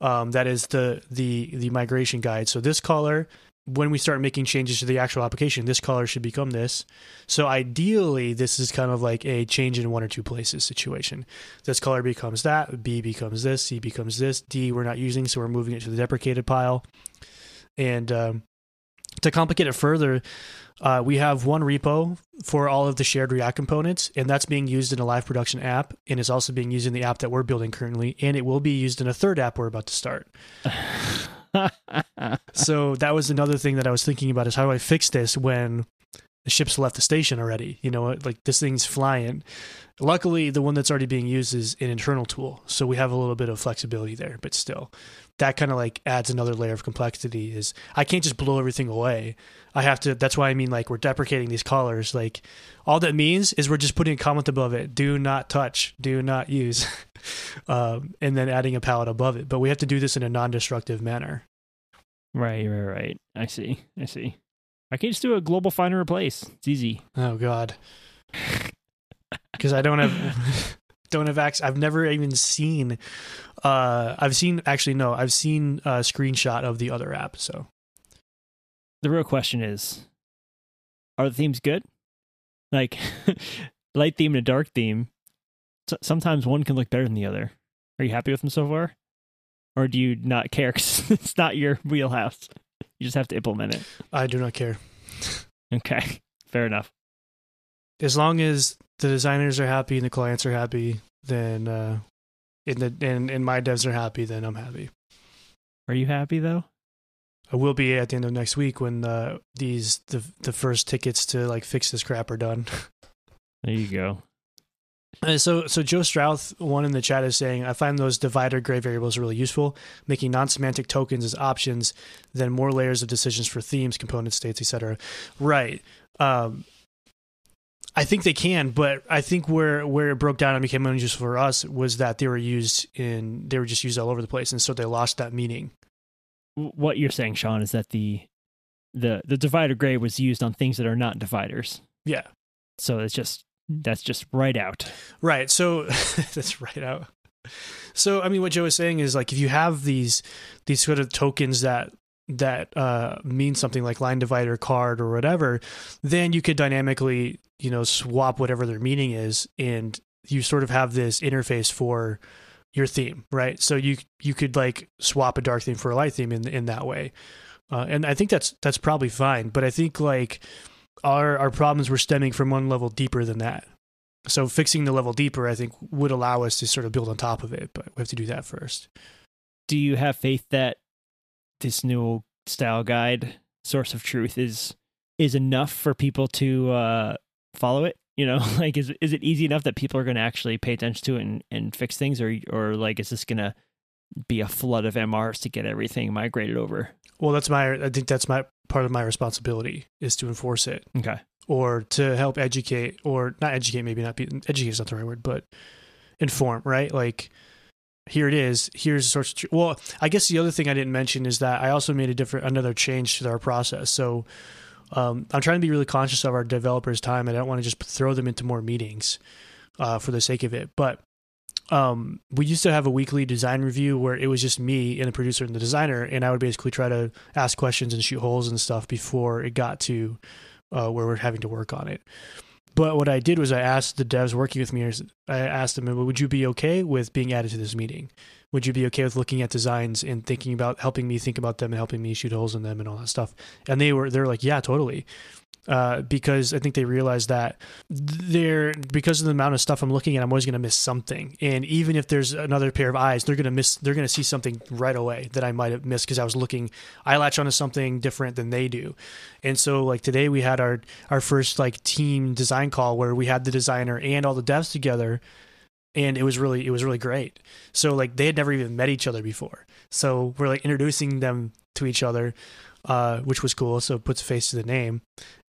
um, 0.00 0.32
that 0.32 0.46
is 0.46 0.66
the 0.68 1.02
the 1.10 1.50
the 1.54 1.70
migration 1.70 2.20
guide. 2.20 2.48
So 2.48 2.60
this 2.60 2.80
color, 2.80 3.28
when 3.64 3.90
we 3.90 3.98
start 3.98 4.20
making 4.20 4.44
changes 4.44 4.80
to 4.80 4.86
the 4.86 4.98
actual 4.98 5.22
application, 5.22 5.64
this 5.64 5.80
color 5.80 6.06
should 6.06 6.22
become 6.22 6.50
this. 6.50 6.84
So 7.26 7.46
ideally, 7.46 8.34
this 8.34 8.58
is 8.58 8.70
kind 8.70 8.90
of 8.90 9.00
like 9.00 9.24
a 9.24 9.46
change 9.46 9.78
in 9.78 9.90
one 9.90 10.02
or 10.02 10.08
two 10.08 10.22
places 10.22 10.64
situation. 10.64 11.24
This 11.64 11.80
color 11.80 12.02
becomes 12.02 12.42
that, 12.42 12.82
B 12.82 13.00
becomes 13.00 13.42
this, 13.42 13.62
C 13.62 13.78
becomes 13.78 14.18
this, 14.18 14.42
D 14.42 14.72
we're 14.72 14.84
not 14.84 14.98
using, 14.98 15.26
so 15.26 15.40
we're 15.40 15.48
moving 15.48 15.74
it 15.74 15.82
to 15.82 15.90
the 15.90 15.96
deprecated 15.96 16.46
pile. 16.46 16.84
And 17.78 18.12
um, 18.12 18.42
to 19.22 19.30
complicate 19.30 19.66
it 19.66 19.74
further, 19.74 20.22
uh, 20.80 21.02
we 21.04 21.18
have 21.18 21.46
one 21.46 21.62
repo 21.62 22.18
for 22.42 22.68
all 22.68 22.88
of 22.88 22.96
the 22.96 23.04
shared 23.04 23.30
React 23.30 23.56
components, 23.56 24.10
and 24.16 24.28
that's 24.28 24.44
being 24.44 24.66
used 24.66 24.92
in 24.92 24.98
a 24.98 25.04
live 25.04 25.24
production 25.24 25.60
app, 25.60 25.94
and 26.08 26.18
is 26.18 26.30
also 26.30 26.52
being 26.52 26.70
used 26.70 26.86
in 26.86 26.92
the 26.92 27.04
app 27.04 27.18
that 27.18 27.30
we're 27.30 27.44
building 27.44 27.70
currently, 27.70 28.16
and 28.20 28.36
it 28.36 28.44
will 28.44 28.60
be 28.60 28.72
used 28.72 29.00
in 29.00 29.06
a 29.06 29.14
third 29.14 29.38
app 29.38 29.56
we're 29.56 29.68
about 29.68 29.86
to 29.86 29.94
start. 29.94 30.26
so 32.52 32.96
that 32.96 33.14
was 33.14 33.30
another 33.30 33.56
thing 33.56 33.76
that 33.76 33.86
I 33.86 33.92
was 33.92 34.04
thinking 34.04 34.30
about: 34.30 34.46
is 34.46 34.56
how 34.56 34.64
do 34.64 34.72
I 34.72 34.78
fix 34.78 35.10
this 35.10 35.36
when 35.36 35.86
the 36.42 36.50
ship's 36.50 36.78
left 36.78 36.96
the 36.96 37.02
station 37.02 37.38
already? 37.38 37.78
You 37.82 37.92
know, 37.92 38.16
like 38.24 38.42
this 38.44 38.58
thing's 38.58 38.84
flying. 38.84 39.44
Luckily, 40.00 40.50
the 40.50 40.62
one 40.62 40.74
that's 40.74 40.90
already 40.90 41.06
being 41.06 41.28
used 41.28 41.54
is 41.54 41.76
an 41.80 41.88
internal 41.88 42.24
tool, 42.24 42.64
so 42.66 42.84
we 42.84 42.96
have 42.96 43.12
a 43.12 43.16
little 43.16 43.36
bit 43.36 43.48
of 43.48 43.60
flexibility 43.60 44.16
there, 44.16 44.38
but 44.42 44.54
still. 44.54 44.90
That 45.38 45.56
kind 45.56 45.70
of 45.70 45.76
like 45.76 46.00
adds 46.06 46.30
another 46.30 46.54
layer 46.54 46.72
of 46.72 46.84
complexity 46.84 47.54
is 47.56 47.74
i 47.96 48.04
can't 48.04 48.22
just 48.22 48.36
blow 48.36 48.58
everything 48.58 48.88
away 48.88 49.34
i 49.74 49.82
have 49.82 49.98
to 49.98 50.14
that's 50.14 50.38
why 50.38 50.48
i 50.48 50.54
mean 50.54 50.70
like 50.70 50.88
we're 50.90 50.96
deprecating 50.96 51.48
these 51.48 51.62
colors 51.62 52.14
like 52.14 52.42
all 52.86 53.00
that 53.00 53.14
means 53.14 53.52
is 53.54 53.68
we're 53.68 53.76
just 53.76 53.94
putting 53.94 54.14
a 54.14 54.16
comment 54.16 54.48
above 54.48 54.72
it 54.72 54.94
do 54.94 55.18
not 55.18 55.50
touch 55.50 55.94
do 56.00 56.22
not 56.22 56.48
use 56.48 56.86
um, 57.68 58.14
and 58.20 58.36
then 58.36 58.48
adding 58.48 58.76
a 58.76 58.80
palette 58.80 59.08
above 59.08 59.36
it 59.36 59.48
but 59.48 59.58
we 59.58 59.68
have 59.68 59.78
to 59.78 59.86
do 59.86 59.98
this 59.98 60.16
in 60.16 60.22
a 60.22 60.28
non-destructive 60.28 61.02
manner 61.02 61.44
Right, 62.34 62.66
right, 62.66 62.80
right. 62.82 63.16
I 63.36 63.46
see. 63.46 63.78
I 63.96 64.06
see. 64.06 64.36
I 64.90 64.96
can 64.96 65.10
just 65.10 65.22
do 65.22 65.36
a 65.36 65.40
global 65.40 65.70
find 65.70 65.94
and 65.94 66.00
replace. 66.00 66.42
It's 66.42 66.66
easy. 66.68 67.00
oh 67.16 67.36
god 67.36 67.74
because 69.52 69.72
i 69.72 69.80
don't 69.80 70.00
have 70.00 70.76
don't 71.14 71.28
have 71.28 71.38
access 71.38 71.64
i've 71.64 71.78
never 71.78 72.04
even 72.04 72.30
seen 72.32 72.98
uh 73.62 74.14
i've 74.18 74.34
seen 74.36 74.60
actually 74.66 74.94
no 74.94 75.14
i've 75.14 75.32
seen 75.32 75.80
a 75.84 76.00
screenshot 76.00 76.64
of 76.64 76.78
the 76.78 76.90
other 76.90 77.14
app 77.14 77.36
so 77.36 77.66
The 79.02 79.10
real 79.10 79.24
question 79.24 79.62
is 79.62 80.06
are 81.16 81.28
the 81.28 81.34
themes 81.34 81.60
good? 81.60 81.84
Like 82.72 82.98
light 83.94 84.16
theme 84.16 84.34
and 84.34 84.38
a 84.40 84.42
dark 84.42 84.68
theme. 84.74 85.06
Sometimes 86.02 86.44
one 86.46 86.64
can 86.64 86.74
look 86.74 86.90
better 86.90 87.04
than 87.04 87.14
the 87.14 87.26
other. 87.26 87.52
Are 87.98 88.04
you 88.04 88.10
happy 88.10 88.32
with 88.32 88.40
them 88.40 88.50
so 88.50 88.66
far? 88.66 88.96
Or 89.76 89.86
do 89.86 89.98
you 90.00 90.16
not 90.16 90.50
care 90.50 90.72
because 90.74 91.08
it's 91.10 91.36
not 91.38 91.56
your 91.56 91.78
wheelhouse? 91.84 92.48
You 92.98 93.04
just 93.04 93.14
have 93.14 93.28
to 93.28 93.36
implement 93.36 93.74
it. 93.76 93.82
i 94.12 94.26
do 94.26 94.38
not 94.38 94.54
care 94.54 94.76
Okay, 95.72 96.20
fair 96.48 96.66
enough. 96.66 96.90
As 98.00 98.16
long 98.16 98.40
as 98.40 98.76
the 98.98 99.08
designers 99.08 99.60
are 99.60 99.66
happy 99.66 99.96
and 99.96 100.06
the 100.06 100.10
clients 100.10 100.46
are 100.46 100.52
happy, 100.52 101.00
then 101.22 101.68
uh, 101.68 101.98
and 102.66 102.78
the 102.78 103.06
and, 103.06 103.30
and 103.30 103.44
my 103.44 103.60
devs 103.60 103.86
are 103.86 103.92
happy, 103.92 104.24
then 104.24 104.44
I'm 104.44 104.54
happy. 104.54 104.90
Are 105.88 105.94
you 105.94 106.06
happy 106.06 106.38
though? 106.38 106.64
I 107.52 107.56
will 107.56 107.74
be 107.74 107.96
at 107.96 108.08
the 108.08 108.16
end 108.16 108.24
of 108.24 108.32
next 108.32 108.56
week 108.56 108.80
when 108.80 109.04
uh, 109.04 109.38
these 109.54 109.98
the 110.08 110.22
the 110.42 110.52
first 110.52 110.88
tickets 110.88 111.26
to 111.26 111.46
like 111.46 111.64
fix 111.64 111.90
this 111.90 112.02
crap 112.02 112.30
are 112.30 112.36
done. 112.36 112.66
There 113.64 113.72
you 113.72 113.86
go. 113.86 114.22
Uh, 115.22 115.38
so 115.38 115.66
so 115.66 115.82
Joe 115.82 116.00
Strouth, 116.00 116.60
one 116.60 116.84
in 116.84 116.92
the 116.92 117.00
chat, 117.00 117.24
is 117.24 117.34
saying 117.34 117.64
I 117.64 117.72
find 117.72 117.98
those 117.98 118.18
divider 118.18 118.60
gray 118.60 118.78
variables 118.78 119.16
really 119.16 119.36
useful, 119.36 119.74
making 120.06 120.32
non-semantic 120.32 120.86
tokens 120.86 121.24
as 121.24 121.34
options, 121.34 121.94
then 122.34 122.52
more 122.52 122.72
layers 122.72 123.00
of 123.00 123.08
decisions 123.08 123.46
for 123.46 123.62
themes, 123.62 123.96
component 123.96 124.34
states, 124.34 124.60
etc. 124.60 124.98
Right. 125.40 125.80
Um, 126.20 126.64
I 127.96 128.04
think 128.04 128.24
they 128.24 128.32
can, 128.32 128.70
but 128.70 129.04
I 129.08 129.20
think 129.20 129.48
where 129.48 129.86
where 129.86 130.10
it 130.10 130.16
broke 130.16 130.36
down 130.36 130.54
and 130.54 130.62
became 130.62 130.84
unuseful 130.84 131.26
for 131.26 131.38
us 131.38 131.64
was 131.64 131.98
that 131.98 132.18
they 132.18 132.26
were 132.26 132.36
used 132.36 132.86
in 132.94 133.48
they 133.48 133.58
were 133.58 133.66
just 133.66 133.84
used 133.84 133.98
all 133.98 134.10
over 134.10 134.20
the 134.20 134.28
place, 134.28 134.52
and 134.52 134.60
so 134.60 134.74
they 134.74 134.84
lost 134.84 135.18
that 135.18 135.32
meaning. 135.32 135.70
What 136.56 136.98
you're 136.98 137.10
saying, 137.10 137.34
Sean, 137.34 137.62
is 137.62 137.72
that 137.72 137.90
the 137.90 138.22
the 138.94 139.22
the 139.24 139.36
divider 139.36 139.74
gray 139.74 139.96
was 139.96 140.18
used 140.18 140.42
on 140.42 140.54
things 140.54 140.76
that 140.76 140.86
are 140.86 140.96
not 140.96 141.18
dividers. 141.18 141.80
Yeah. 142.04 142.26
So 142.78 142.98
it's 142.98 143.14
just 143.14 143.44
that's 143.68 144.02
just 144.02 144.26
right 144.32 144.56
out. 144.56 144.90
Right. 145.20 145.50
So 145.50 145.82
that's 146.34 146.60
right 146.60 146.82
out. 146.82 147.06
So 147.92 148.22
I 148.22 148.28
mean, 148.28 148.40
what 148.40 148.52
Joe 148.52 148.64
is 148.64 148.74
saying 148.74 148.98
is 148.98 149.14
like 149.14 149.32
if 149.32 149.38
you 149.38 149.48
have 149.48 149.84
these 149.84 150.22
these 150.66 150.80
sort 150.80 150.98
of 150.98 151.10
tokens 151.10 151.60
that 151.60 151.92
that 152.28 152.74
uh, 152.76 153.16
mean 153.24 153.54
something 153.54 153.82
like 153.82 154.00
line 154.00 154.18
divider 154.18 154.56
card 154.56 155.00
or 155.00 155.10
whatever, 155.10 155.60
then 156.02 156.32
you 156.32 156.42
could 156.42 156.56
dynamically 156.56 157.40
you 157.58 157.70
know 157.70 157.84
swap 157.84 158.40
whatever 158.40 158.66
their 158.66 158.80
meaning 158.80 159.12
is, 159.12 159.48
and 159.58 159.98
you 160.26 160.42
sort 160.42 160.62
of 160.62 160.70
have 160.70 160.94
this 160.94 161.20
interface 161.20 161.70
for 161.70 162.20
your 162.72 162.86
theme, 162.86 163.24
right? 163.30 163.60
So 163.60 163.76
you 163.76 163.96
you 164.20 164.34
could 164.34 164.56
like 164.56 164.88
swap 164.98 165.38
a 165.38 165.42
dark 165.42 165.62
theme 165.62 165.76
for 165.76 165.90
a 165.90 165.96
light 165.96 166.14
theme 166.14 166.32
in 166.32 166.46
in 166.48 166.66
that 166.66 166.86
way, 166.86 167.12
uh, 167.70 167.86
and 167.88 168.04
I 168.04 168.14
think 168.14 168.30
that's 168.30 168.54
that's 168.62 168.78
probably 168.78 169.08
fine. 169.08 169.48
But 169.48 169.64
I 169.64 169.70
think 169.70 170.00
like 170.00 170.40
our 171.02 171.38
our 171.38 171.50
problems 171.50 171.90
were 171.90 171.98
stemming 171.98 172.32
from 172.32 172.50
one 172.50 172.68
level 172.68 172.88
deeper 172.88 173.24
than 173.24 173.38
that. 173.38 173.66
So 174.26 174.48
fixing 174.48 174.84
the 174.84 174.92
level 174.92 175.12
deeper, 175.12 175.46
I 175.46 175.54
think, 175.54 175.72
would 175.90 176.10
allow 176.10 176.42
us 176.44 176.58
to 176.58 176.66
sort 176.66 176.86
of 176.86 176.92
build 176.92 177.10
on 177.10 177.16
top 177.16 177.42
of 177.42 177.52
it, 177.52 177.70
but 177.74 177.86
we 177.94 178.00
have 178.00 178.08
to 178.08 178.16
do 178.16 178.26
that 178.26 178.46
first. 178.46 178.88
Do 179.68 179.76
you 179.76 179.96
have 179.96 180.16
faith 180.16 180.46
that 180.50 180.78
this 181.64 181.82
new 181.82 182.22
style 182.46 182.84
guide 182.84 183.40
source 183.64 183.92
of 183.94 184.02
truth 184.04 184.38
is 184.38 184.74
is 185.18 185.34
enough 185.34 185.72
for 185.72 185.94
people 185.94 186.28
to 186.28 186.70
uh 186.70 187.16
follow 187.56 187.84
it? 187.84 187.96
You 188.16 188.26
know, 188.26 188.38
like 188.58 188.76
is 188.76 188.92
is 189.00 189.12
it 189.12 189.24
easy 189.24 189.44
enough 189.44 189.64
that 189.64 189.74
people 189.76 189.98
are 189.98 190.04
going 190.04 190.14
to 190.16 190.20
actually 190.20 190.56
pay 190.58 190.72
attention 190.74 191.04
to 191.06 191.16
it 191.16 191.22
and, 191.22 191.44
and 191.50 191.74
fix 191.74 191.96
things, 191.96 192.20
or 192.20 192.36
or 192.50 192.76
like 192.76 193.00
is 193.00 193.10
this 193.10 193.24
going 193.24 193.38
to 193.38 193.54
be 194.28 194.40
a 194.40 194.46
flood 194.46 194.84
of 194.84 194.94
MRs 194.94 195.40
to 195.40 195.48
get 195.48 195.66
everything 195.66 196.12
migrated 196.12 196.56
over? 196.56 196.90
Well, 197.18 197.32
that's 197.32 197.50
my. 197.50 197.72
I 197.74 197.88
think 197.90 198.06
that's 198.06 198.28
my 198.28 198.44
part 198.68 198.84
of 198.84 198.90
my 198.90 199.02
responsibility 199.02 199.86
is 200.00 200.14
to 200.16 200.28
enforce 200.28 200.66
it 200.66 200.84
Okay. 200.96 201.16
or 201.48 201.82
to 201.90 202.16
help 202.16 202.38
educate, 202.38 203.00
or 203.04 203.34
not 203.40 203.54
educate. 203.54 203.82
Maybe 203.82 204.02
not 204.02 204.16
be 204.16 204.28
educate 204.48 204.68
is 204.70 204.78
not 204.78 204.88
the 204.88 204.96
right 204.96 205.06
word, 205.06 205.22
but 205.22 205.44
inform. 206.20 206.62
Right? 206.64 206.92
Like 206.92 207.30
here 208.06 208.28
it 208.28 208.34
is. 208.34 208.70
Here's 208.74 209.06
the 209.06 209.10
source. 209.10 209.32
Of 209.32 209.38
tr- 209.38 209.46
well, 209.50 209.80
I 210.00 210.08
guess 210.08 210.28
the 210.28 210.38
other 210.38 210.50
thing 210.50 210.68
I 210.68 210.74
didn't 210.74 210.92
mention 210.92 211.26
is 211.26 211.38
that 211.38 211.62
I 211.62 211.70
also 211.70 211.94
made 211.94 212.10
a 212.10 212.14
different 212.14 212.46
another 212.46 212.74
change 212.74 213.18
to 213.18 213.28
our 213.28 213.38
process. 213.38 213.90
So 213.90 214.24
um, 214.92 215.26
I'm 215.32 215.40
trying 215.40 215.60
to 215.60 215.66
be 215.66 215.70
really 215.70 215.84
conscious 215.84 216.24
of 216.24 216.34
our 216.34 216.44
developers' 216.44 217.00
time. 217.00 217.28
I 217.28 217.32
don't 217.32 217.48
want 217.48 217.58
to 217.58 217.64
just 217.64 217.82
throw 217.82 218.14
them 218.14 218.28
into 218.28 218.44
more 218.44 218.62
meetings 218.62 219.18
uh, 219.78 219.98
for 219.98 220.10
the 220.10 220.20
sake 220.20 220.42
of 220.42 220.54
it. 220.54 220.70
But 220.76 221.00
um, 221.70 222.20
we 222.30 222.46
used 222.46 222.62
to 222.64 222.72
have 222.72 222.86
a 222.86 222.90
weekly 222.90 223.24
design 223.24 223.62
review 223.62 223.98
where 223.98 224.16
it 224.16 224.26
was 224.26 224.42
just 224.42 224.60
me 224.60 225.00
and 225.00 225.08
the 225.08 225.12
producer 225.12 225.44
and 225.44 225.54
the 225.54 225.60
designer, 225.60 226.02
and 226.02 226.24
I 226.24 226.30
would 226.30 226.40
basically 226.40 226.70
try 226.70 226.88
to 226.88 227.10
ask 227.34 227.56
questions 227.56 227.94
and 227.94 228.04
shoot 228.04 228.20
holes 228.20 228.48
and 228.48 228.60
stuff 228.60 228.86
before 228.86 229.42
it 229.42 229.54
got 229.54 229.80
to 229.80 230.18
uh, 230.72 230.90
where 230.90 231.06
we're 231.06 231.16
having 231.16 231.40
to 231.40 231.48
work 231.48 231.72
on 231.72 231.88
it. 231.88 232.02
But 232.74 232.96
what 232.96 233.08
I 233.08 233.20
did 233.20 233.38
was 233.38 233.52
I 233.52 233.60
asked 233.60 233.96
the 233.96 234.04
devs 234.04 234.34
working 234.34 234.60
with 234.60 234.72
me, 234.72 234.90
I 235.28 235.38
asked 235.38 235.76
them, 235.76 236.06
would 236.06 236.20
you 236.20 236.28
be 236.28 236.46
okay 236.48 236.82
with 236.82 237.12
being 237.12 237.32
added 237.32 237.52
to 237.52 237.56
this 237.56 237.74
meeting? 237.74 238.10
Would 238.52 238.66
you 238.66 238.72
be 238.72 238.86
okay 238.86 239.04
with 239.04 239.16
looking 239.16 239.42
at 239.42 239.50
designs 239.50 240.02
and 240.02 240.24
thinking 240.24 240.52
about 240.52 240.80
helping 240.80 241.08
me 241.08 241.18
think 241.18 241.38
about 241.38 241.58
them 241.58 241.72
and 241.72 241.78
helping 241.78 242.02
me 242.02 242.14
shoot 242.14 242.32
holes 242.32 242.54
in 242.54 242.62
them 242.62 242.80
and 242.80 242.88
all 242.88 242.96
that 242.96 243.08
stuff? 243.08 243.34
And 243.68 243.80
they 243.80 243.92
were 243.92 244.10
they're 244.10 244.26
like, 244.26 244.44
yeah, 244.44 244.60
totally. 244.60 245.06
Uh, 245.66 246.02
because 246.02 246.52
I 246.52 246.58
think 246.58 246.74
they 246.74 246.84
realized 246.84 247.30
that 247.30 247.56
they're 247.88 248.74
because 248.92 249.20
of 249.20 249.24
the 249.24 249.30
amount 249.30 249.54
of 249.54 249.62
stuff 249.62 249.82
I'm 249.82 249.90
looking 249.90 250.14
at, 250.14 250.22
I'm 250.22 250.30
always 250.30 250.44
going 250.44 250.52
to 250.52 250.58
miss 250.58 250.74
something. 250.74 251.38
And 251.40 251.64
even 251.64 251.96
if 251.96 252.06
there's 252.06 252.34
another 252.34 252.70
pair 252.70 252.90
of 252.90 252.96
eyes, 252.96 253.24
they're 253.24 253.34
going 253.36 253.44
to 253.44 253.50
miss. 253.50 253.76
They're 253.76 253.94
going 253.94 254.04
to 254.04 254.12
see 254.12 254.22
something 254.22 254.60
right 254.70 254.94
away 254.94 255.30
that 255.32 255.42
I 255.42 255.52
might 255.52 255.72
have 255.72 255.86
missed 255.86 256.04
because 256.04 256.18
I 256.18 256.24
was 256.24 256.36
looking. 256.36 256.70
I 257.06 257.16
latch 257.16 257.38
onto 257.38 257.50
something 257.50 258.00
different 258.00 258.36
than 258.36 258.50
they 258.50 258.68
do. 258.68 258.94
And 259.42 259.58
so, 259.58 259.84
like 259.84 260.02
today, 260.02 260.28
we 260.28 260.42
had 260.42 260.60
our 260.60 260.82
our 261.08 261.22
first 261.22 261.58
like 261.58 261.82
team 261.82 262.34
design 262.34 262.70
call 262.70 262.98
where 262.98 263.14
we 263.14 263.24
had 263.24 263.44
the 263.44 263.50
designer 263.50 263.98
and 263.98 264.26
all 264.26 264.34
the 264.34 264.42
devs 264.42 264.70
together, 264.70 265.22
and 265.94 266.18
it 266.18 266.24
was 266.24 266.38
really 266.38 266.66
it 266.66 266.70
was 266.70 266.84
really 266.84 266.98
great. 266.98 267.38
So 267.72 267.94
like 267.94 268.16
they 268.16 268.26
had 268.26 268.36
never 268.36 268.52
even 268.52 268.76
met 268.76 268.90
each 268.90 269.06
other 269.06 269.22
before. 269.22 269.66
So 269.90 270.34
we're 270.36 270.48
like 270.48 270.64
introducing 270.64 271.20
them 271.20 271.52
to 271.76 271.86
each 271.86 272.02
other, 272.02 272.34
uh, 272.84 273.20
which 273.20 273.42
was 273.42 273.54
cool. 273.54 273.80
So 273.80 273.96
it 273.96 274.04
puts 274.04 274.20
a 274.20 274.24
face 274.24 274.50
to 274.50 274.56
the 274.56 274.62
name. 274.62 275.02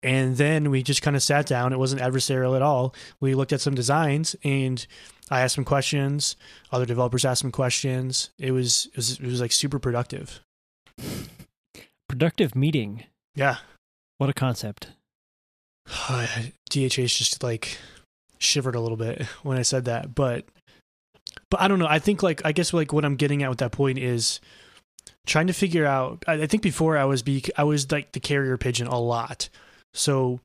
And 0.03 0.37
then 0.37 0.69
we 0.69 0.83
just 0.83 1.01
kind 1.01 1.15
of 1.15 1.23
sat 1.23 1.45
down. 1.45 1.73
It 1.73 1.79
wasn't 1.79 2.01
adversarial 2.01 2.55
at 2.55 2.61
all. 2.61 2.93
We 3.19 3.35
looked 3.35 3.53
at 3.53 3.61
some 3.61 3.73
designs 3.73 4.35
and 4.43 4.85
I 5.31 5.41
asked 5.41 5.55
some 5.55 5.65
questions. 5.65 6.35
Other 6.71 6.85
developers 6.85 7.25
asked 7.25 7.41
some 7.41 7.51
questions. 7.51 8.29
It 8.37 8.51
was 8.51 8.87
it 8.91 8.97
was, 8.97 9.19
it 9.19 9.25
was 9.25 9.41
like 9.41 9.51
super 9.51 9.79
productive. 9.79 10.41
Productive 12.09 12.55
meeting. 12.55 13.05
Yeah. 13.33 13.57
What 14.17 14.29
a 14.29 14.33
concept. 14.33 14.91
DHH 15.87 17.17
just 17.17 17.41
like 17.41 17.77
shivered 18.39 18.75
a 18.75 18.81
little 18.81 18.97
bit 18.97 19.23
when 19.43 19.57
I 19.57 19.63
said 19.63 19.85
that, 19.85 20.13
but 20.13 20.45
but 21.49 21.61
I 21.61 21.67
don't 21.67 21.79
know. 21.79 21.87
I 21.87 21.99
think 21.99 22.21
like 22.21 22.41
I 22.45 22.51
guess 22.51 22.73
like 22.73 22.93
what 22.93 23.05
I'm 23.05 23.15
getting 23.15 23.41
at 23.43 23.49
with 23.49 23.59
that 23.59 23.71
point 23.71 23.97
is 23.97 24.39
trying 25.25 25.47
to 25.47 25.53
figure 25.53 25.85
out. 25.85 26.23
I, 26.27 26.33
I 26.33 26.47
think 26.47 26.63
before 26.63 26.97
I 26.97 27.05
was 27.05 27.21
be 27.21 27.43
I 27.57 27.63
was 27.63 27.91
like 27.91 28.11
the 28.11 28.19
carrier 28.19 28.57
pigeon 28.57 28.87
a 28.87 28.99
lot. 28.99 29.49
So 29.93 30.39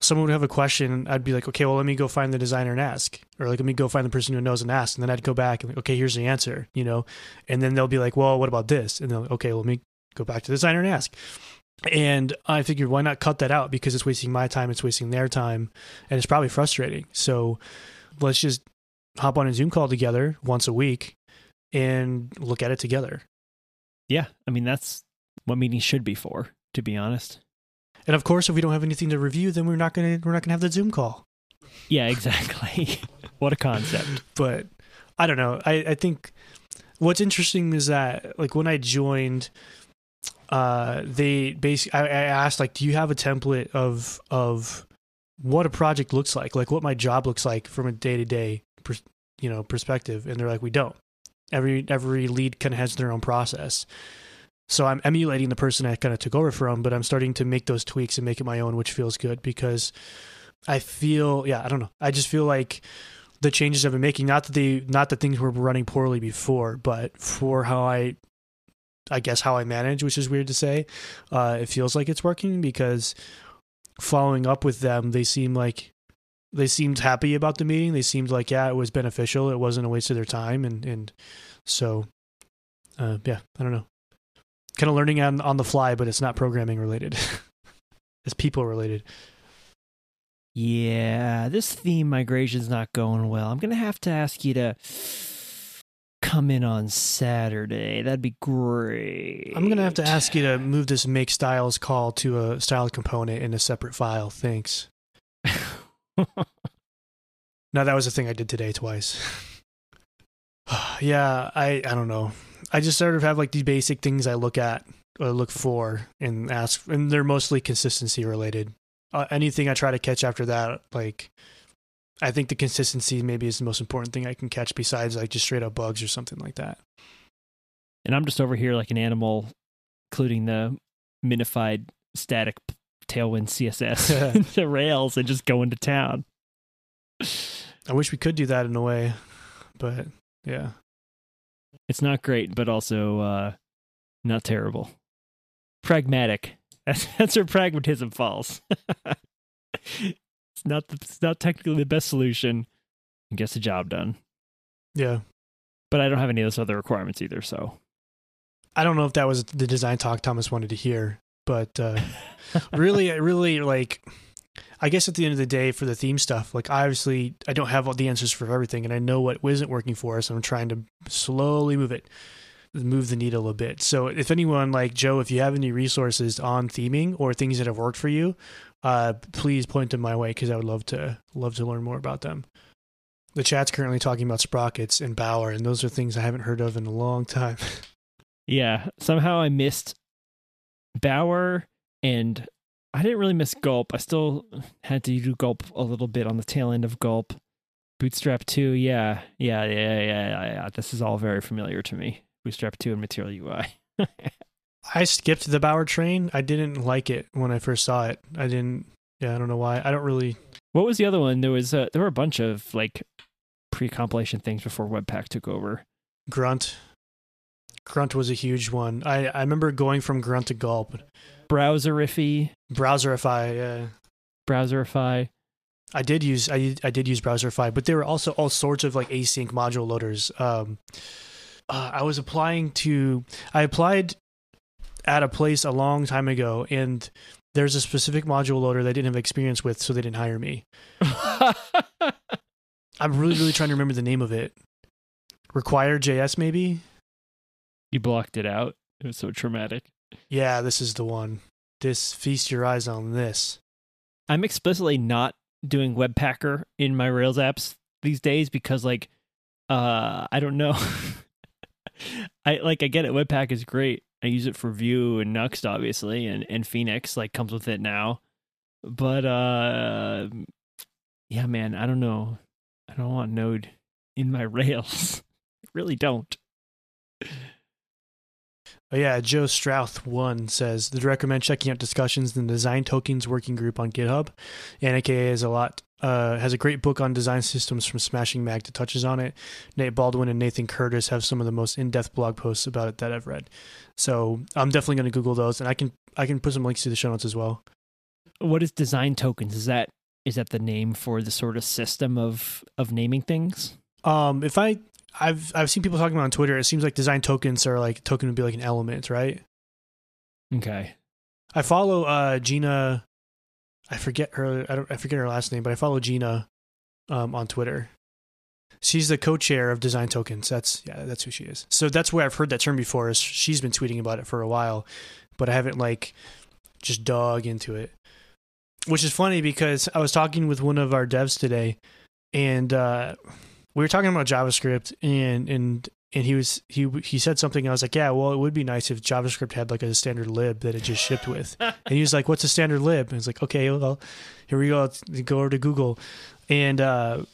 someone 0.00 0.26
would 0.26 0.32
have 0.32 0.42
a 0.42 0.48
question, 0.48 1.06
I'd 1.08 1.24
be 1.24 1.32
like, 1.32 1.48
okay, 1.48 1.64
well 1.64 1.76
let 1.76 1.86
me 1.86 1.94
go 1.94 2.08
find 2.08 2.32
the 2.32 2.38
designer 2.38 2.72
and 2.72 2.80
ask, 2.80 3.20
or 3.38 3.48
like 3.48 3.58
let 3.58 3.66
me 3.66 3.72
go 3.72 3.88
find 3.88 4.04
the 4.04 4.10
person 4.10 4.34
who 4.34 4.40
knows 4.40 4.62
and 4.62 4.70
ask, 4.70 4.96
and 4.96 5.02
then 5.02 5.10
I'd 5.10 5.22
go 5.22 5.34
back 5.34 5.62
and 5.62 5.70
like, 5.70 5.78
okay, 5.78 5.96
here's 5.96 6.14
the 6.14 6.26
answer, 6.26 6.68
you 6.74 6.84
know, 6.84 7.06
and 7.48 7.62
then 7.62 7.74
they'll 7.74 7.88
be 7.88 7.98
like, 7.98 8.16
well, 8.16 8.38
what 8.38 8.48
about 8.48 8.68
this? 8.68 9.00
And 9.00 9.10
they'll 9.10 9.26
okay, 9.30 9.52
let 9.52 9.64
me 9.64 9.80
go 10.14 10.24
back 10.24 10.42
to 10.42 10.50
the 10.50 10.54
designer 10.54 10.80
and 10.80 10.88
ask. 10.88 11.14
And 11.90 12.34
I 12.46 12.62
figured, 12.62 12.88
why 12.88 13.02
not 13.02 13.20
cut 13.20 13.38
that 13.40 13.50
out? 13.50 13.70
Because 13.70 13.94
it's 13.94 14.06
wasting 14.06 14.30
my 14.30 14.46
time, 14.46 14.70
it's 14.70 14.84
wasting 14.84 15.10
their 15.10 15.28
time, 15.28 15.70
and 16.08 16.16
it's 16.18 16.26
probably 16.26 16.48
frustrating. 16.48 17.06
So 17.12 17.58
let's 18.20 18.40
just 18.40 18.62
hop 19.18 19.38
on 19.38 19.46
a 19.46 19.54
Zoom 19.54 19.70
call 19.70 19.88
together 19.88 20.36
once 20.42 20.68
a 20.68 20.72
week 20.72 21.16
and 21.72 22.32
look 22.38 22.62
at 22.62 22.70
it 22.70 22.78
together. 22.78 23.22
Yeah, 24.08 24.26
I 24.46 24.50
mean 24.50 24.64
that's 24.64 25.02
what 25.46 25.58
meetings 25.58 25.82
should 25.82 26.04
be 26.04 26.14
for, 26.14 26.48
to 26.74 26.82
be 26.82 26.96
honest. 26.96 27.40
And 28.06 28.14
of 28.14 28.24
course, 28.24 28.48
if 28.48 28.54
we 28.54 28.60
don't 28.60 28.72
have 28.72 28.84
anything 28.84 29.10
to 29.10 29.18
review, 29.18 29.50
then 29.50 29.66
we're 29.66 29.76
not 29.76 29.94
gonna 29.94 30.20
we're 30.22 30.32
not 30.32 30.42
gonna 30.42 30.52
have 30.52 30.60
the 30.60 30.70
Zoom 30.70 30.90
call. 30.90 31.26
Yeah, 31.88 32.08
exactly. 32.08 33.00
what 33.38 33.52
a 33.52 33.56
concept. 33.56 34.22
But 34.34 34.66
I 35.18 35.26
don't 35.26 35.36
know. 35.36 35.60
I, 35.64 35.72
I 35.88 35.94
think 35.94 36.32
what's 36.98 37.20
interesting 37.20 37.72
is 37.72 37.86
that 37.86 38.38
like 38.38 38.54
when 38.54 38.66
I 38.66 38.76
joined, 38.76 39.50
uh, 40.50 41.02
they 41.04 41.52
basically 41.52 41.98
I, 42.00 42.04
I 42.04 42.24
asked 42.24 42.60
like, 42.60 42.74
do 42.74 42.84
you 42.84 42.94
have 42.94 43.10
a 43.10 43.14
template 43.14 43.70
of 43.72 44.20
of 44.30 44.86
what 45.40 45.66
a 45.66 45.70
project 45.70 46.12
looks 46.12 46.36
like, 46.36 46.54
like 46.54 46.70
what 46.70 46.82
my 46.82 46.94
job 46.94 47.26
looks 47.26 47.44
like 47.44 47.66
from 47.66 47.86
a 47.86 47.92
day 47.92 48.16
to 48.16 48.24
day, 48.24 48.62
you 49.40 49.50
know, 49.50 49.62
perspective, 49.62 50.26
and 50.26 50.38
they're 50.38 50.48
like, 50.48 50.62
we 50.62 50.70
don't. 50.70 50.96
Every 51.52 51.84
every 51.88 52.28
lead 52.28 52.58
kind 52.58 52.72
of 52.72 52.78
has 52.78 52.96
their 52.96 53.12
own 53.12 53.20
process. 53.20 53.86
So 54.68 54.86
I'm 54.86 55.00
emulating 55.04 55.50
the 55.50 55.56
person 55.56 55.86
I 55.86 55.96
kind 55.96 56.12
of 56.12 56.18
took 56.18 56.34
over 56.34 56.50
from, 56.50 56.82
but 56.82 56.92
I'm 56.92 57.02
starting 57.02 57.34
to 57.34 57.44
make 57.44 57.66
those 57.66 57.84
tweaks 57.84 58.18
and 58.18 58.24
make 58.24 58.40
it 58.40 58.44
my 58.44 58.60
own, 58.60 58.76
which 58.76 58.92
feels 58.92 59.18
good 59.18 59.42
because 59.42 59.92
I 60.66 60.78
feel, 60.78 61.46
yeah, 61.46 61.62
I 61.62 61.68
don't 61.68 61.80
know. 61.80 61.90
I 62.00 62.10
just 62.10 62.28
feel 62.28 62.44
like 62.44 62.80
the 63.40 63.50
changes 63.50 63.84
I've 63.84 63.92
been 63.92 64.00
making, 64.00 64.26
not 64.26 64.44
that 64.44 64.52
they, 64.52 64.80
not 64.88 65.10
that 65.10 65.20
things 65.20 65.38
were 65.38 65.50
running 65.50 65.84
poorly 65.84 66.18
before, 66.18 66.78
but 66.78 67.18
for 67.18 67.64
how 67.64 67.82
I, 67.82 68.16
I 69.10 69.20
guess 69.20 69.42
how 69.42 69.58
I 69.58 69.64
manage, 69.64 70.02
which 70.02 70.16
is 70.16 70.30
weird 70.30 70.46
to 70.46 70.54
say, 70.54 70.86
uh, 71.30 71.58
it 71.60 71.68
feels 71.68 71.94
like 71.94 72.08
it's 72.08 72.24
working 72.24 72.62
because 72.62 73.14
following 74.00 74.46
up 74.46 74.64
with 74.64 74.80
them, 74.80 75.10
they 75.10 75.24
seem 75.24 75.52
like 75.52 75.92
they 76.54 76.68
seemed 76.68 77.00
happy 77.00 77.34
about 77.34 77.58
the 77.58 77.66
meeting. 77.66 77.92
They 77.92 78.02
seemed 78.02 78.30
like, 78.30 78.50
yeah, 78.50 78.68
it 78.68 78.76
was 78.76 78.90
beneficial. 78.90 79.50
It 79.50 79.58
wasn't 79.58 79.84
a 79.84 79.90
waste 79.90 80.08
of 80.08 80.16
their 80.16 80.24
time. 80.24 80.64
And, 80.64 80.86
and 80.86 81.12
so, 81.66 82.06
uh, 82.98 83.18
yeah, 83.26 83.40
I 83.58 83.62
don't 83.62 83.72
know 83.72 83.86
kind 84.76 84.88
of 84.88 84.96
learning 84.96 85.20
on 85.20 85.40
on 85.40 85.56
the 85.56 85.64
fly, 85.64 85.94
but 85.94 86.08
it's 86.08 86.20
not 86.20 86.36
programming 86.36 86.78
related. 86.78 87.16
it's 88.24 88.34
people 88.34 88.66
related. 88.66 89.02
Yeah, 90.54 91.48
this 91.48 91.72
theme 91.72 92.08
migration's 92.08 92.68
not 92.68 92.92
going 92.92 93.28
well. 93.28 93.50
I'm 93.50 93.58
gonna 93.58 93.74
have 93.74 94.00
to 94.02 94.10
ask 94.10 94.44
you 94.44 94.54
to 94.54 94.76
come 96.22 96.50
in 96.50 96.62
on 96.64 96.88
Saturday. 96.88 98.02
That'd 98.02 98.22
be 98.22 98.36
great. 98.40 99.52
I'm 99.56 99.68
gonna 99.68 99.82
have 99.82 99.94
to 99.94 100.06
ask 100.06 100.34
you 100.34 100.42
to 100.42 100.58
move 100.58 100.86
this 100.86 101.06
make 101.06 101.30
styles 101.30 101.76
call 101.76 102.12
to 102.12 102.52
a 102.52 102.60
style 102.60 102.88
component 102.88 103.42
in 103.42 103.52
a 103.52 103.58
separate 103.58 103.94
file. 103.94 104.30
Thanks. 104.30 104.88
now 106.16 106.24
that 107.72 107.94
was 107.94 108.06
a 108.06 108.10
thing 108.10 108.28
I 108.28 108.32
did 108.32 108.48
today 108.48 108.72
twice. 108.72 109.20
yeah, 111.00 111.50
I 111.54 111.82
I 111.84 111.94
don't 111.94 112.08
know. 112.08 112.32
I 112.72 112.80
just 112.80 112.98
sort 112.98 113.14
of 113.14 113.22
have 113.22 113.38
like 113.38 113.52
the 113.52 113.62
basic 113.62 114.00
things 114.00 114.26
I 114.26 114.34
look 114.34 114.58
at 114.58 114.86
or 115.20 115.30
look 115.30 115.50
for 115.50 116.08
and 116.20 116.50
ask, 116.50 116.86
and 116.88 117.10
they're 117.10 117.24
mostly 117.24 117.60
consistency 117.60 118.24
related. 118.24 118.72
Uh, 119.12 119.26
anything 119.30 119.68
I 119.68 119.74
try 119.74 119.90
to 119.90 119.98
catch 119.98 120.24
after 120.24 120.44
that, 120.46 120.82
like 120.92 121.30
I 122.20 122.30
think 122.30 122.48
the 122.48 122.54
consistency 122.54 123.22
maybe 123.22 123.46
is 123.46 123.58
the 123.58 123.64
most 123.64 123.80
important 123.80 124.12
thing 124.12 124.26
I 124.26 124.34
can 124.34 124.48
catch 124.48 124.74
besides 124.74 125.16
like 125.16 125.30
just 125.30 125.44
straight 125.44 125.62
up 125.62 125.74
bugs 125.74 126.02
or 126.02 126.08
something 126.08 126.38
like 126.38 126.56
that. 126.56 126.78
And 128.04 128.14
I'm 128.14 128.24
just 128.24 128.40
over 128.40 128.56
here 128.56 128.74
like 128.74 128.90
an 128.90 128.98
animal, 128.98 129.48
including 130.10 130.46
the 130.46 130.76
minified 131.24 131.88
static 132.14 132.56
tailwind 133.08 133.48
CSS 133.48 134.52
to 134.54 134.68
Rails 134.68 135.16
and 135.16 135.26
just 135.26 135.44
going 135.44 135.70
to 135.70 135.76
town. 135.76 136.24
I 137.88 137.92
wish 137.92 138.12
we 138.12 138.18
could 138.18 138.34
do 138.34 138.46
that 138.46 138.66
in 138.66 138.74
a 138.74 138.82
way, 138.82 139.12
but 139.78 140.06
yeah. 140.44 140.70
It's 141.88 142.02
not 142.02 142.22
great, 142.22 142.54
but 142.54 142.68
also 142.68 143.20
uh, 143.20 143.52
not 144.24 144.44
terrible. 144.44 144.90
Pragmatic. 145.82 146.56
That's, 146.86 147.06
that's 147.16 147.34
where 147.34 147.46
pragmatism 147.46 148.10
falls. 148.10 148.60
it's 149.06 150.66
not 150.66 150.88
the, 150.88 150.98
it's 151.00 151.22
not 151.22 151.40
technically 151.40 151.76
the 151.76 151.86
best 151.86 152.10
solution. 152.10 152.66
It 153.30 153.36
gets 153.36 153.54
the 153.54 153.60
job 153.60 153.88
done. 153.88 154.16
Yeah. 154.94 155.20
But 155.90 156.02
I 156.02 156.10
don't 156.10 156.18
have 156.18 156.28
any 156.28 156.42
of 156.42 156.44
those 156.44 156.58
other 156.58 156.76
requirements 156.76 157.22
either, 157.22 157.40
so 157.40 157.78
I 158.76 158.84
don't 158.84 158.96
know 158.96 159.06
if 159.06 159.14
that 159.14 159.26
was 159.26 159.44
the 159.44 159.66
design 159.66 159.96
talk 159.96 160.20
Thomas 160.20 160.52
wanted 160.52 160.68
to 160.70 160.76
hear, 160.76 161.20
but 161.46 161.80
uh, 161.80 161.98
really, 162.74 163.10
really 163.18 163.60
like 163.60 164.04
I 164.80 164.88
guess 164.88 165.08
at 165.08 165.14
the 165.14 165.24
end 165.24 165.32
of 165.32 165.38
the 165.38 165.46
day, 165.46 165.72
for 165.72 165.84
the 165.84 165.94
theme 165.94 166.18
stuff, 166.18 166.54
like 166.54 166.70
obviously 166.70 167.34
I 167.48 167.52
don't 167.52 167.68
have 167.68 167.88
all 167.88 167.94
the 167.94 168.08
answers 168.08 168.32
for 168.32 168.52
everything, 168.52 168.84
and 168.84 168.92
I 168.92 168.98
know 168.98 169.20
what 169.20 169.38
isn't 169.42 169.70
working 169.70 169.94
for 169.94 170.18
us. 170.18 170.30
I'm 170.30 170.42
trying 170.42 170.68
to 170.68 170.84
slowly 171.08 171.76
move 171.76 171.92
it, 171.92 172.08
move 172.72 173.08
the 173.08 173.16
needle 173.16 173.48
a 173.48 173.54
bit. 173.54 173.82
So 173.82 174.08
if 174.08 174.30
anyone 174.30 174.72
like 174.72 174.94
Joe, 174.94 175.20
if 175.20 175.30
you 175.30 175.40
have 175.40 175.54
any 175.54 175.72
resources 175.72 176.38
on 176.38 176.68
theming 176.68 177.16
or 177.18 177.34
things 177.34 177.58
that 177.58 177.66
have 177.66 177.78
worked 177.78 177.98
for 177.98 178.08
you, 178.08 178.36
uh, 178.82 179.14
please 179.32 179.66
point 179.66 179.90
them 179.90 180.00
my 180.00 180.14
way 180.14 180.30
because 180.30 180.50
I 180.50 180.56
would 180.56 180.64
love 180.64 180.84
to 180.86 181.18
love 181.34 181.56
to 181.56 181.66
learn 181.66 181.82
more 181.82 181.96
about 181.96 182.20
them. 182.20 182.44
The 183.34 183.42
chat's 183.42 183.72
currently 183.72 183.98
talking 183.98 184.26
about 184.26 184.40
sprockets 184.40 185.00
and 185.00 185.16
Bower, 185.16 185.50
and 185.50 185.66
those 185.66 185.82
are 185.82 185.88
things 185.88 186.16
I 186.16 186.20
haven't 186.20 186.42
heard 186.42 186.60
of 186.60 186.76
in 186.76 186.86
a 186.86 186.90
long 186.90 187.24
time. 187.24 187.56
yeah, 188.46 188.88
somehow 189.00 189.40
I 189.40 189.48
missed 189.48 189.94
Bower 191.00 191.64
and 192.02 192.46
I 192.94 193.02
didn't 193.02 193.18
really 193.18 193.34
miss 193.34 193.54
Gulp. 193.54 193.92
I 193.92 193.96
still 193.96 194.46
had 194.84 195.02
to 195.04 195.18
do 195.18 195.34
Gulp 195.34 195.64
a 195.74 195.82
little 195.82 196.06
bit 196.06 196.28
on 196.28 196.36
the 196.36 196.44
tail 196.44 196.70
end 196.70 196.84
of 196.84 197.00
Gulp. 197.00 197.34
Bootstrap 197.98 198.44
2, 198.46 198.70
yeah. 198.70 199.22
Yeah, 199.36 199.64
yeah, 199.64 200.00
yeah, 200.00 200.00
yeah. 200.00 200.44
yeah. 200.44 200.68
This 200.72 200.94
is 200.94 201.02
all 201.02 201.18
very 201.18 201.40
familiar 201.40 201.82
to 201.82 201.96
me. 201.96 202.22
Bootstrap 202.44 202.78
2 202.78 202.92
and 202.92 203.00
Material 203.00 203.48
UI. 203.48 203.66
I 204.94 205.04
skipped 205.04 205.50
the 205.50 205.58
Bower 205.58 205.84
train. 205.84 206.30
I 206.32 206.40
didn't 206.40 206.84
like 206.84 207.10
it 207.10 207.26
when 207.32 207.50
I 207.50 207.58
first 207.58 207.84
saw 207.84 208.06
it. 208.06 208.20
I 208.36 208.46
didn't 208.46 208.86
yeah, 209.20 209.34
I 209.34 209.38
don't 209.38 209.48
know 209.48 209.56
why. 209.56 209.80
I 209.84 209.90
don't 209.90 210.02
really 210.02 210.36
What 210.72 210.84
was 210.84 210.98
the 210.98 211.06
other 211.06 211.18
one? 211.18 211.40
There 211.40 211.50
was 211.50 211.72
uh, 211.72 211.88
there 211.92 212.02
were 212.02 212.08
a 212.08 212.12
bunch 212.12 212.40
of 212.40 212.74
like 212.74 213.02
pre-compilation 213.72 214.40
things 214.40 214.62
before 214.62 214.86
Webpack 214.86 215.28
took 215.28 215.48
over. 215.48 215.82
Grunt. 216.30 216.76
Grunt 217.84 218.14
was 218.14 218.30
a 218.30 218.34
huge 218.34 218.70
one. 218.70 219.02
I 219.04 219.26
I 219.28 219.40
remember 219.40 219.72
going 219.72 220.00
from 220.00 220.20
Grunt 220.20 220.48
to 220.48 220.54
Gulp 220.54 220.98
Browserify. 221.48 222.50
Browserify, 222.72 223.56
yeah. 223.56 223.86
Browserify. 224.48 225.28
I 225.94 226.02
did 226.02 226.24
use 226.24 226.48
I 226.48 226.74
I 226.82 226.90
did 226.90 227.06
use 227.06 227.20
Browserify, 227.20 227.72
but 227.72 227.84
there 227.84 227.96
were 227.96 228.04
also 228.04 228.32
all 228.32 228.48
sorts 228.48 228.82
of 228.84 228.94
like 228.94 229.08
async 229.10 229.52
module 229.52 229.86
loaders. 229.86 230.32
Um, 230.38 230.78
uh, 231.68 231.92
I 231.94 232.02
was 232.02 232.18
applying 232.18 232.72
to 232.72 233.24
I 233.52 233.62
applied 233.62 234.16
at 235.04 235.22
a 235.22 235.28
place 235.28 235.64
a 235.64 235.70
long 235.70 236.06
time 236.06 236.26
ago, 236.28 236.66
and 236.68 237.08
there's 237.54 237.76
a 237.76 237.80
specific 237.80 238.24
module 238.24 238.60
loader 238.60 238.82
that 238.82 238.90
I 238.90 238.92
didn't 238.92 239.06
have 239.06 239.16
experience 239.16 239.62
with, 239.62 239.80
so 239.80 239.92
they 239.92 240.02
didn't 240.02 240.16
hire 240.16 240.38
me. 240.38 240.64
I'm 243.00 243.18
really 243.18 243.36
really 243.36 243.52
trying 243.52 243.68
to 243.68 243.74
remember 243.74 243.94
the 243.94 244.02
name 244.02 244.20
of 244.20 244.32
it. 244.32 244.52
Require 245.52 246.00
JS 246.00 246.36
maybe. 246.38 246.80
You 247.92 248.00
blocked 248.00 248.36
it 248.36 248.46
out. 248.46 248.74
It 249.00 249.06
was 249.06 249.16
so 249.16 249.30
traumatic. 249.30 249.84
Yeah, 250.28 250.60
this 250.60 250.80
is 250.80 250.94
the 250.94 251.04
one. 251.04 251.40
This 251.80 252.12
feast 252.12 252.50
your 252.50 252.64
eyes 252.64 252.88
on 252.88 253.12
this. 253.12 253.60
I'm 254.28 254.44
explicitly 254.44 254.98
not 254.98 255.34
doing 255.66 255.94
Webpacker 255.94 256.62
in 256.78 256.96
my 256.96 257.06
Rails 257.06 257.38
apps 257.38 257.74
these 258.02 258.20
days 258.20 258.50
because 258.50 258.84
like 258.84 259.08
uh 259.68 260.26
I 260.30 260.40
don't 260.40 260.56
know. 260.56 260.76
I 262.44 262.56
like 262.56 262.82
I 262.82 262.88
get 262.88 263.04
it, 263.04 263.12
Webpack 263.12 263.52
is 263.52 263.64
great. 263.64 264.02
I 264.22 264.28
use 264.28 264.46
it 264.46 264.56
for 264.56 264.70
Vue 264.70 265.20
and 265.20 265.34
Nuxt 265.34 265.68
obviously 265.68 266.26
and, 266.26 266.46
and 266.48 266.66
Phoenix 266.66 267.16
like 267.16 267.32
comes 267.32 267.52
with 267.52 267.68
it 267.68 267.80
now. 267.80 268.20
But 268.82 269.24
uh 269.24 270.28
yeah 271.28 271.46
man, 271.46 271.74
I 271.74 271.86
don't 271.86 272.00
know. 272.00 272.38
I 272.88 272.94
don't 272.94 273.12
want 273.12 273.32
Node 273.32 273.70
in 274.16 274.30
my 274.30 274.42
Rails. 274.42 275.22
I 275.64 275.68
really 275.74 275.96
don't. 275.96 276.36
Oh 278.94 278.96
yeah, 278.96 279.18
Joe 279.18 279.42
Strouth 279.42 280.06
one 280.06 280.46
says 280.46 280.90
they'd 280.90 281.02
recommend 281.02 281.42
checking 281.42 281.72
out 281.72 281.78
discussions 281.78 282.36
in 282.36 282.46
the 282.46 282.52
Design 282.52 282.84
Tokens 282.84 283.26
working 283.26 283.56
group 283.56 283.80
on 283.80 283.90
GitHub. 283.90 284.28
And 284.80 284.96
AKA 284.96 285.30
is 285.32 285.42
a 285.42 285.48
lot 285.48 285.82
uh, 286.00 286.38
has 286.38 286.52
a 286.52 286.56
great 286.56 286.80
book 286.80 287.00
on 287.00 287.12
design 287.12 287.42
systems 287.42 287.86
from 287.86 287.98
Smashing 287.98 288.44
Mag 288.44 288.62
that 288.62 288.74
touches 288.74 289.04
on 289.04 289.18
it. 289.18 289.34
Nate 289.76 289.96
Baldwin 289.96 290.28
and 290.28 290.38
Nathan 290.38 290.68
Curtis 290.68 291.08
have 291.08 291.24
some 291.24 291.40
of 291.40 291.44
the 291.44 291.50
most 291.50 291.76
in-depth 291.76 292.14
blog 292.14 292.36
posts 292.36 292.68
about 292.68 292.86
it 292.86 292.98
that 292.98 293.10
I've 293.10 293.26
read. 293.26 293.50
So 293.96 294.40
I'm 294.54 294.70
definitely 294.70 294.96
going 294.96 295.10
to 295.10 295.18
Google 295.18 295.34
those, 295.34 295.60
and 295.60 295.66
I 295.66 295.74
can 295.74 295.90
I 296.16 296.26
can 296.26 296.38
put 296.38 296.52
some 296.52 296.62
links 296.64 296.84
to 296.84 296.88
the 296.88 296.94
show 296.94 297.10
notes 297.10 297.24
as 297.24 297.34
well. 297.34 297.64
What 298.38 298.62
is 298.62 298.70
design 298.70 299.16
tokens? 299.16 299.56
Is 299.56 299.66
that 299.66 299.88
is 300.24 300.36
that 300.36 300.50
the 300.50 300.60
name 300.60 300.94
for 300.94 301.20
the 301.20 301.32
sort 301.32 301.56
of 301.56 301.64
system 301.64 302.16
of 302.16 302.62
of 302.78 302.92
naming 302.92 303.22
things? 303.22 303.76
Um, 304.04 304.44
if 304.44 304.56
I 304.56 304.78
I've 305.18 305.52
I've 305.54 305.70
seen 305.70 305.82
people 305.82 305.98
talking 305.98 306.16
about 306.16 306.24
on 306.24 306.30
Twitter. 306.30 306.58
It 306.58 306.64
seems 306.64 306.82
like 306.82 306.94
design 306.94 307.20
tokens 307.20 307.66
are 307.66 307.78
like 307.78 308.02
token 308.04 308.28
would 308.28 308.36
be 308.36 308.42
like 308.42 308.54
an 308.54 308.60
element, 308.60 309.10
right? 309.10 309.40
Okay. 310.54 310.94
I 311.54 311.62
follow 311.62 312.04
uh 312.04 312.38
Jina. 312.38 313.04
I 313.90 313.96
forget 313.96 314.30
her. 314.34 314.66
I 314.68 314.74
don't. 314.74 314.90
I 314.90 314.96
forget 314.96 315.18
her 315.18 315.28
last 315.28 315.52
name, 315.52 315.62
but 315.62 315.72
I 315.72 315.76
follow 315.76 316.00
Jina 316.00 316.48
um, 317.08 317.34
on 317.34 317.46
Twitter. 317.46 317.90
She's 318.80 319.08
the 319.08 319.18
co-chair 319.18 319.70
of 319.70 319.80
Design 319.80 320.08
Tokens. 320.08 320.48
That's 320.48 320.82
yeah, 320.86 321.04
that's 321.04 321.24
who 321.24 321.30
she 321.30 321.44
is. 321.44 321.66
So 321.70 321.88
that's 321.88 322.12
where 322.12 322.24
I've 322.24 322.34
heard 322.34 322.50
that 322.50 322.60
term 322.60 322.76
before. 322.76 323.08
Is 323.08 323.18
she's 323.18 323.60
been 323.60 323.70
tweeting 323.70 324.00
about 324.00 324.18
it 324.18 324.26
for 324.26 324.40
a 324.40 324.48
while, 324.48 324.86
but 325.36 325.48
I 325.48 325.52
haven't 325.52 325.78
like 325.78 326.14
just 326.82 327.04
dug 327.04 327.46
into 327.46 327.74
it. 327.74 327.92
Which 328.86 329.04
is 329.04 329.12
funny 329.12 329.40
because 329.40 329.88
I 329.94 330.00
was 330.00 330.12
talking 330.12 330.48
with 330.48 330.60
one 330.60 330.76
of 330.76 330.92
our 330.92 331.06
devs 331.06 331.38
today, 331.38 331.78
and 332.32 332.72
uh, 332.72 333.14
we 333.74 333.82
were 333.82 333.88
talking 333.88 334.10
about 334.10 334.26
JavaScript 334.26 334.92
and 335.02 335.48
and 335.48 335.88
and 336.12 336.24
he 336.24 336.34
was 336.34 336.62
he 336.68 336.88
he 337.02 337.18
said 337.18 337.38
something. 337.38 337.66
I 337.66 337.72
was 337.72 337.82
like, 337.82 337.94
yeah, 337.94 338.10
well, 338.10 338.32
it 338.32 338.36
would 338.36 338.54
be 338.54 338.64
nice 338.64 338.90
if 338.90 339.00
JavaScript 339.00 339.52
had 339.52 339.70
like 339.70 339.82
a 339.82 339.94
standard 339.94 340.28
lib 340.28 340.60
that 340.60 340.74
it 340.74 340.84
just 340.84 341.02
shipped 341.02 341.26
with. 341.26 341.56
and 341.60 341.74
he 341.88 342.00
was 342.00 342.12
like, 342.12 342.28
what's 342.28 342.44
a 342.44 342.48
standard 342.48 342.80
lib? 342.80 343.08
And 343.08 343.14
I 343.14 343.16
was 343.16 343.26
like, 343.26 343.42
okay, 343.42 343.70
well, 343.70 344.00
here 344.46 344.58
we 344.58 344.68
go. 344.68 344.80
Let's 344.80 345.02
go 345.02 345.38
over 345.38 345.50
to 345.50 345.58
Google, 345.58 345.98
and 346.48 346.80
uh, 346.80 347.24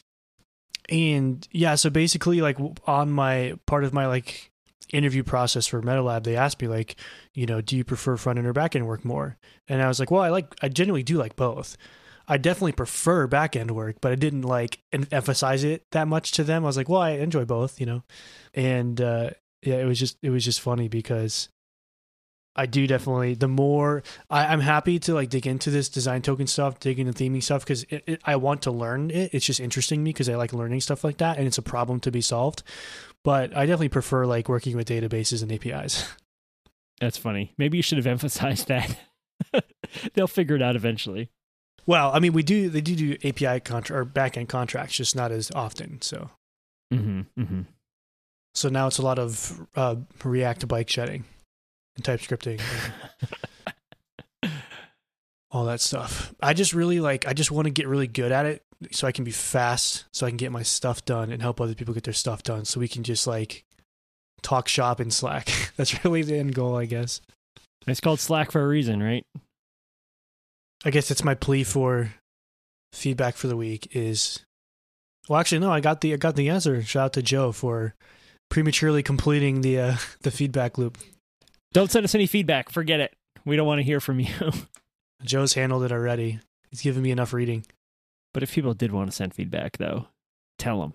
and 0.89 1.47
yeah, 1.51 1.75
so 1.75 1.89
basically, 1.89 2.41
like 2.41 2.57
on 2.87 3.11
my 3.11 3.53
part 3.67 3.83
of 3.83 3.93
my 3.93 4.07
like 4.07 4.51
interview 4.91 5.23
process 5.23 5.67
for 5.67 5.81
MetaLab, 5.81 6.23
they 6.23 6.35
asked 6.35 6.61
me 6.61 6.67
like, 6.67 6.95
you 7.33 7.45
know, 7.45 7.61
do 7.61 7.77
you 7.77 7.83
prefer 7.83 8.17
front 8.17 8.39
end 8.39 8.47
or 8.47 8.53
back 8.53 8.75
end 8.75 8.87
work 8.87 9.05
more? 9.05 9.37
And 9.67 9.81
I 9.81 9.87
was 9.87 9.99
like, 9.99 10.11
well, 10.11 10.21
I 10.21 10.29
like, 10.29 10.53
I 10.61 10.67
genuinely 10.67 11.03
do 11.03 11.17
like 11.17 11.35
both. 11.35 11.77
I 12.31 12.37
definitely 12.37 12.71
prefer 12.71 13.27
back 13.27 13.57
end 13.57 13.71
work, 13.71 13.97
but 13.99 14.13
I 14.13 14.15
didn't 14.15 14.43
like 14.43 14.79
emphasize 15.11 15.65
it 15.65 15.83
that 15.91 16.07
much 16.07 16.31
to 16.33 16.45
them. 16.45 16.63
I 16.63 16.67
was 16.67 16.77
like, 16.77 16.87
well, 16.87 17.01
I 17.01 17.09
enjoy 17.11 17.43
both, 17.43 17.77
you 17.77 17.85
know, 17.85 18.03
and 18.53 19.01
uh, 19.01 19.31
yeah, 19.61 19.75
it 19.75 19.85
was 19.85 19.99
just 19.99 20.17
it 20.21 20.29
was 20.29 20.45
just 20.45 20.61
funny 20.61 20.87
because 20.87 21.49
I 22.55 22.67
do 22.67 22.87
definitely 22.87 23.33
the 23.33 23.49
more 23.49 24.01
I, 24.29 24.45
I'm 24.45 24.61
happy 24.61 24.97
to 24.99 25.13
like 25.13 25.29
dig 25.29 25.45
into 25.45 25.71
this 25.71 25.89
design 25.89 26.21
token 26.21 26.47
stuff, 26.47 26.79
dig 26.79 26.99
into 26.99 27.11
theming 27.11 27.43
stuff 27.43 27.65
because 27.65 27.85
I 28.23 28.37
want 28.37 28.61
to 28.61 28.71
learn 28.71 29.11
it. 29.11 29.31
It's 29.33 29.45
just 29.45 29.59
interesting 29.59 30.01
me 30.01 30.13
because 30.13 30.29
I 30.29 30.35
like 30.35 30.53
learning 30.53 30.79
stuff 30.79 31.03
like 31.03 31.17
that, 31.17 31.37
and 31.37 31.45
it's 31.45 31.57
a 31.57 31.61
problem 31.61 31.99
to 31.99 32.11
be 32.11 32.21
solved. 32.21 32.63
But 33.25 33.53
I 33.57 33.65
definitely 33.65 33.89
prefer 33.89 34.25
like 34.25 34.47
working 34.47 34.77
with 34.77 34.87
databases 34.87 35.43
and 35.43 35.51
APIs. 35.51 36.07
That's 37.01 37.17
funny. 37.17 37.53
Maybe 37.57 37.75
you 37.75 37.83
should 37.83 37.97
have 37.97 38.07
emphasized 38.15 38.69
that. 38.69 38.97
They'll 40.13 40.27
figure 40.27 40.55
it 40.55 40.61
out 40.61 40.77
eventually. 40.77 41.29
Well, 41.85 42.11
I 42.13 42.19
mean, 42.19 42.33
we 42.33 42.43
do 42.43 42.69
they 42.69 42.81
do 42.81 42.95
do 42.95 43.27
API 43.27 43.59
contract 43.59 43.91
or 43.91 44.05
backend 44.05 44.49
contracts, 44.49 44.95
just 44.95 45.15
not 45.15 45.31
as 45.31 45.51
often. 45.51 46.01
So, 46.01 46.29
mm-hmm, 46.93 47.21
mm-hmm. 47.39 47.61
so 48.53 48.69
now 48.69 48.87
it's 48.87 48.99
a 48.99 49.03
lot 49.03 49.19
of 49.19 49.67
uh, 49.75 49.95
React 50.23 50.67
bike 50.67 50.89
shedding 50.89 51.23
and 51.95 52.05
TypeScripting, 52.05 52.61
and 54.43 54.51
all 55.51 55.65
that 55.65 55.81
stuff. 55.81 56.33
I 56.41 56.53
just 56.53 56.73
really 56.73 56.99
like. 56.99 57.27
I 57.27 57.33
just 57.33 57.51
want 57.51 57.65
to 57.65 57.71
get 57.71 57.87
really 57.87 58.07
good 58.07 58.31
at 58.31 58.45
it, 58.45 58.63
so 58.91 59.07
I 59.07 59.11
can 59.11 59.23
be 59.23 59.31
fast, 59.31 60.05
so 60.13 60.25
I 60.25 60.29
can 60.29 60.37
get 60.37 60.51
my 60.51 60.63
stuff 60.63 61.03
done 61.05 61.31
and 61.31 61.41
help 61.41 61.59
other 61.59 61.75
people 61.75 61.93
get 61.93 62.03
their 62.03 62.13
stuff 62.13 62.43
done. 62.43 62.65
So 62.65 62.79
we 62.79 62.87
can 62.87 63.03
just 63.03 63.27
like 63.27 63.65
talk 64.41 64.67
shop 64.67 64.99
in 64.99 65.11
Slack. 65.11 65.49
That's 65.77 66.03
really 66.03 66.21
the 66.21 66.37
end 66.37 66.55
goal, 66.55 66.75
I 66.75 66.85
guess. 66.85 67.21
It's 67.87 67.99
called 67.99 68.19
Slack 68.19 68.51
for 68.51 68.61
a 68.61 68.67
reason, 68.67 69.01
right? 69.01 69.25
I 70.83 70.89
guess 70.89 71.11
it's 71.11 71.23
my 71.23 71.35
plea 71.35 71.63
for 71.63 72.13
feedback 72.93 73.35
for 73.35 73.47
the 73.47 73.55
week 73.55 73.87
is 73.95 74.43
well 75.29 75.39
actually 75.39 75.59
no, 75.59 75.71
I 75.71 75.79
got 75.79 76.01
the 76.01 76.13
I 76.13 76.17
got 76.17 76.35
the 76.35 76.49
answer. 76.49 76.81
Shout 76.81 77.05
out 77.05 77.13
to 77.13 77.21
Joe 77.21 77.51
for 77.51 77.95
prematurely 78.49 79.03
completing 79.03 79.61
the 79.61 79.79
uh, 79.79 79.95
the 80.21 80.31
feedback 80.31 80.77
loop. 80.77 80.97
Don't 81.73 81.91
send 81.91 82.03
us 82.03 82.15
any 82.15 82.27
feedback. 82.27 82.69
Forget 82.69 82.99
it. 82.99 83.13
We 83.45 83.55
don't 83.55 83.67
want 83.67 83.79
to 83.79 83.85
hear 83.85 83.99
from 83.99 84.19
you. 84.19 84.33
Joe's 85.23 85.53
handled 85.53 85.83
it 85.83 85.91
already. 85.91 86.39
He's 86.69 86.81
given 86.81 87.03
me 87.03 87.11
enough 87.11 87.33
reading. 87.33 87.65
But 88.33 88.43
if 88.43 88.53
people 88.53 88.73
did 88.73 88.91
want 88.91 89.09
to 89.09 89.15
send 89.15 89.33
feedback 89.33 89.77
though, 89.77 90.07
tell 90.57 90.81
them. 90.81 90.93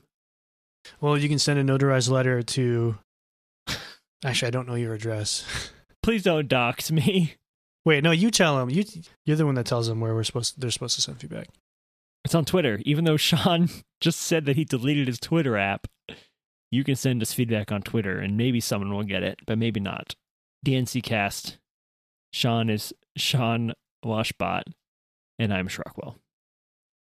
Well, 1.00 1.18
you 1.18 1.28
can 1.28 1.38
send 1.38 1.58
a 1.58 1.64
notarized 1.64 2.10
letter 2.10 2.42
to 2.42 2.98
Actually, 4.24 4.48
I 4.48 4.50
don't 4.50 4.68
know 4.68 4.74
your 4.74 4.94
address. 4.94 5.44
Please 6.02 6.22
don't 6.22 6.48
dox 6.48 6.90
me. 6.90 7.34
Wait, 7.86 8.02
no, 8.02 8.10
you 8.10 8.32
tell 8.32 8.58
them. 8.58 8.68
You 8.68 8.84
you're 9.24 9.36
the 9.36 9.46
one 9.46 9.54
that 9.54 9.64
tells 9.64 9.86
them 9.86 10.00
where 10.00 10.12
we're 10.12 10.24
supposed 10.24 10.54
to, 10.54 10.60
they're 10.60 10.72
supposed 10.72 10.96
to 10.96 11.02
send 11.02 11.20
feedback. 11.20 11.48
It's 12.24 12.34
on 12.34 12.44
Twitter. 12.44 12.80
Even 12.84 13.04
though 13.04 13.16
Sean 13.16 13.70
just 14.00 14.20
said 14.20 14.44
that 14.44 14.56
he 14.56 14.64
deleted 14.64 15.06
his 15.06 15.20
Twitter 15.20 15.56
app, 15.56 15.86
you 16.72 16.82
can 16.82 16.96
send 16.96 17.22
us 17.22 17.32
feedback 17.32 17.70
on 17.70 17.82
Twitter, 17.82 18.18
and 18.18 18.36
maybe 18.36 18.60
someone 18.60 18.92
will 18.92 19.04
get 19.04 19.22
it, 19.22 19.38
but 19.46 19.56
maybe 19.56 19.78
not. 19.78 20.16
DNC 20.66 21.00
Cast. 21.04 21.58
Sean 22.32 22.68
is 22.68 22.92
Sean 23.16 23.72
Washbot, 24.04 24.64
and 25.38 25.54
I'm 25.54 25.68
Shrockwell. 25.68 26.16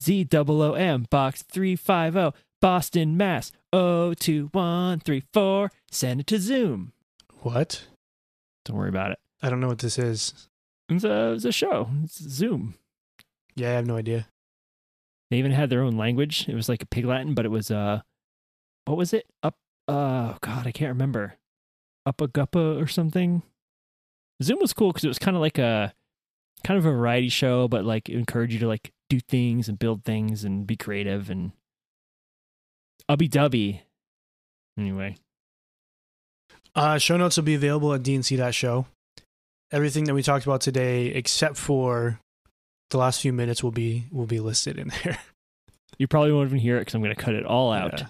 Z 0.03 0.27
O 0.31 0.45
O 0.47 0.73
M 0.73 1.07
box 1.09 1.41
three 1.41 1.75
five 1.75 2.13
zero 2.13 2.35
Boston, 2.61 3.17
Mass. 3.17 3.51
O 3.73 4.13
two 4.13 4.49
one 4.51 4.99
three 4.99 5.23
four. 5.33 5.71
Send 5.89 6.19
it 6.19 6.27
to 6.27 6.39
Zoom. 6.39 6.93
What? 7.41 7.87
Don't 8.63 8.77
worry 8.77 8.89
about 8.89 9.11
it. 9.11 9.19
I 9.41 9.49
don't 9.49 9.59
know 9.59 9.67
what 9.67 9.79
this 9.79 9.97
is. 9.97 10.47
It's 10.89 11.03
a, 11.03 11.33
it's 11.33 11.45
a 11.45 11.51
show. 11.51 11.89
It's 12.03 12.17
Zoom. 12.17 12.75
Yeah, 13.55 13.71
I 13.71 13.73
have 13.73 13.87
no 13.87 13.97
idea. 13.97 14.27
They 15.29 15.37
even 15.37 15.51
had 15.51 15.69
their 15.69 15.81
own 15.81 15.97
language. 15.97 16.47
It 16.47 16.55
was 16.55 16.69
like 16.69 16.81
a 16.81 16.85
pig 16.85 17.05
Latin, 17.05 17.33
but 17.33 17.45
it 17.45 17.49
was 17.49 17.69
uh, 17.69 18.01
what 18.85 18.97
was 18.97 19.13
it? 19.13 19.25
Up. 19.43 19.55
Uh, 19.87 20.35
God, 20.41 20.67
I 20.67 20.71
can't 20.71 20.89
remember. 20.89 21.35
Uppa 22.07 22.27
Guppa 22.27 22.81
or 22.81 22.87
something. 22.87 23.41
Zoom 24.41 24.59
was 24.61 24.73
cool 24.73 24.89
because 24.89 25.03
it 25.03 25.09
was 25.09 25.19
kind 25.19 25.35
of 25.35 25.41
like 25.41 25.57
a 25.57 25.93
kind 26.63 26.77
of 26.77 26.85
a 26.85 26.91
variety 26.91 27.29
show, 27.29 27.67
but 27.67 27.83
like 27.83 28.07
encourage 28.09 28.53
you 28.53 28.59
to 28.59 28.67
like 28.67 28.93
do 29.09 29.19
things 29.19 29.67
and 29.67 29.79
build 29.79 30.03
things 30.03 30.43
and 30.43 30.65
be 30.65 30.77
creative 30.77 31.29
and 31.29 31.51
Ubbi 33.09 33.29
Dubbi. 33.29 33.81
Anyway. 34.77 35.17
Uh, 36.75 36.97
show 36.97 37.17
notes 37.17 37.37
will 37.37 37.43
be 37.43 37.55
available 37.55 37.93
at 37.93 38.03
dnc.show 38.03 38.85
everything 39.71 40.05
that 40.05 40.13
we 40.13 40.23
talked 40.23 40.45
about 40.45 40.61
today, 40.61 41.07
except 41.07 41.57
for 41.57 42.19
the 42.89 42.97
last 42.97 43.21
few 43.21 43.33
minutes, 43.33 43.63
will 43.63 43.71
be 43.71 44.07
will 44.11 44.25
be 44.25 44.39
listed 44.39 44.77
in 44.77 44.91
there. 45.03 45.19
You 45.97 46.07
probably 46.07 46.31
won't 46.31 46.49
even 46.49 46.59
hear 46.59 46.77
it 46.77 46.81
because 46.81 46.93
I'm 46.93 47.01
going 47.01 47.15
to 47.15 47.19
cut 47.19 47.33
it 47.33 47.45
all 47.45 47.71
out. 47.71 48.01
Yeah. 48.01 48.07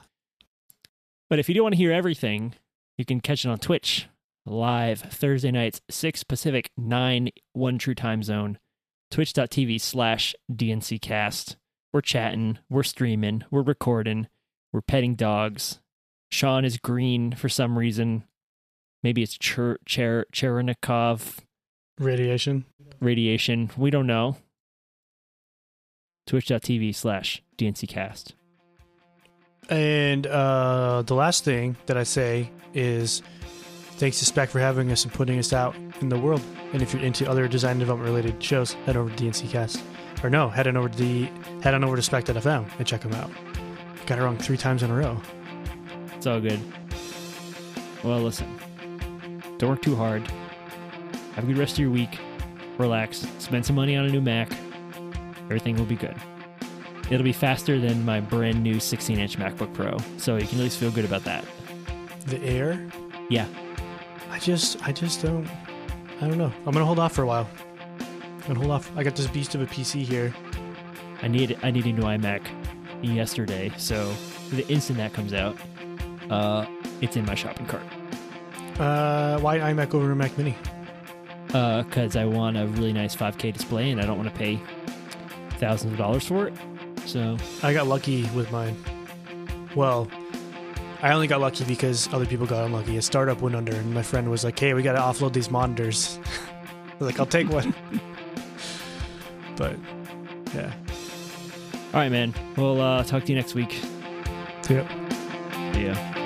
But 1.30 1.40
if 1.40 1.48
you 1.48 1.56
do 1.56 1.64
want 1.64 1.74
to 1.74 1.78
hear 1.78 1.94
everything, 1.94 2.54
you 2.98 3.06
can 3.06 3.22
catch 3.22 3.46
it 3.46 3.50
on 3.50 3.60
Twitch 3.60 4.10
live 4.46 5.00
Thursday 5.00 5.52
nights, 5.52 5.80
6 5.90 6.24
Pacific, 6.24 6.72
9 6.76 7.30
1 7.54 7.78
True 7.78 7.96
Time 7.96 8.24
Zone, 8.24 8.58
twitch.tv 9.12 9.80
slash 9.80 10.36
DNCcast. 10.52 11.56
We're 11.94 12.02
chatting, 12.02 12.60
we're 12.70 12.84
streaming, 12.84 13.44
we're 13.52 13.62
recording, 13.62 14.28
we're 14.74 14.82
petting 14.82 15.16
dogs. 15.16 15.80
Sean 16.30 16.66
is 16.66 16.78
green 16.78 17.34
for 17.34 17.48
some 17.48 17.78
reason. 17.78 18.26
Maybe 19.04 19.24
it's 19.24 19.38
Cher- 19.40 19.80
Cher- 19.86 20.26
Cherenkov 20.34 21.38
Radiation. 22.00 22.66
Radiation. 23.00 23.72
We 23.78 23.90
don't 23.90 24.08
know. 24.08 24.38
Twitch.tv 26.28 26.94
slash 26.94 27.42
DNCcast. 27.58 28.34
And 29.70 30.28
uh, 30.28 31.04
the 31.06 31.16
last 31.16 31.44
thing 31.44 31.76
that 31.88 31.98
I 31.98 32.04
say 32.04 32.52
is 32.74 33.22
thanks 33.98 34.20
to 34.20 34.26
Spec 34.26 34.50
for 34.50 34.60
having 34.60 34.92
us 34.92 35.04
and 35.04 35.14
putting 35.14 35.40
us 35.40 35.52
out 35.54 35.76
in 36.02 36.10
the 36.10 36.20
world. 36.20 36.42
And 36.74 36.82
if 36.82 36.94
you're 36.94 37.04
into 37.04 37.30
other 37.30 37.48
design 37.48 37.80
development 37.80 38.10
related 38.10 38.42
shows, 38.44 38.74
head 38.86 38.96
over 38.96 39.10
to 39.10 39.24
DNCcast. 39.24 39.82
Or 40.24 40.30
no, 40.30 40.50
head 40.50 40.68
on 40.68 40.78
over 40.78 40.90
to 40.90 40.98
the 40.98 41.26
head 41.62 41.74
on 41.74 41.84
over 41.84 41.96
to 41.96 42.02
Spec.fm 42.02 42.68
and 42.78 42.88
check 42.88 43.02
them 43.02 43.14
out. 43.14 43.32
Got 44.06 44.20
it 44.20 44.24
wrong 44.24 44.38
three 44.38 44.58
times 44.58 44.84
in 44.84 44.90
a 44.90 44.96
row. 44.96 45.22
It's 46.16 46.26
all 46.26 46.40
good. 46.40 46.60
Well, 48.04 48.22
listen. 48.22 48.48
Don't 49.58 49.70
work 49.70 49.82
too 49.82 49.96
hard. 49.96 50.28
Have 51.38 51.44
a 51.44 51.48
good 51.48 51.60
rest 51.60 51.74
of 51.74 51.80
your 51.80 51.92
week. 51.92 52.18
Relax. 52.80 53.28
Spend 53.38 53.64
some 53.64 53.76
money 53.76 53.96
on 53.96 54.06
a 54.06 54.10
new 54.10 54.22
Mac. 54.22 54.52
Everything 55.44 55.76
will 55.76 55.86
be 55.86 55.96
good. 55.96 56.16
It'll 57.12 57.24
be 57.24 57.32
faster 57.32 57.80
than 57.80 58.04
my 58.04 58.20
brand 58.20 58.64
new 58.64 58.80
16 58.80 59.20
inch 59.20 59.38
MacBook 59.38 59.72
Pro, 59.72 59.98
so 60.18 60.38
you 60.38 60.48
can 60.48 60.58
at 60.58 60.64
least 60.64 60.80
feel 60.80 60.90
good 60.90 61.06
about 61.06 61.24
that. 61.26 61.46
The 62.26 62.42
Air? 62.44 62.84
Yeah. 63.30 63.46
I 64.32 64.40
just, 64.40 64.84
I 64.88 64.92
just 64.92 65.22
don't, 65.22 65.48
I 66.22 66.28
don't 66.28 66.40
know. 66.40 66.52
I'm 66.66 66.74
gonna 66.74 66.86
hold 66.86 66.98
off 66.98 67.14
for 67.14 67.22
a 67.22 67.28
while. 67.28 67.48
I'm 68.00 68.48
gonna 68.48 68.60
hold 68.60 68.72
off. 68.72 68.92
I 68.98 69.04
got 69.04 69.16
this 69.16 69.28
beast 69.28 69.54
of 69.54 69.62
a 69.62 69.68
PC 69.68 70.02
here. 70.02 70.34
I 71.22 71.28
need, 71.28 71.56
I 71.62 71.70
need 71.70 71.86
a 71.86 71.94
new 71.94 72.02
iMac 72.02 72.48
yesterday, 73.04 73.72
so 73.78 74.12
the 74.50 74.68
instant 74.70 74.98
that 74.98 75.14
comes 75.14 75.34
out, 75.34 75.56
uh, 76.32 76.66
it's 77.00 77.16
in 77.16 77.28
my 77.28 77.36
shopping 77.36 77.68
cart. 77.68 77.84
Uh, 78.80 79.40
why 79.40 79.60
iMac 79.60 79.94
over 79.94 80.12
a 80.12 80.16
Mac 80.16 80.36
Mini? 80.36 80.56
Because 81.58 82.16
uh, 82.16 82.20
I 82.20 82.26
want 82.26 82.58
a 82.58 82.68
really 82.68 82.94
nice 82.94 83.16
5K 83.16 83.54
display 83.54 83.92
and 83.92 84.00
I 84.00 84.06
don't 84.06 84.18
want 84.18 84.30
to 84.32 84.38
pay 84.38 84.60
thousands 85.60 85.94
of 85.94 85.98
dollars 85.98 86.28
for 86.28 86.48
it. 86.48 86.54
So 87.06 87.38
I 87.64 87.74
got 87.74 87.88
lucky 87.88 88.30
with 88.36 88.52
mine. 88.52 88.76
Well, 89.76 90.08
I 91.02 91.14
only 91.14 91.28
got 91.28 91.42
lucky 91.42 91.64
because 91.64 92.12
other 92.14 92.26
people 92.26 92.46
got 92.46 92.66
unlucky. 92.66 92.98
A 92.98 93.02
startup 93.02 93.42
went 93.42 93.56
under, 93.56 93.76
and 93.76 93.94
my 93.94 94.02
friend 94.02 94.30
was 94.30 94.44
like, 94.44 94.58
"Hey, 94.58 94.74
we 94.74 94.82
got 94.82 94.94
to 94.94 95.00
offload 95.00 95.34
these 95.34 95.52
monitors." 95.52 96.20
I 96.26 97.04
was 97.04 97.12
like, 97.12 97.20
"I'll 97.20 97.26
take 97.26 97.50
one." 97.50 97.74
but 99.56 99.78
yeah. 100.56 100.74
All 101.94 102.02
right, 102.02 102.12
man. 102.12 102.34
We'll 102.56 102.82
uh, 102.82 103.04
talk 103.04 103.24
to 103.26 103.32
you 103.32 103.38
next 103.38 103.54
week. 103.54 103.80
Yep. 104.70 104.90
Yeah. 105.76 106.17